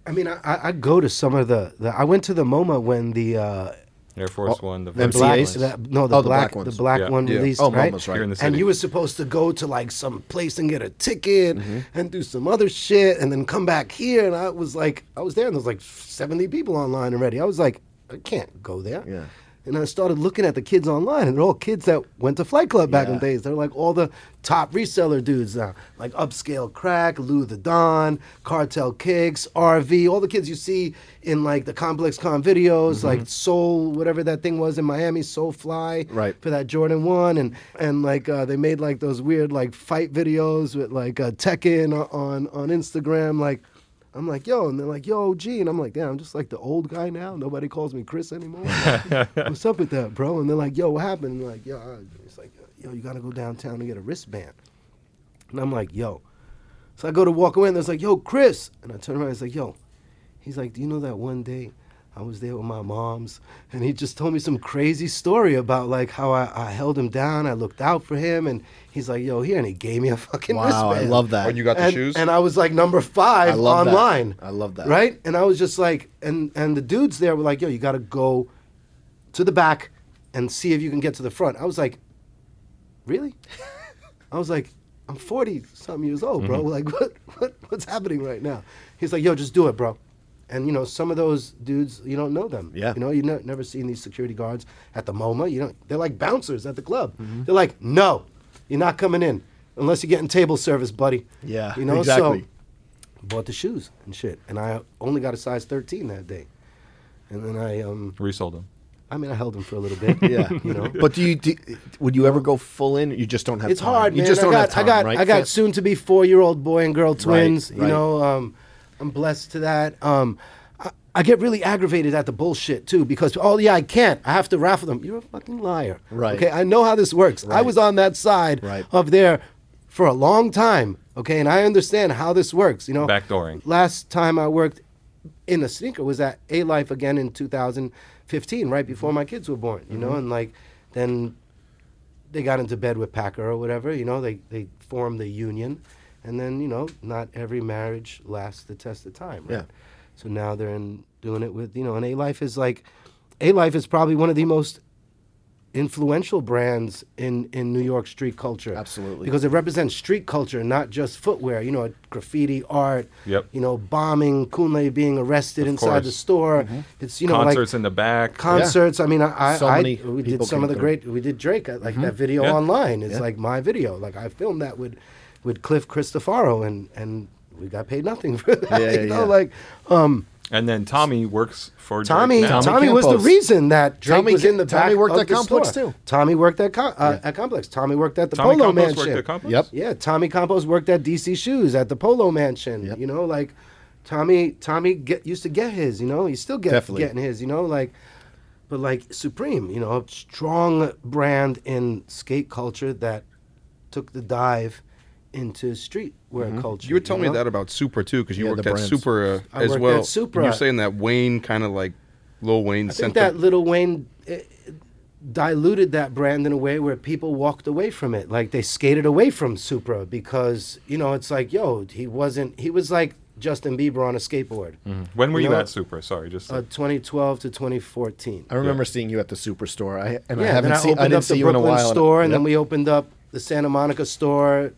I 0.08 0.12
mean, 0.12 0.26
I, 0.28 0.40
I 0.44 0.70
I 0.70 0.72
go 0.72 1.00
to 1.00 1.08
some 1.08 1.36
of 1.36 1.48
the, 1.48 1.76
the. 1.80 1.90
I 1.90 2.06
went 2.06 2.24
to 2.24 2.34
the 2.34 2.44
MoMA 2.44 2.82
when 2.82 3.12
the 3.12 3.38
uh, 3.38 3.72
Air 4.18 4.28
Force 4.30 4.60
One, 4.60 4.84
the 4.84 4.92
the 4.92 5.10
black, 5.10 5.38
ones. 5.38 5.54
the, 5.54 5.78
no, 5.92 6.08
the, 6.08 6.16
Oh, 6.16 6.22
the 6.24 6.28
black, 6.28 6.54
black 6.54 6.66
the 6.66 6.72
black 6.72 7.02
Yeah. 7.02 7.10
one 7.10 7.28
Yeah. 7.28 7.36
released, 7.36 7.62
Oh, 7.62 7.70
right? 7.70 7.94
MoMA's 7.94 8.08
right. 8.08 8.16
Here 8.16 8.24
in 8.24 8.32
the 8.32 8.44
And 8.44 8.58
you 8.58 8.66
were 8.66 8.74
supposed 8.74 9.16
to 9.18 9.26
go 9.26 9.52
to 9.52 9.68
like 9.68 9.92
some 9.92 10.24
place 10.24 10.58
and 10.58 10.68
get 10.72 10.82
a 10.82 10.90
ticket 10.90 11.60
and 11.94 12.10
do 12.10 12.24
some 12.24 12.48
other 12.48 12.68
shit, 12.68 13.20
and 13.20 13.32
then 13.32 13.46
come 13.46 13.68
back 13.68 13.92
here. 13.92 14.26
And 14.26 14.36
I 14.36 14.50
was 14.50 14.76
like, 14.76 15.06
I 15.16 15.22
was 15.22 15.36
there, 15.36 15.46
and 15.46 15.54
there 15.54 15.60
was 15.60 15.68
like 15.68 15.82
seventy 15.82 16.48
people 16.48 16.76
online 16.78 17.14
already. 17.14 17.40
I 17.40 17.46
was 17.46 17.60
like, 17.60 17.80
I 18.10 18.18
can't 18.18 18.64
go 18.64 18.82
there. 18.82 19.04
Yeah. 19.08 19.26
And 19.70 19.78
I 19.78 19.86
started 19.86 20.18
looking 20.20 20.46
at 20.46 20.56
the 20.56 20.62
kids 20.62 20.88
online, 20.88 21.28
and 21.28 21.38
they're 21.38 21.44
all 21.44 21.54
kids 21.54 21.86
that 21.86 22.02
went 22.18 22.38
to 22.38 22.44
Flight 22.46 22.70
Club 22.70 22.90
back 22.92 23.08
in 23.08 23.14
the 23.14 23.20
days. 23.20 23.44
They're 23.44 23.54
like 23.54 23.76
all 23.76 23.94
the 23.94 24.10
top 24.42 24.72
reseller 24.74 25.24
dudes 25.24 25.56
now, 25.56 25.76
like 25.98 26.12
Upscale 26.14 26.72
Crack, 26.74 27.20
Lou 27.20 27.46
the 27.46 27.56
Don, 27.58 28.20
Cartel 28.44 28.92
Kicks, 28.94 29.48
RV, 29.56 30.10
all 30.10 30.20
the 30.20 30.28
kids 30.28 30.50
you 30.50 30.56
see 30.56 30.96
in 31.24 31.44
like 31.44 31.66
the 31.66 31.74
Complex 31.74 32.18
Con 32.18 32.42
videos, 32.42 33.04
like 33.04 33.28
Soul, 33.28 33.92
whatever 33.92 34.24
that 34.24 34.42
thing 34.42 34.60
was 34.60 34.78
in 34.80 34.86
Miami, 34.86 35.22
Sole 35.22 35.52
Fly, 35.52 36.06
Right. 36.10 36.36
for 36.42 36.50
that 36.50 36.68
Jordan 36.68 37.04
One, 37.04 37.38
and 37.38 37.56
and 37.80 38.02
like 38.02 38.28
uh, 38.28 38.46
they 38.46 38.58
made 38.58 38.80
like 38.82 39.00
those 39.00 39.22
weird 39.22 39.52
like 39.52 39.74
fight 39.76 40.12
videos 40.12 40.76
with 40.76 40.92
like 40.92 41.20
uh, 41.20 41.32
Tekken 41.32 41.94
on 42.14 42.48
on 42.48 42.70
Instagram, 42.70 43.40
like. 43.40 43.62
I'm 44.14 44.28
like, 44.28 44.48
yo, 44.48 44.70
and 44.70 44.80
they're 44.80 44.88
like, 44.88 45.06
yo, 45.06 45.36
G, 45.36 45.60
and 45.60 45.70
I'm 45.70 45.80
like, 45.80 45.94
damn, 45.94 46.10
I'm 46.10 46.18
just 46.18 46.34
like 46.34 46.50
the 46.50 46.58
old 46.58 46.90
guy 46.90 47.10
now. 47.10 47.36
Nobody 47.36 47.68
calls 47.68 47.94
me 47.94 48.04
Chris 48.04 48.32
anymore. 48.32 48.66
What's 49.36 49.66
up 49.66 49.78
with 49.78 49.92
that, 49.92 50.16
bro? 50.16 50.40
And 50.40 50.50
they're 50.50 50.58
like, 50.58 50.78
yo, 50.78 50.90
what 50.90 51.04
happened? 51.04 51.40
And 51.40 51.48
like, 51.48 51.66
yo, 51.66 52.00
it's 52.26 52.38
like, 52.38 52.52
yo, 52.80 52.92
you 52.92 53.02
gotta 53.02 53.20
go 53.20 53.32
downtown 53.32 53.76
and 53.76 53.88
get 53.88 53.98
a 53.98 54.02
wristband. 54.02 54.54
And 55.52 55.60
I'm 55.60 55.72
like, 55.72 55.94
yo. 55.94 56.22
So 56.96 57.08
I 57.08 57.12
go 57.12 57.24
to 57.24 57.32
walk 57.32 57.56
away, 57.56 57.68
and 57.68 57.76
there's 57.76 57.88
like, 57.88 58.02
yo, 58.02 58.18
Chris. 58.18 58.72
And 58.82 58.92
I 58.92 58.98
turn 58.98 59.18
around, 59.18 59.30
he's 59.30 59.42
like, 59.42 59.56
yo. 59.56 59.76
He's 60.40 60.58
like, 60.58 60.74
do 60.74 60.82
you 60.82 60.88
know 60.88 61.00
that 61.02 61.18
one 61.18 61.44
day 61.44 61.72
I 62.16 62.22
was 62.22 62.40
there 62.40 62.58
with 62.58 62.66
my 62.66 62.82
moms, 62.82 63.40
and 63.72 63.84
he 63.84 63.94
just 63.94 64.18
told 64.18 64.34
me 64.34 64.40
some 64.40 64.58
crazy 64.58 65.08
story 65.08 65.56
about 65.56 65.88
like 65.88 66.10
how 66.10 66.32
I, 66.32 66.52
I 66.54 66.72
held 66.72 66.98
him 66.98 67.10
down, 67.10 67.48
I 67.48 67.54
looked 67.54 67.82
out 67.82 68.04
for 68.04 68.18
him, 68.18 68.48
and 68.48 68.64
he's 68.92 69.08
like, 69.08 69.24
yo, 69.24 69.42
here, 69.42 69.58
and 69.58 69.66
he 69.66 69.74
gave 69.74 70.02
me 70.02 70.10
a 70.10 70.18
fucking 70.18 70.56
Wow, 70.56 70.66
wristband. 70.66 71.08
I 71.08 71.10
love 71.10 71.30
that. 71.30 71.46
Oh, 71.48 71.50
you 71.50 71.64
got 71.64 71.78
the 71.78 71.84
and, 71.84 71.94
shoes? 71.94 72.16
And 72.16 72.30
I 72.30 72.40
was 72.40 72.58
like 72.58 72.72
number 72.74 73.00
five 73.00 73.52
I 73.52 73.54
love 73.54 73.86
that. 73.86 73.96
online. 73.96 74.36
I 74.42 74.50
love 74.50 74.76
that. 74.76 74.88
Right? 74.88 75.20
And 75.24 75.38
I 75.38 75.44
was 75.44 75.58
just 75.58 75.80
like, 75.80 76.10
and 76.22 76.52
and 76.56 76.76
the 76.76 76.82
dudes 76.82 77.20
there 77.20 77.36
were 77.36 77.44
like, 77.44 77.62
yo, 77.62 77.70
you 77.70 77.78
got 77.78 77.94
to 77.94 78.00
go 78.00 78.50
to 79.34 79.44
the 79.44 79.52
back 79.52 79.92
and 80.34 80.52
see 80.52 80.74
if 80.74 80.82
you 80.82 80.90
can 80.90 81.00
get 81.00 81.14
to 81.16 81.24
the 81.24 81.32
front. 81.32 81.58
I 81.58 81.66
was 81.66 81.78
like, 81.78 82.00
really? 83.06 83.36
I 84.32 84.38
was 84.38 84.50
like, 84.50 84.72
I'm 85.08 85.16
40 85.16 85.64
something 85.74 86.08
years 86.08 86.22
old, 86.22 86.46
bro. 86.46 86.60
Mm-hmm. 86.60 86.68
Like, 86.68 86.92
what, 86.92 87.14
what, 87.38 87.56
what's 87.70 87.86
happening 87.86 88.22
right 88.22 88.42
now? 88.42 88.64
He's 88.98 89.12
like, 89.12 89.24
yo, 89.24 89.34
just 89.36 89.54
do 89.54 89.68
it, 89.68 89.74
bro. 89.78 89.98
And 90.50 90.66
you 90.66 90.72
know, 90.72 90.84
some 90.84 91.12
of 91.12 91.18
those 91.18 91.52
dudes, 91.64 92.02
you 92.04 92.16
don't 92.18 92.34
know 92.34 92.48
them. 92.48 92.72
Yeah. 92.76 92.94
You 92.96 93.00
know, 93.00 93.12
you 93.12 93.22
ne- 93.22 93.42
never 93.44 93.64
seen 93.64 93.86
these 93.88 94.02
security 94.02 94.34
guards 94.34 94.66
at 94.96 95.06
the 95.06 95.14
MoMA. 95.14 95.52
You 95.52 95.60
don't. 95.60 95.88
They're 95.88 95.98
like 95.98 96.18
bouncers 96.18 96.66
at 96.66 96.76
the 96.76 96.82
club. 96.82 97.14
Mm-hmm. 97.18 97.44
They're 97.44 97.56
like, 97.56 97.80
no, 97.82 98.26
you're 98.68 98.80
not 98.80 98.98
coming 98.98 99.22
in 99.22 99.44
unless 99.78 100.04
you're 100.04 100.10
getting 100.10 100.28
table 100.28 100.58
service, 100.58 100.92
buddy. 100.92 101.26
Yeah, 101.44 101.74
You 101.78 101.86
know, 101.86 102.00
exactly. 102.00 102.42
so 102.42 102.46
bought 103.24 103.46
the 103.46 103.54
shoes 103.54 103.92
and 104.06 104.16
shit, 104.16 104.40
and 104.48 104.60
I 104.60 104.82
only 105.00 105.22
got 105.22 105.34
a 105.34 105.38
size 105.38 105.66
13 105.66 106.08
that 106.08 106.28
day. 106.28 106.48
And 107.30 107.44
then 107.44 107.58
I, 107.58 107.82
um, 107.82 108.16
Resold 108.20 108.54
them. 108.56 108.68
I 109.12 109.18
mean, 109.18 109.32
I 109.32 109.36
held 109.36 109.54
them 109.56 109.64
for 109.64 109.76
a 109.76 109.80
little 109.80 109.98
bit. 109.98 110.18
Yeah. 110.30 110.50
you 110.64 110.74
know. 110.74 110.90
But 110.90 111.14
do 111.14 111.22
you, 111.24 111.36
do, 111.36 111.56
would 112.00 112.16
you 112.16 112.28
ever 112.28 112.40
go 112.40 112.58
full 112.58 112.98
in? 112.98 113.12
You 113.12 113.26
just 113.26 113.46
don't 113.46 113.60
have 113.60 113.72
it's 113.72 113.82
time. 113.82 113.94
hard, 113.94 114.16
You 114.16 114.24
just 114.26 114.42
I 114.42 114.44
don't 114.44 114.52
got, 114.52 114.60
have 114.62 114.70
time, 114.72 114.84
I 114.84 114.88
got, 114.88 115.06
right? 115.06 115.18
I 115.20 115.26
got 115.26 115.48
soon 115.48 115.72
to 115.74 115.82
be 115.82 115.96
four 115.96 116.26
year 116.26 116.42
old 116.42 116.64
boy 116.64 116.86
and 116.86 116.94
girl 116.94 117.16
twins. 117.16 117.72
you 117.72 117.82
right. 117.82 117.88
know, 117.88 118.24
um, 118.24 118.56
I'm 119.00 119.10
blessed 119.10 119.52
to 119.52 119.60
that. 119.60 119.96
Um, 120.04 120.38
I, 120.80 120.92
I 121.16 121.24
get 121.24 121.40
really 121.40 121.64
aggravated 121.64 122.14
at 122.14 122.26
the 122.26 122.32
bullshit 122.32 122.88
too 122.88 123.06
because 123.06 123.38
oh 123.40 123.58
yeah, 123.58 123.74
I 123.74 123.82
can't. 123.82 124.22
I 124.26 124.34
have 124.34 124.50
to 124.50 124.58
raffle 124.58 124.88
them. 124.88 125.04
You're 125.04 125.18
a 125.18 125.22
fucking 125.22 125.60
liar. 125.60 126.00
Right. 126.12 126.36
Okay, 126.36 126.52
I 126.52 126.64
know 126.64 126.84
how 126.84 126.96
this 126.96 127.14
works. 127.14 127.44
Right. 127.44 127.60
I 127.60 127.62
was 127.62 127.78
on 127.78 127.96
that 127.96 128.16
side 128.16 128.64
Right. 128.64 128.86
of 128.92 129.12
there 129.12 129.42
for 129.88 130.06
a 130.06 130.14
long 130.14 130.52
time. 130.52 130.98
Okay, 131.18 131.40
and 131.40 131.50
I 131.50 131.64
understand 131.64 132.14
how 132.14 132.32
this 132.34 132.54
works. 132.54 132.88
You 132.88 132.94
know, 132.94 133.08
Backdooring. 133.08 133.62
Last 133.66 134.10
time 134.10 134.40
I 134.40 134.48
worked 134.48 134.82
in 135.48 135.64
a 135.64 135.70
sneaker 135.70 136.04
was 136.04 136.22
at 136.22 136.40
A 136.50 136.64
Life 136.64 136.92
again 136.92 137.18
in 137.18 137.32
2015, 137.32 138.70
right 138.70 138.88
before 138.88 139.12
my 139.12 139.26
kids 139.26 139.50
were 139.50 139.58
born. 139.58 139.86
You 139.90 139.98
know, 139.98 140.14
and 140.14 140.30
like 140.30 140.54
then 140.94 141.36
they 142.32 142.44
got 142.44 142.60
into 142.60 142.78
bed 142.78 142.98
with 142.98 143.12
Packer 143.12 143.50
or 143.50 143.58
whatever. 143.58 143.94
You 143.94 144.06
know, 144.06 144.22
they 144.22 144.40
they 144.50 144.68
formed 144.80 145.20
the 145.20 145.28
union, 145.28 145.82
and 146.24 146.40
then 146.40 146.60
you 146.62 146.68
know, 146.68 146.88
not 147.02 147.30
every 147.34 147.62
marriage 147.62 148.22
lasts 148.26 148.64
the 148.64 148.76
test 148.76 149.06
of 149.06 149.14
time. 149.14 149.44
Right? 149.48 149.56
Yeah. 149.60 149.64
So 150.16 150.28
now 150.30 150.56
they're 150.56 150.76
in 150.76 151.04
doing 151.22 151.44
it 151.44 151.54
with 151.54 151.76
you 151.76 151.84
know, 151.84 151.96
and 151.96 152.06
A 152.06 152.16
Life 152.16 152.42
is 152.42 152.58
like, 152.58 152.84
A 153.42 153.52
Life 153.52 153.76
is 153.76 153.88
probably 153.88 154.16
one 154.16 154.30
of 154.30 154.36
the 154.36 154.46
most 154.46 154.80
influential 155.76 156.42
brands 156.42 157.06
in 157.18 157.48
in 157.54 157.72
New 157.72 157.82
York 157.82 158.08
street 158.08 158.36
culture. 158.36 158.74
Absolutely. 158.74 159.26
Because 159.26 159.44
it 159.44 159.50
represents 159.50 159.96
street 159.96 160.26
culture, 160.26 160.64
not 160.64 160.90
just 160.90 161.20
footwear. 161.20 161.62
You 161.62 161.70
know, 161.72 161.94
graffiti, 162.10 162.64
art. 162.70 163.08
Yep. 163.28 163.50
You 163.52 163.62
know, 163.62 163.78
bombing, 163.78 164.48
Kunle 164.48 164.92
being 164.92 165.20
arrested 165.20 165.64
Of 165.64 165.68
inside 165.70 166.00
the 166.00 166.04
course. 166.10 166.16
store. 166.16 166.68
It's 167.00 167.22
you 167.22 167.28
know 167.28 167.36
Concerts 167.36 167.74
like 167.74 167.78
in 167.78 167.84
the 167.84 167.92
back. 167.92 168.34
concerts. 168.36 169.00
I 169.00 169.06
mean, 169.06 169.22
I, 169.22 169.54
I, 169.54 169.58
So 169.58 169.68
I 169.68 169.78
many 169.78 169.96
we 169.98 170.24
did 170.24 170.44
some 170.44 170.64
of 170.64 170.70
the 170.70 170.76
through. 170.76 170.82
great. 170.82 171.06
We 171.06 171.22
did 171.22 171.38
Drake. 171.38 171.70
uh, 171.70 171.78
Like 171.78 171.96
that 172.02 172.16
video 172.16 172.44
Yeah. 172.44 172.56
online 172.56 173.04
It's 173.04 173.14
Yeah. 173.14 173.20
like 173.20 173.38
my 173.38 173.62
video. 173.62 173.96
Like 173.96 174.18
I 174.18 174.28
filmed 174.30 174.62
that 174.64 174.78
with 174.80 174.98
with 175.44 175.62
Cliff 175.62 175.88
Cristofaro, 175.88 176.66
and 176.66 176.90
and 176.96 177.28
we 177.60 177.68
got 177.68 177.88
paid 177.88 178.06
nothing 178.06 178.38
for 178.38 178.56
that. 178.56 178.70
Yeah, 178.82 178.92
you 178.92 179.00
yeah, 179.02 179.06
know, 179.08 179.20
yeah. 179.22 179.26
like 179.26 179.52
um, 179.90 180.26
And 180.52 180.68
then 180.68 180.86
Tommy 180.86 181.26
works 181.26 181.72
for 181.78 182.00
Drake 182.04 182.08
Tommy. 182.08 182.42
Tommy, 182.42 182.90
was 182.90 183.06
the 183.06 183.18
reason 183.18 183.70
that 183.70 184.00
Drake 184.00 184.18
Tommy 184.20 184.34
was 184.34 184.46
in 184.46 184.58
the 184.58 184.66
Tommy 184.66 184.92
back 184.94 184.98
worked 184.98 185.16
of 185.16 185.22
at 185.22 185.28
the 185.28 185.34
Complex, 185.34 185.70
store. 185.70 185.92
too. 185.92 185.96
Tommy 186.06 186.36
worked 186.36 186.60
at 186.60 186.74
Com- 186.74 186.94
uh, 186.98 187.20
at 187.24 187.36
Complex. 187.36 187.68
Tommy 187.68 187.96
worked 187.96 188.18
at 188.18 188.30
the 188.30 188.38
Tommy 188.38 188.56
Polo 188.58 188.74
Campos 188.74 188.86
worked 188.86 188.98
Mansion. 188.98 189.18
at 189.18 189.26
Complex? 189.26 189.52
Yep. 189.52 189.68
Yeah, 189.72 189.94
Tommy 189.94 190.30
Campos 190.30 190.66
worked 190.66 190.90
at 190.90 191.04
DC 191.04 191.38
Shoes 191.38 191.76
at 191.76 191.90
the 191.90 191.96
Polo 191.96 192.32
Mansion. 192.32 192.86
Yep. 192.86 192.98
You 193.00 193.08
know, 193.08 193.26
like 193.26 193.54
Tommy 194.06 194.52
Tommy 194.52 194.94
get 194.94 195.26
used 195.28 195.44
to 195.44 195.50
get 195.50 195.72
his. 195.74 196.00
You 196.02 196.08
know, 196.08 196.26
he 196.26 196.36
still 196.36 196.58
get 196.58 196.72
Definitely. 196.72 197.04
getting 197.04 197.22
his. 197.22 197.42
You 197.42 197.48
know, 197.48 197.64
like 197.64 197.94
but 198.70 198.80
like 198.80 199.14
Supreme. 199.14 199.70
You 199.70 199.80
know, 199.82 199.92
a 199.98 200.04
strong 200.08 200.94
brand 201.04 201.60
in 201.66 202.04
skate 202.08 202.50
culture 202.50 202.94
that 202.94 203.24
took 203.92 204.14
the 204.14 204.22
dive 204.22 204.82
into 205.34 205.72
streetwear 205.72 206.60
culture. 206.62 206.88
You 206.88 206.96
were 206.96 207.00
telling 207.00 207.24
know? 207.24 207.32
me 207.32 207.38
that 207.38 207.48
about 207.48 207.70
Supra 207.70 208.04
too, 208.04 208.24
because 208.24 208.38
you 208.38 208.46
Yeah, 208.46 208.52
worked 208.52 208.66
at 208.66 208.74
brands. 208.74 208.90
Supra 208.90 209.36
uh, 209.54 209.60
as 209.60 209.78
well. 209.78 210.00
at 210.00 210.06
Supra. 210.06 210.44
You're 210.44 210.54
saying 210.54 210.78
that 210.78 210.96
Wayne 210.96 211.40
kind 211.40 211.64
of 211.64 211.72
like 211.72 211.94
Lil 212.42 212.64
Wayne 212.64 212.90
I 212.90 212.94
sent 212.94 213.14
think 213.14 213.16
that 213.16 213.34
the, 213.34 213.40
Little 213.40 213.64
Wayne 213.66 214.08
eh, 214.28 214.40
diluted 215.34 215.92
that 215.92 216.14
brand 216.14 216.46
in 216.46 216.54
a 216.54 216.58
way 216.58 216.80
where 216.80 216.96
people 216.96 217.36
walked 217.36 217.68
away 217.68 217.92
from 217.92 218.16
it. 218.16 218.30
Like 218.30 218.52
they 218.52 218.62
skated 218.62 219.06
away 219.06 219.30
from 219.30 219.58
Supra 219.58 220.06
because, 220.06 220.80
you 220.88 220.98
know, 220.98 221.14
it's 221.14 221.30
like, 221.30 221.52
yo, 221.52 221.86
he 221.92 222.08
wasn't, 222.08 222.60
he 222.60 222.70
was 222.70 222.90
like 222.90 223.16
Justin 223.38 223.78
Bieber 223.78 224.06
on 224.08 224.16
a 224.16 224.20
skateboard. 224.20 224.76
When 225.14 225.32
were 225.34 225.40
You 225.40 225.46
you, 225.48 225.50
know, 225.52 225.60
at 225.60 225.70
Supra? 225.70 226.02
Sorry, 226.02 226.30
just 226.30 226.52
Uh, 226.52 226.62
2012 226.62 227.40
to 227.42 227.50
2014. 227.50 228.46
I 228.50 228.56
remember 228.56 228.86
seeing 228.86 229.10
you 229.10 229.20
at 229.20 229.28
the 229.28 229.36
superstore. 229.36 230.02
I 230.02 230.20
and 230.30 230.42
I 230.42 230.46
haven't 230.46 230.64
then 230.64 230.72
I 230.72 230.82
seen. 230.82 230.92
opened 230.92 231.00
I 231.02 231.04
didn't 231.06 231.18
up 231.18 231.24
see 231.24 231.34
the 231.36 231.40
you 231.40 231.50
in 231.50 231.56
a 231.56 231.60
Brooklyn 231.60 231.76
while. 231.76 231.92
store, 231.92 232.22
and 232.24 232.32
Yep. 232.32 232.36
then 232.38 232.44
we 232.44 232.58
opened 232.58 232.88
up 232.90 233.08
the 233.32 233.40
Santa 233.40 233.70
Monica 233.70 234.06
store, 234.06 234.74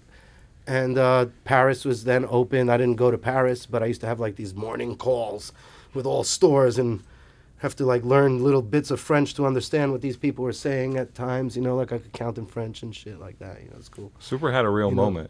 and 0.71 0.97
uh, 0.97 1.25
Paris 1.43 1.83
was 1.83 2.05
then 2.05 2.25
open. 2.29 2.69
I 2.69 2.77
didn't 2.77 2.95
go 2.95 3.11
to 3.11 3.17
Paris, 3.17 3.65
but 3.65 3.83
I 3.83 3.87
used 3.87 3.99
to 4.01 4.07
have 4.07 4.21
like 4.21 4.37
these 4.37 4.55
morning 4.55 4.95
calls 4.95 5.51
with 5.93 6.05
all 6.05 6.23
stores 6.23 6.77
and 6.77 7.03
have 7.57 7.75
to 7.75 7.85
like 7.85 8.05
learn 8.05 8.41
little 8.41 8.61
bits 8.61 8.89
of 8.89 9.01
French 9.01 9.33
to 9.33 9.45
understand 9.45 9.91
what 9.91 9.99
these 9.99 10.15
people 10.15 10.45
were 10.45 10.53
saying 10.53 10.95
at 10.95 11.13
times. 11.13 11.57
You 11.57 11.61
know, 11.61 11.75
like 11.75 11.91
I 11.91 11.97
could 11.97 12.13
count 12.13 12.37
in 12.37 12.45
French 12.45 12.83
and 12.83 12.95
shit 12.95 13.19
like 13.19 13.37
that. 13.39 13.61
You 13.61 13.69
know, 13.69 13.75
it's 13.79 13.89
cool. 13.89 14.13
Super 14.19 14.49
had 14.49 14.63
a 14.63 14.69
real 14.69 14.89
You 14.89 14.95
know, 14.95 15.03
moment. 15.03 15.29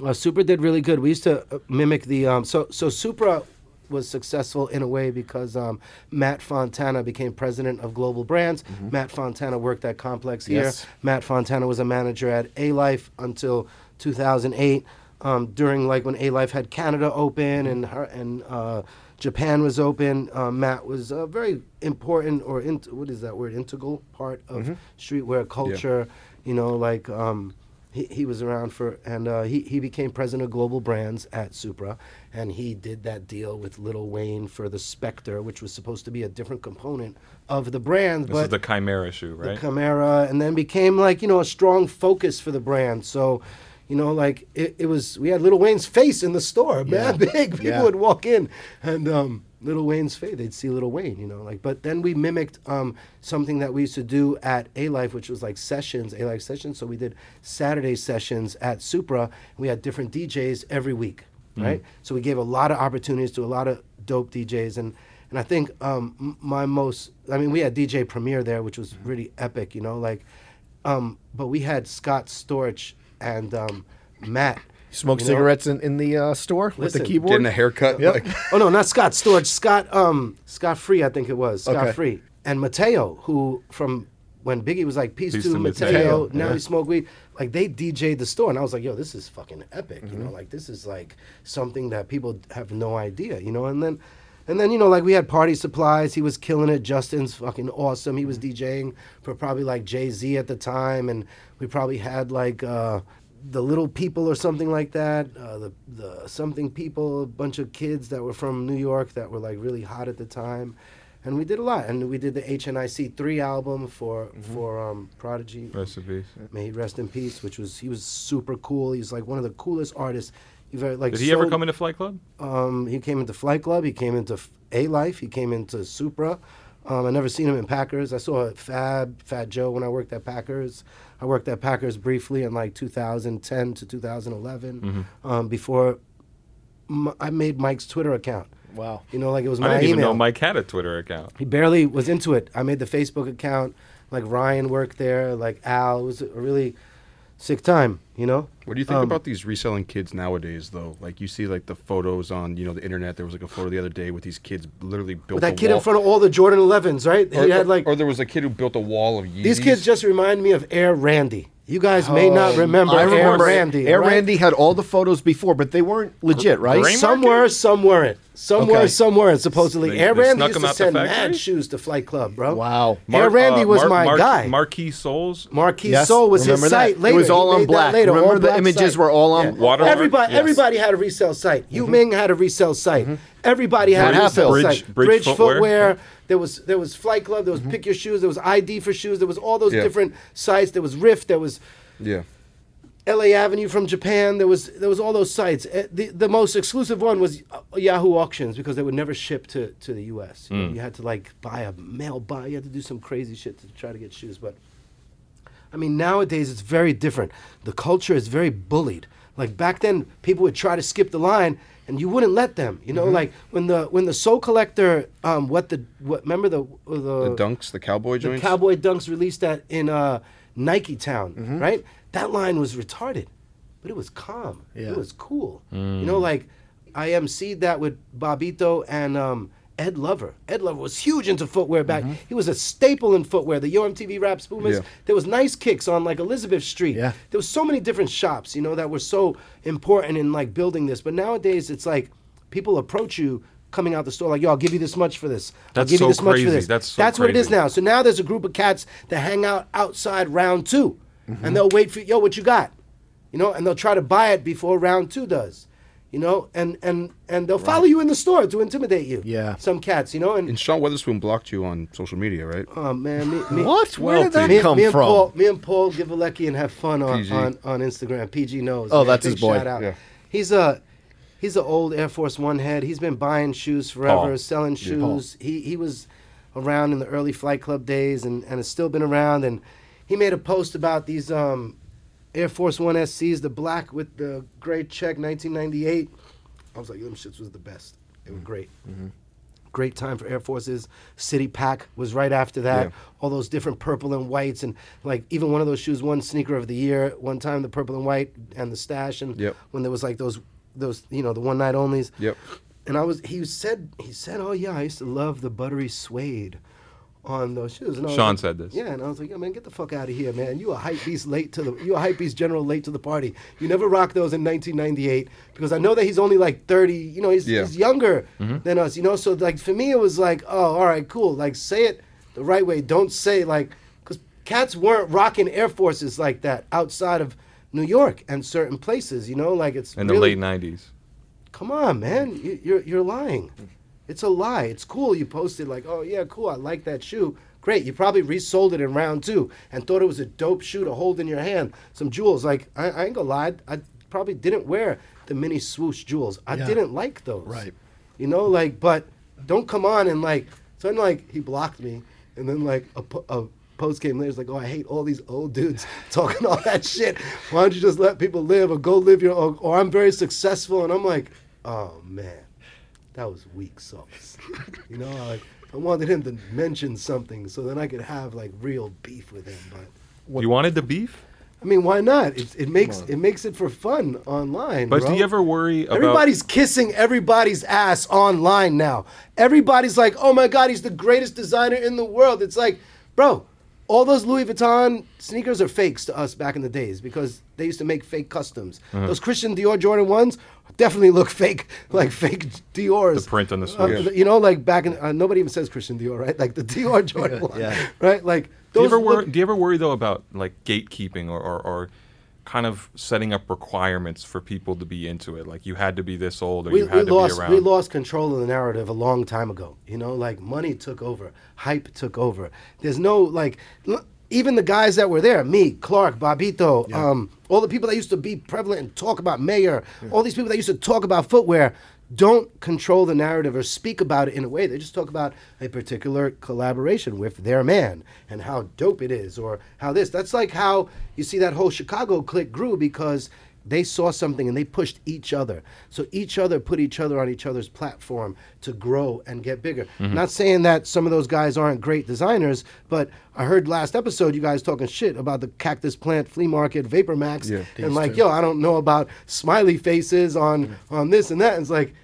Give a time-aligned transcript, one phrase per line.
[0.00, 0.98] Well, Supra did really good.
[0.98, 3.44] We used to uh, mimic the um, so so Supra
[3.90, 5.78] was successful in a way because um,
[6.10, 8.64] Matt Fontana became president of Global Brands.
[8.90, 10.62] Matt Fontana worked at Complex here.
[10.64, 10.86] Yes.
[11.02, 13.68] Matt Fontana was a manager at A Life until
[13.98, 14.84] 2008.
[15.20, 18.82] um, during like when A Life had Canada open and her, and uh,
[19.18, 20.28] Japan was open.
[20.34, 23.54] Uh, Matt was a very important or int- what is that word?
[23.54, 24.76] Integral part of Mhm.
[24.98, 26.08] streetwear culture.
[26.44, 27.54] You know, like um,
[27.90, 31.54] he, he was around for, and uh, he, he became president of global brands at
[31.54, 31.96] Supra,
[32.34, 36.10] and he did that deal with Little Wayne for the Spectre, which was supposed to
[36.10, 37.16] be a different component
[37.48, 38.24] of the brand.
[38.26, 39.54] This but is the Chimera shoe, right?
[39.54, 43.06] the Chimera, and then became like you know a strong focus for the brand.
[43.06, 43.40] So,
[43.88, 45.18] you know, like it, it was.
[45.18, 47.30] We had Little Wayne's face in the store, man, Yeah.
[47.32, 47.50] big.
[47.52, 47.82] People Yeah.
[47.82, 48.48] would walk in,
[48.82, 50.36] and um, Little Wayne's face.
[50.36, 51.60] They'd see Little Wayne, you know, like.
[51.62, 55.28] But then we mimicked um, something that we used to do at A Life, which
[55.28, 56.78] was like sessions, A Life sessions.
[56.78, 59.28] So we did Saturday sessions at Supra.
[59.58, 61.24] We had different DJs every week,
[61.56, 61.62] Mhm.
[61.64, 61.82] right?
[62.02, 64.94] So we gave a lot of opportunities to a lot of dope DJs, and
[65.30, 68.94] and I think um, my most, I mean, we had DJ Premier there, which was
[69.04, 70.24] really epic, you know, like,
[70.84, 73.84] um, but we had Scott Storch and um,
[74.26, 74.60] Matt.
[74.90, 75.32] Smoke you know?
[75.32, 77.30] cigarettes in, in the uh, store with the keyboard.
[77.30, 77.98] Getting a haircut.
[77.98, 78.14] Yep.
[78.14, 79.46] Like, oh no, not Scott Storch.
[79.46, 81.92] Scott um Scott Free, I think it was Scott Okay.
[81.92, 84.06] Free and Mateo, who from
[84.44, 85.90] when Biggie was like peace, Peace to to Mateo.
[85.90, 86.52] Mateo, Now yeah.
[86.52, 87.08] he smoke weed.
[87.40, 90.02] Like they DJ'd the store, and I was like, yo, this is fucking epic.
[90.04, 90.24] You Mm-hmm.
[90.26, 93.40] know, like this is like something that people have no idea.
[93.40, 93.98] You know, and then.
[94.46, 96.14] And then you know, like we had party supplies.
[96.14, 96.82] He was killing it.
[96.82, 98.16] Justin's fucking awesome.
[98.16, 101.24] He was DJing for probably like Jay Z at the time, and
[101.58, 103.00] we probably had like uh,
[103.50, 105.28] the Little People or something like that.
[105.36, 109.30] Uh, the the something people, a bunch of kids that were from New York that
[109.30, 110.76] were like really hot at the time,
[111.24, 111.86] and we did a lot.
[111.86, 115.70] And we did the HNIC three album for for um, Prodigy.
[115.72, 116.26] Rest in peace.
[116.52, 117.42] May he rest in peace.
[117.42, 118.92] Which was he was super cool.
[118.92, 120.32] He's like one of the coolest artists.
[120.74, 122.18] You've like Did he ever come into Flight Club?
[122.40, 123.84] um, he came into Flight Club.
[123.84, 124.36] He came into
[124.72, 125.20] A Life.
[125.20, 126.38] He came into Supra.
[126.86, 128.12] Um, I never seen him in Packers.
[128.12, 130.82] I saw Fab Fat Joe when I worked at Packers.
[131.20, 134.80] I worked at Packers briefly in like 2010 to 2011.
[134.80, 135.26] Mm-hmm.
[135.30, 135.98] Um, before
[136.90, 138.48] m- I made Mike's Twitter account.
[138.74, 139.02] Wow.
[139.12, 140.10] You know, like it was my I didn't even email.
[140.10, 141.32] know Mike had a Twitter account.
[141.38, 142.50] He barely was into it.
[142.54, 143.74] I made the Facebook account.
[144.10, 145.34] Like Ryan worked there.
[145.36, 146.00] Like Al.
[146.00, 146.74] It was a really
[147.36, 148.00] sick time.
[148.16, 148.48] You know.
[148.64, 150.96] What do you think Um, about these reselling kids nowadays, though?
[151.00, 153.16] Like you see, like the photos on you know the internet.
[153.16, 155.68] There was like a photo the other day with these kids literally built that kid
[155.68, 155.78] wall.
[155.78, 157.26] in front of all the Jordan 11s, right?
[157.34, 159.42] Or, he had like or there was a kid who built a wall of Yeezys.
[159.42, 161.48] These kids just remind me of Air Randy.
[161.66, 163.86] You guys may not Oh, remember I Air remember Randy.
[163.88, 164.08] Air right?
[164.12, 166.84] Randy had all the photos before, but they weren't legit, right?
[166.84, 168.18] Some were, some weren't.
[168.34, 169.40] Some were, some weren't.
[169.40, 171.08] Supposedly, They- Air they Randy used to send factory?
[171.08, 172.54] mad shoes to Flight Club, bro.
[172.56, 172.98] Wow.
[173.10, 174.46] Air Randy uh, was Mar- my Mar- guy.
[174.46, 175.48] Marquis Souls.
[175.50, 176.96] Marquis Yes, Soul was his remember that.
[176.98, 177.94] site It was all He on black.
[177.94, 178.98] Later, Remember all the black images site.
[178.98, 179.90] were all on- Watermark?
[179.90, 180.40] Everybody, Yes.
[180.40, 181.64] everybody had a resale site.
[181.70, 183.06] Yu Ming had a resale site.
[183.42, 184.94] Everybody had Matt a resale Bridge- site.
[184.94, 185.96] Bridge Footwear.
[186.26, 187.44] There was there was Flight Club.
[187.44, 188.20] There was Pick Your Shoes.
[188.20, 189.18] There was ID for shoes.
[189.18, 189.82] There was all those Yeah.
[189.82, 190.70] different sites.
[190.70, 191.28] There was Rift.
[191.28, 191.60] There was
[192.00, 192.22] Yeah.
[193.06, 194.38] LA Avenue from Japan.
[194.38, 195.66] There was there was all those sites.
[195.70, 199.46] Eh, The the most exclusive one was uh, Yahoo Auctions because they would never ship
[199.48, 200.48] to, to the U.S.
[200.50, 202.46] You, know, you had to like buy a mail buy.
[202.46, 204.38] You had to do some crazy shit to try to get shoes.
[204.38, 204.54] But
[205.72, 207.32] I mean, nowadays it's very different.
[207.64, 209.06] The culture is very bullied.
[209.36, 212.80] Like back then, people would try to skip the line, and you wouldn't let them.
[212.84, 216.22] You know, like when the when the Sole Collector, um, what the what?
[216.22, 216.96] Remember the the,
[217.30, 218.42] The dunks, the cowboy the joints.
[218.42, 220.20] Cowboy Dunks released that in uh,
[220.56, 221.58] Nike Town, Mm-hmm.
[221.58, 221.84] right?
[222.12, 223.26] That line was retarded,
[223.82, 224.64] but it was calm.
[224.74, 224.90] Yeah.
[224.92, 225.62] It was cool.
[225.72, 226.04] You Mm.
[226.04, 226.46] know, like
[226.94, 230.34] I emceed that with Bobbito and um, Ed Lover.
[230.48, 232.04] Ed Lover was huge into footwear back.
[232.28, 233.58] He was a staple in footwear.
[233.58, 234.76] The Yo MTV Rap Spoomers.
[234.76, 234.82] Yeah.
[235.06, 236.96] There was nice kicks on like Elizabeth Street.
[236.96, 237.12] Yeah.
[237.30, 240.86] There was so many different shops, you know, that were so important in like building
[240.86, 241.00] this.
[241.00, 242.10] But nowadays, it's like
[242.50, 245.26] people approach you coming out the store like, "Yo, I'll give you this much for
[245.26, 245.52] this.
[245.68, 247.50] I'll That's give you so this much for this." That's so That's what it is
[247.50, 247.66] now.
[247.66, 250.98] So now there's a group of cats that hang out outside round 2
[251.28, 251.42] Mm-hmm.
[251.42, 252.70] and they'll wait for yo, what you got,
[253.32, 255.66] you know, and they'll try to buy it before round two does,
[256.14, 259.20] you know, and and and they'll follow you in the store to intimidate you.
[259.24, 259.56] Yeah.
[259.56, 262.66] some cats, you know, and And Sean Wotherspoon blocked you on social media, right?
[262.76, 263.98] Oh man, me, me, What?
[263.98, 265.06] Where did that me, come me and from?
[265.08, 267.34] Paul, me and Paul give a lecky and have fun on, PG.
[267.34, 268.30] on, on Instagram.
[268.30, 268.90] PG knows.
[268.92, 269.06] Oh, man.
[269.08, 269.56] that's Big his boy.
[269.56, 269.82] Shout out.
[269.82, 269.94] Yeah.
[270.28, 270.80] He's a
[271.40, 272.84] he's an old Air Force One head.
[272.84, 274.38] He's been buying shoes forever, Paul.
[274.38, 274.84] selling Yeah.
[274.84, 275.36] Shoes.
[275.40, 276.06] He he was
[276.54, 279.44] around in the early Flight Club days and, and has still been around.
[279.44, 279.60] And
[280.06, 281.76] he made a post about these um,
[282.34, 286.08] Air Force One SCs, the black with the gray check, 1998.
[286.74, 287.96] I was like, them shits was the best.
[288.24, 288.46] They were mm-hmm.
[288.46, 289.06] great mm-hmm.
[289.72, 290.88] great time for Air Forces.
[291.16, 292.86] City Pack was right after that.
[292.86, 292.92] Yeah.
[293.20, 294.74] All those different purple and whites, and
[295.04, 297.62] like even one of those shoes one sneaker of the year one time.
[297.62, 299.56] The purple and white and the stash, and Yep.
[299.70, 300.40] when there was like those
[300.74, 302.10] those you know the one night onlys.
[302.18, 302.36] Yep.
[302.86, 305.88] And I was he said he said, oh yeah, I used to love the buttery
[305.88, 306.58] suede.
[307.26, 307.98] On those shoes.
[307.98, 308.74] And Sean like- said this.
[308.74, 310.58] Yeah, and I was like, "Yeah, man, get the fuck out of here, man!
[310.58, 312.98] You a hype beast late to the you a hype beast general late to the
[312.98, 313.34] party.
[313.60, 316.94] You never rocked those in 1998 because I know that he's only like 30.
[316.94, 317.62] You know, he's, Yeah.
[317.62, 318.58] he's younger Mm-hmm.
[318.64, 318.96] than us.
[318.96, 321.34] You know, so like for me, it was like, oh, all right, cool.
[321.34, 322.00] Like say it
[322.34, 322.80] the right way.
[322.80, 323.70] Don't say like
[324.02, 327.36] because cats weren't rocking Air Forces like that outside of
[327.72, 329.28] New York and certain places.
[329.30, 330.86] You know, like it's In the late '90s.
[331.52, 332.36] Come on, man.
[332.42, 333.50] You, you're you're lying.
[334.08, 334.64] It's a lie.
[334.64, 335.14] It's cool.
[335.14, 336.48] You posted like, oh yeah, cool.
[336.48, 337.36] I like that shoe.
[337.60, 337.84] Great.
[337.84, 340.92] You probably resold it in round two and thought it was a dope shoe to
[340.92, 341.72] hold in your hand.
[341.94, 342.44] Some jewels.
[342.44, 343.54] Like I, I ain't gonna lie.
[343.66, 343.80] I
[344.10, 346.38] probably didn't wear the mini swoosh jewels.
[346.46, 346.66] I Yeah.
[346.66, 347.46] didn't like those.
[347.46, 347.72] Right.
[348.18, 349.06] You know, like, but
[349.46, 350.46] don't come on and like.
[350.78, 352.02] So then like he blocked me,
[352.36, 353.46] and then like a, a
[353.78, 354.28] post came later.
[354.28, 357.16] It's like, oh, I hate all these old dudes talking all that shit.
[357.50, 360.12] Why don't you just let people live or go live your or, or I'm very
[360.12, 361.30] successful and I'm like,
[361.64, 362.43] oh man,
[363.14, 364.36] that was weak sauce.
[364.90, 365.40] you know, like
[365.72, 369.46] I wanted him to mention something so then I could have like real beef with
[369.46, 369.58] him.
[369.72, 371.24] But You wanted the beef?
[371.64, 372.36] I mean, why not?
[372.36, 374.90] It, it makes it makes it for fun online.
[374.90, 375.10] But bro.
[375.10, 375.96] do you ever worry about?
[375.96, 379.06] Everybody's kissing everybody's ass online now.
[379.38, 382.80] Everybody's like, "Oh my god, he's the greatest designer in the world." It's like,
[383.16, 383.46] bro,
[383.86, 387.66] all those Louis Vuitton sneakers are fakes to us back in the days because they
[387.66, 388.80] used to make fake customs.
[388.92, 389.06] Uh-huh.
[389.06, 390.38] Those Christian Dior Jordan ones
[390.76, 393.24] definitely look fake, like fake Dior's.
[393.24, 395.98] The print on the Uh, you know, like back in uh, nobody even says Christian
[395.98, 396.38] Dior, right?
[396.38, 397.76] Like the Dior Jordan one, Yeah.
[398.00, 398.24] right?
[398.24, 399.16] Like Do you those ever worry?
[399.24, 401.90] look- Do you ever worry though about like gatekeeping or, or, or
[402.44, 405.46] kind of setting up requirements for people to be into it?
[405.46, 407.52] Like you had to be this old or we, you had to lost be around.
[407.52, 409.76] we lost control of the narrative a long time ago.
[409.86, 412.50] You know, like money took over, hype took over.
[412.80, 417.60] There's no like l- even the guys that were there, me, Clark, Bobbito, um, all
[417.60, 420.56] the people that used to be prevalent and talk about Mayor, all these people that
[420.56, 421.74] used to talk about footwear.
[422.14, 424.66] Don't control the narrative or speak about it in a way.
[424.66, 429.38] They just talk about a particular collaboration with their man and how dope it is,
[429.38, 430.10] or how this.
[430.10, 433.30] That's like how you see that whole Chicago clique grew because
[433.66, 435.62] they saw something and they pushed each other.
[435.90, 439.86] So each other put each other on each other's platform to grow and get bigger.
[439.98, 440.14] Mm-hmm.
[440.14, 444.34] Not saying that some of those guys aren't great designers, but I heard last episode
[444.34, 447.64] you guys talking shit about the cactus plant flea market Vapor Max Yeah.
[447.78, 451.54] and like, yo, I don't know about smiley faces on on this and that.
[451.54, 451.94] And it's like,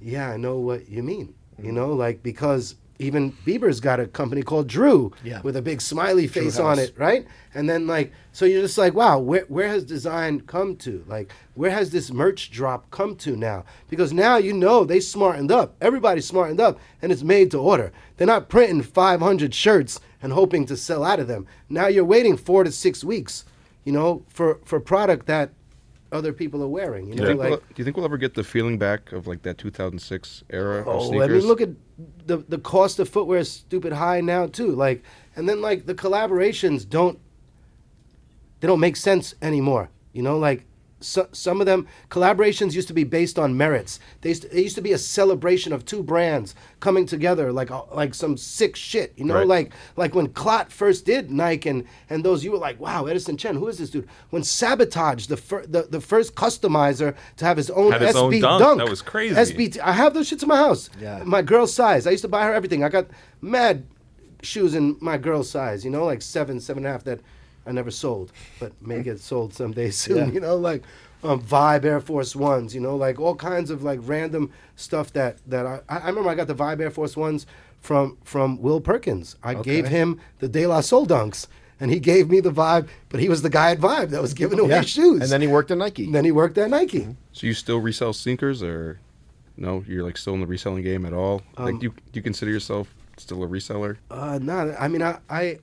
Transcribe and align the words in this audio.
yeah, 0.00 0.30
I 0.30 0.36
know 0.36 0.58
what 0.58 0.88
you 0.88 1.02
mean. 1.02 1.34
You 1.62 1.72
know, 1.72 1.92
like 1.92 2.22
because 2.22 2.76
even 3.00 3.32
Bieber's 3.46 3.80
got 3.80 3.98
a 3.98 4.06
company 4.06 4.42
called 4.42 4.68
Drew 4.68 5.12
Yeah. 5.24 5.40
with 5.42 5.56
a 5.56 5.62
big 5.62 5.80
smiley 5.80 6.26
face 6.26 6.58
on 6.58 6.78
it, 6.78 6.92
right? 6.98 7.26
And 7.54 7.68
then 7.68 7.86
like 7.86 8.12
so 8.32 8.44
you're 8.44 8.60
just 8.62 8.78
like, 8.78 8.94
wow, 8.94 9.18
where 9.18 9.44
where 9.48 9.68
has 9.68 9.84
design 9.84 10.40
come 10.42 10.76
to? 10.76 11.04
Like 11.08 11.32
where 11.54 11.70
has 11.70 11.90
this 11.90 12.12
merch 12.12 12.50
drop 12.50 12.90
come 12.90 13.16
to 13.16 13.36
now? 13.36 13.64
Because 13.88 14.12
now 14.12 14.36
you 14.36 14.52
know 14.52 14.84
they 14.84 15.00
smartened 15.00 15.50
up. 15.50 15.74
Everybody's 15.80 16.26
smartened 16.26 16.60
up 16.60 16.78
and 17.00 17.10
it's 17.10 17.22
made 17.22 17.50
to 17.52 17.58
order. 17.58 17.90
They're 18.16 18.26
not 18.26 18.48
printing 18.48 18.82
500 18.82 19.54
shirts 19.54 19.98
and 20.22 20.32
hoping 20.34 20.66
to 20.66 20.76
sell 20.76 21.02
out 21.02 21.20
of 21.20 21.26
them. 21.26 21.46
Now 21.68 21.86
you're 21.86 22.04
waiting 22.04 22.36
4 22.36 22.64
to 22.64 22.70
6 22.70 23.02
weeks, 23.04 23.44
you 23.82 23.92
know, 23.92 24.24
for 24.28 24.60
for 24.64 24.78
product 24.78 25.26
that 25.26 25.50
other 26.12 26.32
people 26.32 26.62
are 26.62 26.68
wearing, 26.68 27.06
you 27.06 27.14
Do 27.14 27.22
know, 27.22 27.22
you, 27.22 27.28
think 27.28 27.38
like 27.40 27.50
we'll, 27.50 27.58
do 27.58 27.74
you 27.76 27.84
think 27.84 27.96
we'll 27.96 28.06
ever 28.06 28.18
get 28.18 28.34
the 28.34 28.44
feeling 28.44 28.78
back 28.78 29.12
of 29.12 29.26
like 29.26 29.42
that 29.42 29.58
2006 29.58 30.44
era 30.50 30.80
of 30.80 30.88
Oh, 30.88 31.08
sneakers? 31.08 31.28
I 31.28 31.32
mean, 31.32 31.46
look 31.46 31.60
at 31.60 31.70
the 32.26 32.38
the 32.38 32.58
cost 32.58 32.98
of 32.98 33.08
footwear 33.08 33.38
is 33.40 33.50
stupid 33.50 33.92
high 33.92 34.20
now 34.20 34.46
too. 34.46 34.74
Like, 34.74 35.02
and 35.36 35.48
then 35.48 35.60
like 35.60 35.86
the 35.86 35.94
collaborations 35.94 36.88
don't 36.88 37.18
they 38.60 38.66
don't 38.66 38.80
make 38.80 38.96
sense 38.96 39.34
anymore. 39.40 39.90
You 40.12 40.22
know, 40.22 40.38
like 40.38 40.66
so, 41.00 41.28
some 41.32 41.60
of 41.60 41.66
them 41.66 41.86
collaborations 42.10 42.74
used 42.74 42.88
to 42.88 42.94
be 42.94 43.04
based 43.04 43.38
on 43.38 43.56
merits. 43.56 43.98
They 44.20 44.28
used 44.30 44.42
to, 44.42 44.56
it 44.56 44.62
used 44.62 44.74
to 44.76 44.82
be 44.82 44.92
a 44.92 44.98
celebration 44.98 45.72
of 45.72 45.84
two 45.84 46.02
brands 46.02 46.54
coming 46.80 47.06
together, 47.06 47.52
like 47.52 47.70
uh, 47.70 47.82
like 47.94 48.14
some 48.14 48.36
sick 48.36 48.76
shit. 48.76 49.12
You 49.16 49.24
know, 49.24 49.34
Right. 49.36 49.46
like 49.46 49.72
like 49.96 50.14
when 50.14 50.28
Clot 50.28 50.70
first 50.70 51.06
did 51.06 51.30
Nike 51.30 51.68
and 51.70 51.84
and 52.10 52.24
those 52.24 52.44
you 52.44 52.52
were 52.52 52.58
like, 52.58 52.78
wow, 52.78 53.06
Edison 53.06 53.36
Chen, 53.36 53.56
who 53.56 53.68
is 53.68 53.78
this 53.78 53.90
dude? 53.90 54.08
When 54.30 54.42
Sabotage, 54.42 55.26
the 55.26 55.36
fir- 55.36 55.66
the, 55.66 55.82
the 55.82 56.00
first 56.00 56.34
customizer 56.34 57.14
to 57.38 57.44
have 57.44 57.56
his 57.56 57.70
own 57.70 57.92
Had 57.92 58.02
his 58.02 58.16
own 58.16 58.30
SB 58.32 58.40
dunk. 58.42 58.62
dunk, 58.62 58.78
That 58.78 58.88
was 58.90 59.02
crazy. 59.02 59.34
SB 59.34 59.78
I 59.80 59.92
have 59.92 60.14
those 60.14 60.30
shits 60.30 60.42
in 60.42 60.48
my 60.48 60.56
house. 60.56 60.90
Yeah. 61.00 61.22
My 61.24 61.42
girl's 61.42 61.74
size. 61.74 62.06
I 62.06 62.10
used 62.10 62.22
to 62.22 62.28
buy 62.28 62.44
her 62.44 62.52
everything. 62.52 62.84
I 62.84 62.88
got 62.88 63.06
mad 63.40 63.86
shoes 64.42 64.74
in 64.74 64.96
my 65.00 65.16
girl's 65.18 65.50
size, 65.50 65.84
you 65.84 65.90
know, 65.90 66.04
like 66.04 66.22
seven, 66.22 66.60
seven 66.60 66.84
and 66.84 66.88
a 66.90 66.92
half 66.92 67.04
that 67.04 67.20
I 67.70 67.72
never 67.72 67.90
sold, 67.90 68.32
but 68.58 68.72
may 68.82 69.02
get 69.02 69.20
sold 69.20 69.54
someday 69.54 69.90
soon, 70.02 70.16
Yeah. 70.16 70.26
you 70.34 70.40
know, 70.40 70.56
like 70.56 70.82
um, 71.22 71.40
Vibe 71.40 71.84
Air 71.84 72.00
Force 72.00 72.34
Ones, 72.34 72.74
you 72.74 72.80
know, 72.80 72.96
like 72.96 73.18
all 73.20 73.36
kinds 73.36 73.70
of 73.70 73.82
like 73.84 74.00
random 74.02 74.50
stuff 74.76 75.12
that, 75.12 75.38
that 75.46 75.64
I, 75.66 75.80
I 75.88 75.98
I 75.98 76.06
remember 76.08 76.28
I 76.30 76.34
got 76.34 76.48
the 76.48 76.54
Vibe 76.54 76.80
Air 76.80 76.90
Force 76.90 77.16
Ones 77.16 77.46
from, 77.80 78.18
from 78.24 78.60
Will 78.60 78.80
Perkins. 78.80 79.36
I 79.42 79.54
gave 79.54 79.86
him 79.88 80.20
the 80.40 80.48
De 80.48 80.66
La 80.66 80.80
Soul 80.80 81.06
Dunks. 81.06 81.46
And 81.82 81.90
he 81.90 81.98
gave 81.98 82.28
me 82.28 82.40
the 82.40 82.50
vibe, 82.50 82.88
but 83.08 83.20
he 83.20 83.30
was 83.30 83.40
the 83.40 83.48
guy 83.48 83.70
at 83.70 83.78
Vibe 83.78 84.10
that 84.10 84.20
was 84.20 84.34
giving 84.34 84.58
away 84.58 84.68
Yeah. 84.68 84.80
shoes. 84.82 85.22
And 85.22 85.30
then 85.30 85.40
he 85.40 85.46
worked 85.46 85.70
at 85.70 85.78
Nike. 85.78 86.04
And 86.04 86.14
then 86.14 86.26
he 86.26 86.30
worked 86.32 86.58
at 86.58 86.68
Nike. 86.68 87.16
So 87.32 87.46
you 87.46 87.54
still 87.54 87.78
resell 87.80 88.12
sneakers, 88.12 88.62
or 88.62 89.00
no? 89.56 89.82
You're 89.88 90.04
like 90.04 90.18
still 90.18 90.34
in 90.34 90.40
the 90.40 90.46
reselling 90.46 90.82
game 90.82 91.06
at 91.06 91.14
all? 91.14 91.40
Um, 91.56 91.64
like, 91.64 91.78
do 91.78 91.84
you, 91.86 91.90
do 91.90 92.18
you 92.18 92.22
consider 92.22 92.50
yourself 92.50 92.94
still 93.16 93.42
a 93.42 93.46
reseller? 93.48 93.96
Uh, 94.10 94.38
no, 94.42 94.76
I 94.78 94.88
mean, 94.88 95.02
I, 95.02 95.20
I, 95.30 95.58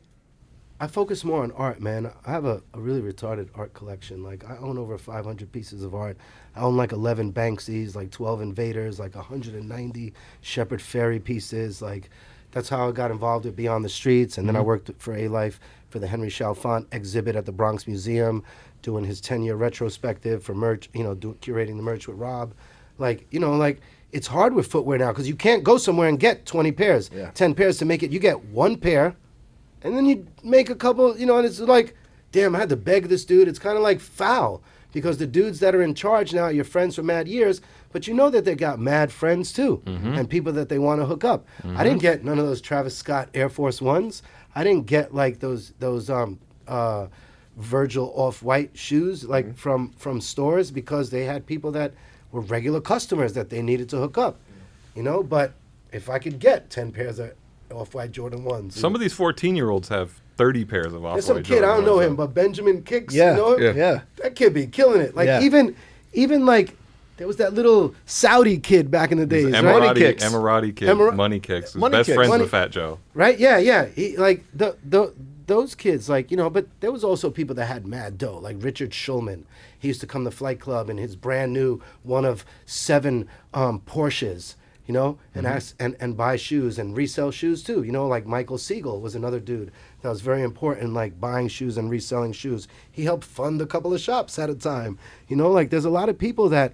I 0.80 0.88
focus 0.88 1.24
more 1.24 1.42
on 1.42 1.52
art, 1.54 1.82
man. 1.82 2.12
I 2.26 2.32
have 2.32 2.46
a, 2.46 2.62
a 2.74 2.80
really 2.80 3.02
retarded 3.02 3.50
art 3.56 3.74
collection. 3.74 4.22
Like, 4.22 4.48
I 4.48 4.58
own 4.58 4.78
over 4.78 4.98
500 4.98 5.52
pieces 5.52 5.84
of 5.84 5.96
art. 5.96 6.18
I 6.56 6.60
own 6.60 6.78
like 6.78 6.92
11 6.92 7.34
Banksies, 7.34 7.96
like 7.96 8.12
12 8.12 8.42
Invaders, 8.42 9.00
like 9.00 9.16
190 9.16 10.14
Shepard 10.42 10.80
Fairey 10.80 11.24
pieces. 11.24 11.82
Like, 11.82 12.12
that's 12.52 12.70
how 12.70 12.88
I 12.88 12.92
got 12.92 13.10
involved 13.10 13.46
with 13.46 13.56
Beyond 13.56 13.86
the 13.86 13.90
Streets. 13.90 14.38
And 14.38 14.48
then 14.48 14.56
I 14.56 14.60
mm-hmm. 14.60 14.68
worked 14.68 14.92
for 15.00 15.16
A 15.16 15.28
Life 15.28 15.60
for 15.90 15.98
the 15.98 16.08
Henry 16.08 16.30
Chalfant 16.30 16.86
exhibit 16.92 17.36
at 17.36 17.46
the 17.46 17.52
Bronx 17.52 17.88
Museum, 17.88 18.44
doing 18.84 19.04
his 19.04 19.20
10 19.20 19.42
year 19.42 19.56
retrospective 19.56 20.44
for 20.44 20.54
merch, 20.54 20.90
you 20.94 21.04
know, 21.04 21.16
do, 21.16 21.36
curating 21.42 21.78
the 21.78 21.84
merch 21.84 22.08
with 22.08 22.18
Rob. 22.18 22.54
Like, 23.00 23.26
you 23.32 23.40
know, 23.40 23.56
like, 23.56 23.82
it's 24.12 24.28
hard 24.28 24.54
with 24.54 24.68
footwear 24.68 25.00
now 25.00 25.10
because 25.12 25.28
you 25.28 25.36
can't 25.36 25.64
go 25.64 25.78
somewhere 25.78 26.08
and 26.08 26.20
get 26.20 26.46
20 26.46 26.72
pairs, 26.72 27.10
Yeah. 27.14 27.32
10 27.32 27.56
pairs 27.56 27.78
to 27.80 27.86
make 27.86 28.04
it. 28.04 28.12
You 28.12 28.20
get 28.20 28.46
one 28.46 28.78
pair, 28.78 29.16
and 29.84 29.96
then 29.96 30.06
you 30.06 30.28
make 30.44 30.70
a 30.70 30.76
couple, 30.76 31.18
you 31.18 31.26
know, 31.26 31.38
and 31.38 31.46
it's 31.46 31.60
like, 31.60 31.96
damn, 32.32 32.56
I 32.56 32.60
had 32.60 32.70
to 32.70 32.76
beg 32.78 33.08
this 33.08 33.26
dude. 33.26 33.48
It's 33.48 33.60
kind 33.60 33.78
of 33.78 33.84
like 33.84 34.00
foul 34.00 34.62
because 34.94 35.18
the 35.18 35.28
dudes 35.28 35.60
that 35.60 35.76
are 35.76 35.82
in 35.82 35.94
charge 35.94 36.34
now 36.34 36.44
are 36.44 36.52
your 36.52 36.64
friends 36.64 36.96
for 36.96 37.04
mad 37.04 37.28
years, 37.28 37.62
but 37.92 38.08
you 38.08 38.14
know 38.14 38.30
that 38.30 38.46
they 38.46 38.56
got 38.56 38.80
mad 38.80 39.12
friends 39.12 39.52
too 39.54 39.82
and 39.86 40.30
people 40.30 40.52
that 40.54 40.70
they 40.70 40.80
want 40.80 41.02
to 41.02 41.06
hook 41.06 41.24
up. 41.24 41.46
I 41.64 41.84
didn't 41.84 42.02
get 42.02 42.24
none 42.24 42.40
of 42.40 42.46
those 42.46 42.62
Travis 42.62 42.96
Scott 42.98 43.30
Air 43.34 43.50
Force 43.50 43.82
Ones. 43.82 44.24
I 44.56 44.64
didn't 44.64 44.86
get 44.88 45.14
like 45.14 45.40
those 45.40 45.74
those 45.80 46.10
um 46.10 46.40
uh 46.68 47.08
Virgil 47.58 48.12
off 48.16 48.44
white 48.44 48.78
shoes 48.78 49.24
like 49.24 49.56
from 49.56 49.92
from 49.98 50.22
stores 50.22 50.70
because 50.72 51.10
they 51.10 51.26
had 51.26 51.46
people 51.46 51.72
that 51.72 51.94
were 52.32 52.42
regular 52.42 52.82
customers 52.82 53.34
that 53.34 53.50
they 53.50 53.62
needed 53.62 53.90
to 53.90 53.98
hook 53.98 54.18
up. 54.18 54.40
You 54.96 55.04
know, 55.04 55.24
but 55.24 55.54
if 55.92 56.10
I 56.10 56.20
could 56.20 56.40
get 56.40 56.70
10 56.70 56.92
pairs 56.92 57.20
of 57.20 57.32
off-white 57.72 58.12
Jordan 58.12 58.44
ones. 58.44 58.80
Some 58.80 58.96
of 58.96 59.02
these 59.02 59.14
14 59.14 59.56
year 59.56 59.70
olds 59.70 59.90
have 59.90 60.20
30 60.38 60.66
pairs 60.66 60.88
of 60.94 60.96
off 60.96 61.02
white. 61.04 61.14
There's 61.14 61.26
some 61.26 61.44
kid 61.44 61.64
I 61.64 61.68
don't 61.76 61.86
know 61.86 62.00
him, 62.00 62.16
but 62.16 62.28
Benjamin 62.34 62.84
Kicks. 62.84 63.14
Yeah, 63.14 63.32
you 63.32 63.38
know 63.38 63.56
him? 63.56 63.64
yeah. 63.64 63.74
Yeah. 63.94 64.02
That 64.24 64.36
kid 64.36 64.54
be 64.54 64.68
killing 64.68 65.02
it. 65.02 65.16
Like 65.16 65.28
Yeah. 65.28 65.42
even, 65.42 65.76
even 66.14 66.46
like 66.46 66.76
there 67.18 67.26
was 67.28 67.38
that 67.38 67.54
little 67.54 67.96
Saudi 68.06 68.60
kid 68.60 68.92
back 68.92 69.12
in 69.12 69.18
the 69.18 69.26
days, 69.26 69.52
right? 69.52 69.64
Emirati, 69.64 70.20
Emirati 70.20 70.76
kid, 70.76 70.90
Emir- 70.90 71.12
Money 71.14 71.40
Kicks, 71.40 71.74
who's 71.74 71.80
Money 71.80 71.98
best 71.98 72.06
Kicks. 72.08 72.16
friends 72.16 72.30
Money- 72.30 72.42
with 72.44 72.52
Fat 72.52 72.70
Joe. 72.72 73.00
Right? 73.16 73.40
Yeah, 73.40 73.58
yeah. 73.58 73.86
He, 73.86 74.16
like 74.18 74.44
the 74.54 74.76
the 74.88 75.14
those 75.48 75.74
kids, 75.74 76.10
like 76.10 76.30
you 76.30 76.38
know, 76.38 76.50
but 76.52 76.68
there 76.82 76.92
was 76.92 77.04
also 77.04 77.32
people 77.32 77.56
that 77.56 77.66
had 77.66 77.88
mad 77.88 78.18
dough, 78.20 78.38
like 78.38 78.58
Richard 78.60 78.92
Schulman. 78.92 79.44
He 79.80 79.88
used 79.88 80.02
to 80.02 80.08
come 80.08 80.26
to 80.26 80.32
Flight 80.32 80.60
Club 80.60 80.90
in 80.92 80.98
his 80.98 81.16
brand 81.16 81.54
new 81.54 81.82
one 82.04 82.26
of 82.26 82.46
seven 82.68 83.28
um, 83.54 83.82
Porsches, 83.88 84.56
you 84.88 84.94
know, 84.94 85.18
and 85.36 85.46
Mhm. 85.46 85.52
ask, 85.52 85.76
and 85.80 85.96
and 86.00 86.18
buy 86.18 86.38
shoes 86.38 86.80
and 86.80 86.98
resell 86.98 87.30
shoes 87.30 87.62
too. 87.62 87.84
You 87.84 87.92
know, 87.92 88.08
like 88.08 88.26
Michael 88.26 88.58
Siegel 88.58 89.02
was 89.02 89.14
another 89.16 89.40
dude 89.40 89.72
that 90.02 90.10
was 90.10 90.22
very 90.22 90.42
important, 90.42 90.94
like 90.94 91.20
buying 91.20 91.50
shoes 91.50 91.78
and 91.78 91.90
reselling 91.92 92.32
shoes. 92.32 92.68
He 92.92 93.04
helped 93.04 93.26
fund 93.26 93.62
a 93.62 93.66
couple 93.66 93.94
of 93.94 94.02
shops 94.02 94.40
at 94.40 94.50
a 94.50 94.56
time. 94.56 94.98
You 95.28 95.36
know, 95.36 95.52
like 95.52 95.70
there's 95.70 95.86
a 95.86 95.90
lot 95.90 96.10
of 96.10 96.18
people 96.18 96.50
that 96.50 96.74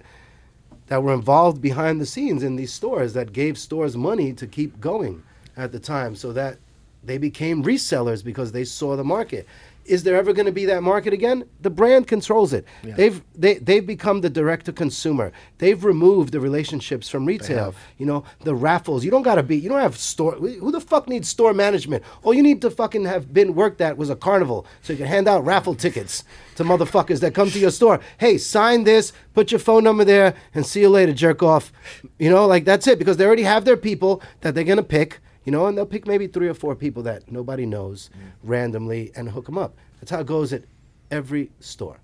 that 0.86 1.02
were 1.02 1.14
involved 1.14 1.60
behind 1.60 2.00
the 2.00 2.06
scenes 2.06 2.42
in 2.42 2.56
these 2.56 2.72
stores 2.72 3.14
that 3.14 3.32
gave 3.32 3.56
stores 3.58 3.96
money 3.96 4.32
to 4.34 4.46
keep 4.46 4.80
going 4.80 5.22
at 5.56 5.72
the 5.72 5.78
time 5.78 6.14
so 6.14 6.32
that 6.32 6.58
they 7.02 7.18
became 7.18 7.62
resellers 7.64 8.22
because 8.24 8.52
they 8.52 8.64
saw 8.64 8.96
the 8.96 9.04
market. 9.04 9.46
Is 9.84 10.02
there 10.02 10.16
ever 10.16 10.32
going 10.32 10.46
to 10.46 10.52
be 10.52 10.64
that 10.66 10.82
market 10.82 11.12
again? 11.12 11.44
The 11.60 11.70
brand 11.70 12.06
controls 12.06 12.52
it. 12.52 12.64
They've 12.96 13.22
they, 13.34 13.54
they've 13.54 13.86
become 13.86 14.20
the 14.22 14.30
direct 14.30 14.66
to 14.66 14.72
consumer. 14.72 15.32
They've 15.58 15.82
removed 15.84 16.32
the 16.32 16.40
relationships 16.40 17.08
from 17.08 17.26
retail. 17.26 17.74
You 17.98 18.06
know 18.06 18.24
the 18.40 18.54
raffles. 18.54 19.04
You 19.04 19.10
don't 19.10 19.22
got 19.22 19.34
to 19.36 19.42
be. 19.42 19.56
You 19.56 19.68
don't 19.68 19.80
have 19.80 19.96
store. 19.96 20.32
Who 20.36 20.70
the 20.72 20.80
fuck 20.80 21.08
needs 21.08 21.28
store 21.28 21.52
management? 21.52 22.02
All 22.22 22.32
you 22.32 22.42
need 22.42 22.62
to 22.62 22.70
fucking 22.70 23.04
have 23.04 23.32
been 23.34 23.54
worked 23.54 23.80
at 23.80 23.96
was 23.96 24.10
a 24.10 24.16
carnival, 24.16 24.66
so 24.82 24.92
you 24.92 24.96
can 24.98 25.06
hand 25.06 25.28
out 25.28 25.44
raffle 25.44 25.74
tickets 25.74 26.24
to 26.56 26.64
motherfuckers 26.64 27.20
that 27.20 27.34
come 27.34 27.50
to 27.50 27.58
your 27.58 27.70
store. 27.70 28.00
Hey, 28.18 28.38
sign 28.38 28.84
this. 28.84 29.12
Put 29.34 29.50
your 29.52 29.58
phone 29.58 29.84
number 29.84 30.04
there, 30.04 30.34
and 30.54 30.64
see 30.64 30.80
you 30.80 30.88
later, 30.88 31.12
jerk 31.12 31.42
off. 31.42 31.72
You 32.18 32.30
know, 32.30 32.46
like 32.46 32.64
that's 32.64 32.86
it 32.86 32.98
because 32.98 33.16
they 33.16 33.26
already 33.26 33.42
have 33.42 33.64
their 33.64 33.76
people 33.76 34.22
that 34.40 34.54
they're 34.54 34.64
gonna 34.64 34.82
pick. 34.82 35.20
You 35.44 35.52
know, 35.52 35.66
and 35.66 35.76
they'll 35.76 35.86
pick 35.86 36.06
maybe 36.06 36.26
three 36.26 36.48
or 36.48 36.54
four 36.54 36.74
people 36.74 37.02
that 37.02 37.30
nobody 37.30 37.66
knows 37.66 38.10
randomly 38.42 39.12
and 39.14 39.28
hook 39.28 39.46
them 39.46 39.58
up. 39.58 39.76
That's 40.00 40.10
how 40.10 40.20
it 40.20 40.26
goes 40.26 40.52
at 40.52 40.64
every 41.10 41.50
store. 41.60 41.98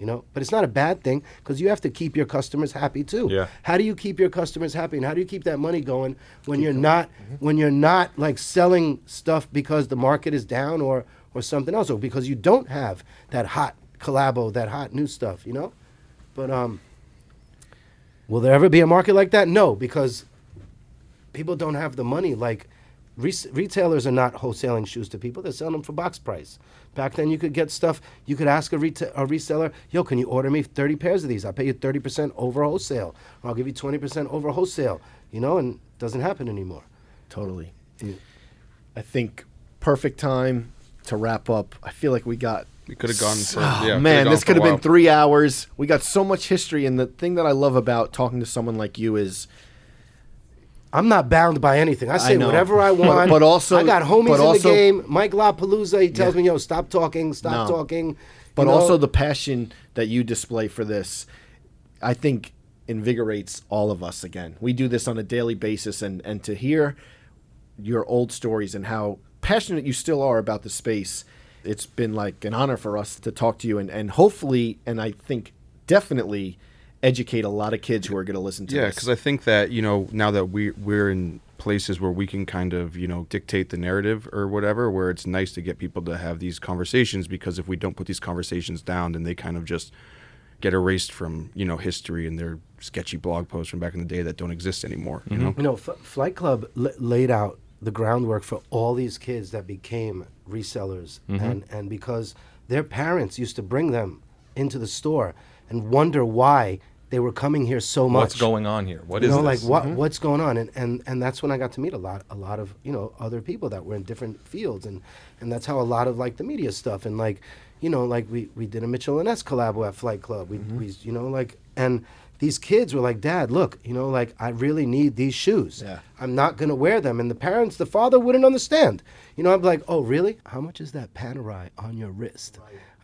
You 0.00 0.06
know, 0.06 0.24
but 0.34 0.42
it's 0.42 0.50
not 0.50 0.64
a 0.64 0.68
bad 0.68 1.04
thing 1.04 1.22
because 1.38 1.60
you 1.60 1.68
have 1.68 1.80
to 1.82 1.88
keep 1.88 2.16
your 2.16 2.26
customers 2.26 2.72
happy 2.72 3.04
too. 3.04 3.28
Yeah. 3.30 3.46
How 3.62 3.78
do 3.78 3.84
you 3.84 3.94
keep 3.94 4.18
your 4.18 4.28
customers 4.28 4.74
happy, 4.74 4.96
and 4.96 5.06
how 5.06 5.14
do 5.14 5.20
you 5.20 5.26
keep 5.26 5.44
that 5.44 5.58
money 5.58 5.80
going 5.80 6.16
when 6.46 6.60
you're 6.60 6.72
not 6.72 7.08
when 7.38 7.56
you're 7.56 7.70
not 7.70 8.10
like 8.18 8.36
selling 8.36 9.00
stuff 9.06 9.48
because 9.52 9.86
the 9.88 9.96
market 9.96 10.34
is 10.34 10.44
down 10.44 10.80
or 10.80 11.04
or 11.32 11.42
something 11.42 11.76
else, 11.76 11.90
or 11.90 11.98
because 11.98 12.28
you 12.28 12.34
don't 12.34 12.68
have 12.68 13.04
that 13.30 13.46
hot 13.46 13.76
collabo, 14.00 14.52
that 14.52 14.68
hot 14.68 14.92
new 14.92 15.06
stuff. 15.06 15.46
You 15.46 15.52
know, 15.52 15.72
but 16.34 16.50
um, 16.50 16.80
will 18.26 18.40
there 18.40 18.52
ever 18.52 18.68
be 18.68 18.80
a 18.80 18.86
market 18.88 19.14
like 19.14 19.30
that? 19.30 19.46
No, 19.46 19.76
because 19.76 20.24
people 21.34 21.56
don't 21.56 21.74
have 21.74 21.96
the 21.96 22.04
money. 22.04 22.34
Like 22.34 22.68
res- 23.18 23.46
retailers 23.52 24.06
are 24.06 24.10
not 24.12 24.32
wholesaling 24.34 24.86
shoes 24.86 25.08
to 25.10 25.18
people; 25.18 25.42
they're 25.42 25.52
selling 25.52 25.72
them 25.72 25.82
for 25.82 25.92
box 25.92 26.18
price. 26.18 26.58
Back 26.94 27.14
then, 27.14 27.28
you 27.28 27.38
could 27.38 27.52
get 27.52 27.70
stuff. 27.70 28.00
You 28.24 28.36
could 28.36 28.46
ask 28.46 28.72
a, 28.72 28.76
reta- 28.76 29.12
a 29.14 29.26
reseller, 29.26 29.72
"Yo, 29.90 30.04
can 30.04 30.16
you 30.18 30.28
order 30.28 30.50
me 30.50 30.62
thirty 30.62 30.96
pairs 30.96 31.22
of 31.24 31.28
these? 31.28 31.44
I'll 31.44 31.52
pay 31.52 31.66
you 31.66 31.72
thirty 31.74 31.98
percent 31.98 32.32
over 32.36 32.62
wholesale, 32.62 33.14
or 33.42 33.50
I'll 33.50 33.54
give 33.56 33.66
you 33.66 33.72
twenty 33.74 33.98
percent 33.98 34.28
over 34.30 34.50
wholesale." 34.50 35.00
You 35.30 35.40
know, 35.40 35.58
and 35.58 35.74
it 35.74 35.98
doesn't 35.98 36.20
happen 36.22 36.48
anymore. 36.48 36.84
Totally. 37.28 37.72
I 38.96 39.02
think 39.02 39.44
perfect 39.80 40.18
time 40.20 40.72
to 41.06 41.16
wrap 41.16 41.50
up. 41.50 41.74
I 41.82 41.90
feel 41.90 42.12
like 42.12 42.24
we 42.24 42.36
got. 42.36 42.66
We 42.86 42.94
could 42.94 43.10
have 43.10 43.18
gone 43.18 43.36
for- 43.38 43.60
Oh, 43.60 43.62
yeah, 43.62 43.80
could've 43.80 44.02
man, 44.02 44.24
gone 44.24 44.32
this 44.32 44.44
could 44.44 44.56
have 44.56 44.62
been 44.62 44.78
three 44.78 45.08
hours. 45.08 45.66
We 45.76 45.86
got 45.86 46.02
so 46.02 46.22
much 46.22 46.48
history, 46.48 46.84
and 46.86 46.98
the 46.98 47.06
thing 47.06 47.34
that 47.36 47.46
I 47.46 47.50
love 47.52 47.76
about 47.76 48.12
talking 48.12 48.40
to 48.40 48.46
someone 48.46 48.76
like 48.76 48.98
you 48.98 49.16
is 49.16 49.48
I'm 50.94 51.08
not 51.08 51.28
bound 51.28 51.60
by 51.60 51.78
anything. 51.80 52.08
I 52.08 52.16
say 52.18 52.36
know. 52.36 52.46
whatever 52.46 52.80
I 52.80 52.90
want. 53.02 53.28
but 53.28 53.42
also- 53.42 53.76
I 53.76 53.82
got 53.82 54.02
homies 54.04 54.36
in 54.36 54.40
also- 54.40 54.68
the 54.68 54.74
game. 54.74 55.04
Mike 55.08 55.32
LaPalooza, 55.32 56.00
he 56.00 56.08
tells 56.10 56.34
Yeah. 56.34 56.40
me, 56.42 56.46
"Yo, 56.46 56.56
stop 56.58 56.88
talking, 56.88 57.32
stop 57.34 57.68
No. 57.68 57.74
talking." 57.76 58.16
but 58.54 58.64
know? 58.64 58.70
also 58.70 58.96
the 58.96 59.08
passion 59.08 59.72
that 59.94 60.06
you 60.06 60.22
display 60.22 60.68
for 60.68 60.84
this, 60.84 61.26
I 62.00 62.14
think 62.14 62.52
invigorates 62.86 63.62
all 63.68 63.90
of 63.90 64.02
us 64.04 64.22
again. 64.22 64.54
We 64.60 64.72
do 64.72 64.86
this 64.88 65.08
on 65.08 65.18
a 65.18 65.22
daily 65.24 65.54
basis, 65.54 66.00
and 66.02 66.22
and 66.24 66.42
to 66.44 66.54
hear 66.54 66.94
your 67.76 68.06
old 68.06 68.30
stories 68.30 68.74
and 68.76 68.86
how 68.86 69.18
passionate 69.40 69.84
you 69.84 69.92
still 69.92 70.22
are 70.22 70.38
about 70.38 70.62
the 70.62 70.70
space, 70.70 71.24
it's 71.64 71.86
been 71.86 72.14
like 72.14 72.44
an 72.44 72.54
honor 72.54 72.76
for 72.76 72.96
us 72.96 73.18
to 73.18 73.32
talk 73.32 73.58
to 73.58 73.66
you, 73.68 73.78
and 73.78 73.90
and 73.90 74.12
hopefully, 74.12 74.78
and 74.86 75.00
I 75.00 75.10
think 75.10 75.52
definitely 75.88 76.56
educate 77.04 77.44
a 77.44 77.48
lot 77.48 77.72
of 77.74 77.80
kids 77.82 78.06
who 78.08 78.16
are 78.16 78.24
going 78.24 78.34
to 78.34 78.40
listen 78.40 78.66
to 78.66 78.74
this. 78.74 78.82
yeah, 78.82 78.88
because 78.88 79.08
I 79.08 79.14
think 79.14 79.44
that 79.44 79.70
you 79.70 79.82
know 79.82 80.08
now 80.10 80.30
that 80.32 80.46
we 80.46 80.70
we're 80.72 81.10
in 81.10 81.40
places 81.58 82.00
where 82.00 82.10
we 82.10 82.26
can 82.26 82.44
kind 82.46 82.72
of 82.74 82.96
you 82.96 83.06
know 83.06 83.26
dictate 83.30 83.68
the 83.70 83.76
narrative 83.76 84.28
or 84.32 84.48
whatever, 84.48 84.90
where 84.90 85.10
it's 85.10 85.26
nice 85.26 85.52
to 85.52 85.60
get 85.62 85.78
people 85.78 86.02
to 86.02 86.16
have 86.18 86.38
these 86.40 86.58
conversations 86.58 87.28
because 87.28 87.58
if 87.58 87.68
we 87.68 87.76
don't 87.76 87.96
put 87.96 88.06
these 88.06 88.20
conversations 88.20 88.82
down, 88.82 89.12
then 89.12 89.22
they 89.22 89.34
kind 89.34 89.56
of 89.56 89.64
just 89.64 89.92
get 90.60 90.72
erased 90.72 91.12
from 91.12 91.50
you 91.54 91.64
know 91.64 91.76
history 91.76 92.26
and 92.26 92.38
their 92.38 92.58
sketchy 92.80 93.16
blog 93.16 93.48
posts 93.48 93.70
from 93.70 93.78
back 93.80 93.94
in 93.94 94.00
the 94.00 94.06
day 94.06 94.22
that 94.22 94.36
don't 94.36 94.50
exist 94.50 94.84
anymore. 94.84 95.22
You 95.30 95.38
know. 95.38 95.54
You 95.56 95.62
know, 95.62 95.74
F- 95.74 95.98
Flight 96.02 96.34
Club 96.36 96.66
l- 96.76 96.90
laid 96.98 97.30
out 97.30 97.58
the 97.82 97.90
groundwork 97.90 98.42
for 98.44 98.62
all 98.70 98.94
these 98.94 99.18
kids 99.18 99.50
that 99.50 99.66
became 99.66 100.26
resellers, 100.48 101.20
Mhm. 101.28 101.40
and 101.42 101.64
and 101.70 101.90
because 101.90 102.34
their 102.68 102.82
parents 102.82 103.38
used 103.38 103.56
to 103.56 103.62
bring 103.62 103.90
them 103.90 104.22
into 104.56 104.78
the 104.78 104.86
store 104.86 105.34
and 105.68 105.88
wonder 105.90 106.24
why 106.24 106.78
they 107.10 107.18
were 107.20 107.32
coming 107.32 107.66
here 107.66 107.80
so 107.80 108.08
much. 108.08 108.20
What's 108.22 108.40
going 108.40 108.66
on 108.66 108.86
here? 108.86 109.02
What 109.06 109.22
you 109.22 109.28
is 109.28 109.34
know, 109.34 109.42
this? 109.42 109.62
like 109.62 109.70
what 109.70 109.84
Mhm. 109.84 109.94
what's 109.94 110.18
going 110.18 110.40
on? 110.40 110.56
And, 110.56 110.70
and 110.74 111.02
and 111.06 111.22
that's 111.22 111.42
when 111.42 111.50
I 111.52 111.58
got 111.58 111.72
to 111.72 111.80
meet 111.80 111.92
a 111.92 111.98
lot 111.98 112.22
a 112.30 112.34
lot 112.34 112.58
of 112.58 112.74
you 112.82 112.92
know 112.92 113.12
other 113.20 113.40
people 113.40 113.68
that 113.70 113.84
were 113.84 113.94
in 113.94 114.02
different 114.02 114.46
fields, 114.48 114.86
and 114.86 115.00
and 115.40 115.52
that's 115.52 115.66
how 115.66 115.80
a 115.80 115.82
lot 115.82 116.08
of 116.08 116.18
like 116.18 116.36
the 116.36 116.44
media 116.44 116.72
stuff 116.72 117.06
and 117.06 117.16
like 117.18 117.40
you 117.80 117.90
know 117.90 118.04
like 118.04 118.26
we 118.30 118.48
we 118.56 118.66
did 118.66 118.82
a 118.82 118.86
Mitchell 118.88 119.18
and 119.20 119.28
S 119.28 119.42
collab 119.42 119.86
at 119.86 119.94
Flight 119.94 120.22
Club. 120.22 120.48
We 120.50 120.58
Mm-hmm. 120.58 120.78
we 120.78 120.86
you 121.02 121.12
know 121.12 121.28
like 121.28 121.58
and 121.76 122.04
these 122.40 122.58
kids 122.58 122.92
were 122.92 123.00
like, 123.00 123.20
Dad, 123.20 123.52
look, 123.52 123.78
you 123.84 123.94
know, 123.94 124.08
like 124.10 124.34
I 124.40 124.48
really 124.48 124.86
need 124.86 125.14
these 125.14 125.34
shoes. 125.34 125.82
Yeah. 125.86 126.00
I'm 126.20 126.34
not 126.34 126.56
gonna 126.56 126.74
wear 126.74 127.00
them. 127.00 127.20
And 127.20 127.30
the 127.30 127.34
parents, 127.36 127.76
the 127.76 127.86
father 127.86 128.18
wouldn't 128.18 128.44
understand. 128.44 129.02
You 129.36 129.44
know, 129.44 129.54
I'm 129.54 129.62
like, 129.62 129.82
oh 129.86 130.00
really? 130.00 130.38
How 130.46 130.60
much 130.60 130.80
is 130.80 130.90
that 130.92 131.14
Panerai 131.14 131.70
on 131.78 131.96
your 131.96 132.10
wrist? 132.10 132.58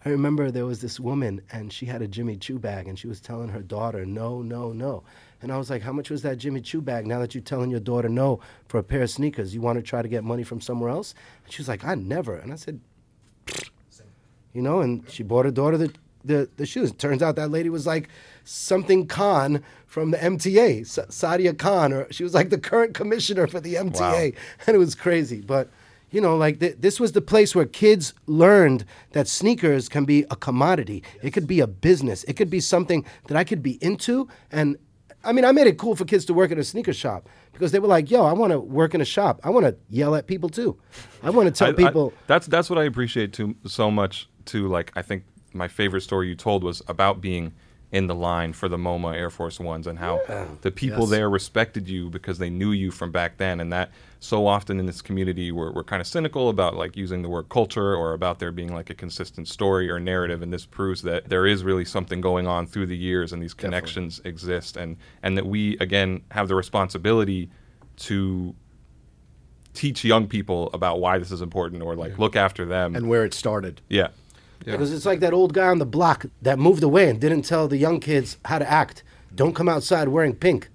I 0.05 0.09
remember 0.09 0.51
there 0.51 0.65
was 0.65 0.81
this 0.81 0.99
woman 0.99 1.43
and 1.53 1.73
she 1.73 1.87
had 1.87 2.01
a 2.01 2.09
Jimmy 2.09 2.37
Choo 2.37 2.59
bag 2.59 2.89
and 2.89 2.99
she 2.99 3.07
was 3.07 3.21
telling 3.21 3.51
her 3.51 3.61
daughter, 3.61 4.07
no, 4.07 4.41
no, 4.41 4.73
no. 4.73 5.03
And 5.43 5.53
I 5.53 5.59
was 5.59 5.69
like, 5.69 5.83
how 5.83 5.93
much 5.93 6.11
was 6.11 6.23
that 6.23 6.39
Jimmy 6.39 6.61
Choo 6.63 6.81
bag 6.81 7.07
now 7.07 7.19
that 7.19 7.35
you're 7.35 7.43
telling 7.43 7.71
your 7.71 7.81
daughter 7.81 8.09
no 8.09 8.41
for 8.67 8.79
a 8.79 8.83
pair 8.83 9.03
of 9.03 9.11
sneakers? 9.11 9.55
You 9.55 9.61
want 9.61 9.79
to 9.79 9.83
try 9.83 10.01
to 10.01 10.09
get 10.09 10.25
money 10.25 10.43
from 10.43 10.61
somewhere 10.61 10.91
else? 10.91 11.15
And 11.45 11.53
she 11.53 11.61
was 11.61 11.69
like, 11.69 11.85
I 11.85 11.95
never. 11.95 12.37
And 12.37 12.53
I 12.53 12.57
said, 12.57 12.81
you 14.55 14.63
know, 14.63 14.81
and 14.81 15.09
she 15.11 15.23
bought 15.23 15.45
her 15.45 15.51
daughter 15.51 15.77
the, 15.77 15.93
the, 16.25 16.49
the 16.57 16.67
shoes. 16.67 16.93
Turns 16.93 17.23
out 17.23 17.37
that 17.37 17.51
lady 17.51 17.69
was 17.69 17.87
like 17.87 18.09
something 18.45 19.07
Khan 19.07 19.63
from 19.87 20.13
the 20.13 20.19
MTA, 20.19 20.87
Sa- 20.87 21.07
Sadia 21.07 21.57
Khan, 21.57 21.93
or 21.93 22.11
she 22.11 22.23
was 22.25 22.35
like 22.35 22.49
the 22.51 22.59
current 22.59 22.95
commissioner 22.95 23.47
for 23.47 23.61
the 23.61 23.75
MTA. 23.75 24.35
And 24.67 24.75
it 24.75 24.79
was 24.79 24.95
crazy. 24.95 25.41
But, 25.41 25.69
you 26.11 26.21
know, 26.21 26.37
like 26.37 26.61
th- 26.61 26.77
this 26.81 26.99
was 27.01 27.13
the 27.13 27.21
place 27.21 27.55
where 27.55 27.67
kids 27.67 28.15
learned 28.27 28.85
that 29.13 29.29
sneakers 29.29 29.89
can 29.89 30.05
be 30.05 30.25
a 30.31 30.37
commodity. 30.37 31.03
It 31.23 31.33
could 31.33 31.47
be 31.47 31.61
a 31.61 31.67
business. 31.67 32.25
It 32.25 32.35
could 32.35 32.51
be 32.51 32.61
something 32.61 33.05
that 33.29 33.37
I 33.37 33.45
could 33.45 33.63
be 33.63 33.79
into. 33.83 34.29
And 34.51 34.77
I 35.25 35.33
mean, 35.33 35.45
I 35.45 35.53
made 35.53 35.67
it 35.67 35.79
cool 35.79 35.95
for 35.97 36.05
kids 36.05 36.25
to 36.27 36.35
work 36.35 36.51
at 36.51 36.59
a 36.59 36.65
sneaker 36.65 36.93
shop 36.93 37.29
because 37.53 37.73
they 37.73 37.79
were 37.79 37.89
like, 37.89 38.11
yo, 38.11 38.25
I 38.25 38.33
want 38.33 38.53
to 38.53 38.59
work 38.61 38.95
in 38.95 39.01
a 39.01 39.05
shop. 39.05 39.41
I 39.45 39.51
want 39.51 39.67
to 39.67 39.77
yell 39.89 40.15
at 40.15 40.27
people 40.27 40.49
too. 40.49 40.79
I 41.23 41.31
want 41.31 41.47
to 41.47 41.53
tell 41.53 41.69
I- 41.69 41.71
I- 41.73 41.75
people. 41.75 42.13
that's 42.27 42.47
that's 42.47 42.69
what 42.71 42.79
I 42.79 42.85
appreciate 42.85 43.33
too 43.33 43.55
so 43.67 43.91
much 43.91 44.29
too. 44.47 44.67
Like 44.69 44.93
I 44.97 45.03
think 45.03 45.25
my 45.53 45.69
favorite 45.69 46.01
story 46.03 46.29
you 46.29 46.35
told 46.35 46.65
was 46.65 46.81
about 46.89 47.21
being 47.21 47.53
in 47.93 48.07
the 48.07 48.15
line 48.15 48.53
for 48.53 48.69
the 48.69 48.77
MoMA 48.77 49.17
Air 49.17 49.31
Force 49.31 49.59
Ones 49.59 49.87
and 49.89 49.99
how 49.99 50.21
the 50.63 50.71
people 50.71 51.01
Yes. 51.01 51.11
there 51.11 51.29
respected 51.29 51.89
you 51.89 52.09
because 52.09 52.39
they 52.39 52.49
knew 52.49 52.71
you 52.71 52.93
from 52.93 53.11
back 53.11 53.37
then. 53.37 53.59
And 53.59 53.73
that 53.73 53.91
so 54.23 54.47
often 54.47 54.79
in 54.79 54.85
this 54.85 55.01
community 55.01 55.51
we're, 55.51 55.73
we're 55.73 55.83
kind 55.83 56.01
of 56.01 56.07
cynical 56.07 56.51
about 56.51 56.77
like 56.77 56.95
using 56.95 57.23
the 57.23 57.29
word 57.29 57.49
culture 57.49 57.95
or 57.97 58.13
about 58.13 58.39
there 58.39 58.53
being 58.53 58.73
like 58.73 58.91
a 58.91 58.95
consistent 58.95 59.49
story 59.49 59.91
or 59.91 59.99
narrative. 59.99 60.43
And 60.43 60.53
this 60.53 60.67
proves 60.67 61.01
that 61.03 61.31
there 61.31 61.47
is 61.47 61.65
really 61.65 61.87
something 61.87 62.21
going 62.21 62.47
on 62.47 62.67
through 62.67 62.87
the 62.87 62.97
years 62.97 63.33
and 63.33 63.43
these 63.43 63.55
connections 63.55 64.21
exist 64.25 64.77
and 64.77 64.97
and 65.23 65.37
that 65.39 65.47
we 65.47 65.79
again 65.79 66.21
have 66.33 66.49
the 66.49 66.55
responsibility 66.55 67.51
to 67.97 68.55
teach 69.73 70.05
young 70.05 70.27
people 70.27 70.69
about 70.75 71.01
why 71.01 71.19
this 71.19 71.31
is 71.33 71.41
important 71.41 71.83
or 71.83 71.97
like 71.97 72.19
look 72.19 72.37
after 72.37 72.67
them 72.67 72.95
and 72.95 73.09
where 73.09 73.25
it 73.25 73.33
started. 73.33 73.81
yeah 73.89 74.09
Because 74.65 74.93
it's 74.93 75.07
like 75.07 75.21
that 75.21 75.33
old 75.33 75.55
guy 75.55 75.69
on 75.69 75.79
the 75.79 75.87
block 75.87 76.27
that 76.43 76.59
moved 76.59 76.83
away 76.83 77.09
and 77.09 77.19
didn't 77.21 77.43
tell 77.43 77.69
the 77.69 77.79
young 77.79 78.01
kids 78.01 78.37
how 78.45 78.59
to 78.59 78.71
act. 78.71 79.03
Don't 79.35 79.55
come 79.55 79.69
outside 79.69 80.09
wearing 80.09 80.35
pink. 80.35 80.69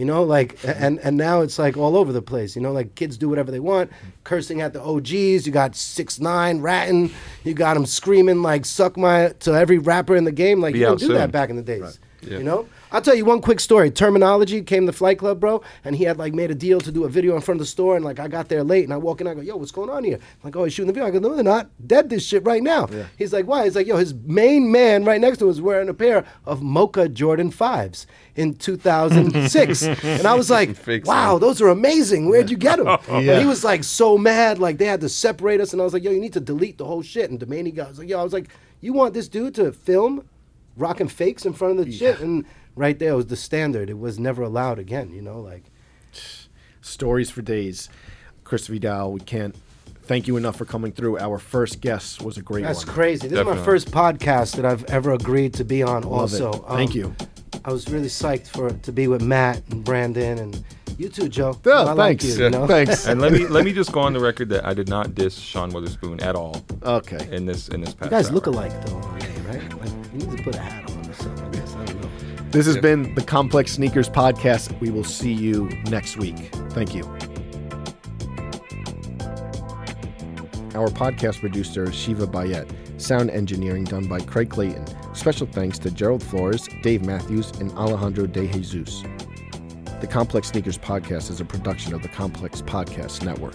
You 0.00 0.06
know, 0.06 0.22
like 0.22 0.56
and 0.64 0.98
and 1.00 1.18
now 1.18 1.42
it's 1.42 1.58
like 1.58 1.76
all 1.76 1.94
over 1.94 2.10
the 2.10 2.22
place. 2.22 2.56
You 2.56 2.62
know, 2.62 2.72
like 2.72 2.94
kids 2.94 3.18
do 3.18 3.28
whatever 3.28 3.50
they 3.50 3.60
want, 3.60 3.92
cursing 4.24 4.62
at 4.62 4.72
the 4.72 4.80
OGs. 4.82 5.46
You 5.46 5.52
got 5.52 5.76
six 5.76 6.18
nine 6.18 6.62
ratting. 6.62 7.12
You 7.44 7.52
got 7.52 7.74
them 7.74 7.84
screaming 7.84 8.40
like 8.40 8.64
"suck 8.64 8.96
my" 8.96 9.34
to 9.40 9.52
every 9.52 9.76
rapper 9.76 10.16
in 10.16 10.24
the 10.24 10.32
game. 10.32 10.62
Like 10.62 10.72
Be 10.72 10.78
you 10.78 10.86
don't 10.86 10.98
do 10.98 11.08
soon. 11.08 11.16
that 11.16 11.32
back 11.32 11.50
in 11.50 11.56
the 11.56 11.62
days. 11.62 12.00
Yeah. 12.22 12.38
You 12.38 12.44
know. 12.44 12.66
I'll 12.92 13.00
tell 13.00 13.14
you 13.14 13.24
one 13.24 13.40
quick 13.40 13.60
story. 13.60 13.90
Termanology 13.90 14.66
came 14.66 14.86
to 14.86 14.92
Flight 14.92 15.18
Club, 15.18 15.38
bro, 15.38 15.62
and 15.84 15.94
he 15.94 16.04
had 16.04 16.18
like 16.18 16.34
made 16.34 16.50
a 16.50 16.54
deal 16.54 16.80
to 16.80 16.90
do 16.90 17.04
a 17.04 17.08
video 17.08 17.36
in 17.36 17.40
front 17.40 17.60
of 17.60 17.66
the 17.66 17.70
store, 17.70 17.94
and 17.94 18.04
like 18.04 18.18
I 18.18 18.26
got 18.26 18.48
there 18.48 18.64
late, 18.64 18.84
and 18.84 18.92
I 18.92 18.96
walk 18.96 19.20
in, 19.20 19.26
I 19.26 19.34
go, 19.34 19.40
"Yo, 19.40 19.56
what's 19.56 19.70
going 19.70 19.90
on 19.90 20.02
here?" 20.02 20.16
I'm 20.16 20.40
like, 20.42 20.56
"Oh, 20.56 20.64
he's 20.64 20.72
shooting 20.72 20.88
the 20.88 20.92
video." 20.92 21.06
I 21.06 21.10
go, 21.10 21.20
"No, 21.20 21.34
they're 21.34 21.44
not. 21.44 21.70
Dead 21.86 22.10
this 22.10 22.24
shit 22.24 22.44
right 22.44 22.62
now." 22.62 22.86
He's 23.16 23.32
like, 23.32 23.46
"Why?" 23.46 23.64
He's 23.64 23.76
like, 23.76 23.86
"Yo, 23.86 23.96
his 23.96 24.12
main 24.14 24.72
man 24.72 25.04
right 25.04 25.20
next 25.20 25.38
to 25.38 25.44
him 25.44 25.48
was 25.48 25.60
wearing 25.60 25.88
a 25.88 25.94
pair 25.94 26.24
of 26.44 26.62
Mocha 26.62 27.08
Jordan 27.08 27.50
fives 27.50 28.06
in 28.34 28.54
2006," 28.54 29.82
and 30.02 30.26
I 30.26 30.34
was 30.34 30.50
like, 30.50 30.76
"Wow, 31.06 31.38
those 31.38 31.60
are 31.60 31.68
amazing. 31.68 32.28
Where'd 32.28 32.50
you 32.50 32.56
get 32.56 32.78
them?" 32.78 32.98
Yeah. 33.20 33.38
He 33.38 33.44
was 33.46 33.62
like 33.64 33.84
so 33.84 34.16
mad, 34.16 34.58
like 34.58 34.78
they 34.78 34.86
had 34.86 35.00
to 35.02 35.08
separate 35.08 35.60
us, 35.60 35.72
and 35.72 35.80
I 35.80 35.84
was 35.84 35.92
like, 35.92 36.02
"Yo, 36.02 36.10
you 36.10 36.20
need 36.20 36.32
to 36.32 36.40
delete 36.40 36.78
the 36.78 36.86
whole 36.86 37.02
shit." 37.02 37.30
And 37.30 37.38
Domaney 37.38 37.74
got, 37.74 37.86
I 37.86 37.90
was 37.90 37.98
like, 37.98 38.08
"Yo, 38.08 38.18
I 38.18 38.24
was 38.24 38.32
like, 38.32 38.48
you 38.80 38.92
want 38.92 39.14
this 39.14 39.28
dude 39.28 39.54
to 39.56 39.72
film 39.72 40.26
rocking 40.76 41.08
fakes 41.08 41.44
in 41.44 41.52
front 41.52 41.78
of 41.78 41.84
the 41.84 41.92
shit?" 41.92 42.18
And 42.20 42.44
right 42.80 42.98
there 42.98 43.14
was 43.14 43.26
the 43.26 43.36
standard. 43.36 43.90
It 43.90 43.98
was 43.98 44.18
never 44.18 44.42
allowed 44.42 44.78
again. 44.78 45.12
You 45.12 45.22
know, 45.22 45.40
like 45.40 45.64
Stories 46.80 47.30
for 47.30 47.42
days. 47.42 47.88
Chris 48.42 48.66
Vidal, 48.66 49.12
we 49.12 49.20
can't 49.20 49.54
thank 50.04 50.26
you 50.26 50.36
enough 50.36 50.56
for 50.56 50.64
coming 50.64 50.90
through. 50.92 51.18
Our 51.18 51.38
first 51.38 51.80
guest 51.80 52.22
was 52.22 52.36
a 52.36 52.42
great 52.42 52.62
that's 52.64 52.78
one. 52.78 52.86
That's 52.86 52.94
crazy. 52.96 53.28
This 53.28 53.38
is 53.38 53.44
my 53.46 53.62
first 53.64 53.90
podcast 53.92 54.56
that 54.56 54.64
I've 54.64 54.84
ever 54.86 55.12
agreed 55.12 55.54
to 55.54 55.64
be 55.64 55.82
on. 55.82 56.02
Love 56.02 56.32
it. 56.34 56.40
also, 56.42 56.64
Um, 56.66 56.76
Thank 56.78 56.94
you. 56.94 57.14
I 57.64 57.70
was 57.72 57.88
really 57.90 58.08
psyched 58.08 58.48
for 58.48 58.70
to 58.70 58.92
be 58.92 59.06
with 59.06 59.20
Matt 59.22 59.62
and 59.70 59.84
Brandon 59.84 60.38
and 60.38 60.64
you 60.98 61.08
too, 61.10 61.28
Joe. 61.28 61.56
I 61.66 61.92
like 61.92 62.20
thanks. 62.20 62.36
you, 62.38 62.44
you 62.44 62.50
know? 62.50 62.66
Thanks. 62.66 63.06
And 63.06 63.20
let 63.20 63.32
me 63.32 63.46
let 63.46 63.64
me 63.64 63.72
just 63.72 63.92
go 63.92 64.00
on 64.00 64.12
the 64.14 64.20
record 64.20 64.48
that 64.50 64.64
I 64.66 64.74
did 64.74 64.88
not 64.88 65.14
diss 65.14 65.38
Sean 65.38 65.70
Wotherspoon 65.70 66.20
at 66.22 66.34
all 66.34 66.64
Okay. 66.82 67.28
in 67.30 67.46
this 67.46 67.68
in 67.68 67.82
this 67.82 67.94
You 68.02 68.10
guys 68.10 68.28
hour. 68.28 68.34
look 68.34 68.46
alike 68.46 68.72
though, 68.86 68.98
right? 68.98 69.80
Like 69.80 69.90
you 70.12 70.26
need 70.26 70.38
to 70.38 70.42
put 70.44 70.54
a 70.56 70.58
hat 70.58 70.89
on 70.89 70.89
This 72.50 72.66
has 72.66 72.78
been 72.78 73.14
the 73.14 73.22
Complex 73.22 73.74
Sneakers 73.74 74.08
Podcast. 74.08 74.76
We 74.80 74.90
will 74.90 75.04
see 75.04 75.32
you 75.32 75.68
next 75.88 76.16
week. 76.16 76.36
Thank 76.70 76.96
you. 76.96 77.04
Our 80.74 80.88
podcast 80.88 81.38
producer 81.38 81.84
is 81.84 81.94
Shiva 81.94 82.26
Bayet. 82.26 82.68
Sound 83.00 83.30
engineering 83.30 83.84
done 83.84 84.08
by 84.08 84.18
Craig 84.18 84.50
Clayton. 84.50 84.84
Special 85.14 85.46
thanks 85.46 85.78
to 85.78 85.92
Gerald 85.92 86.24
Flores, 86.24 86.68
Dave 86.82 87.04
Matthews, 87.04 87.52
and 87.60 87.70
Alejandro 87.72 88.26
De 88.26 88.48
Jesus. 88.48 89.04
The 90.00 90.08
Complex 90.10 90.48
Sneakers 90.48 90.76
Podcast 90.76 91.30
is 91.30 91.40
a 91.40 91.44
production 91.44 91.94
of 91.94 92.02
the 92.02 92.08
Complex 92.08 92.62
Podcast 92.62 93.24
Network. 93.24 93.54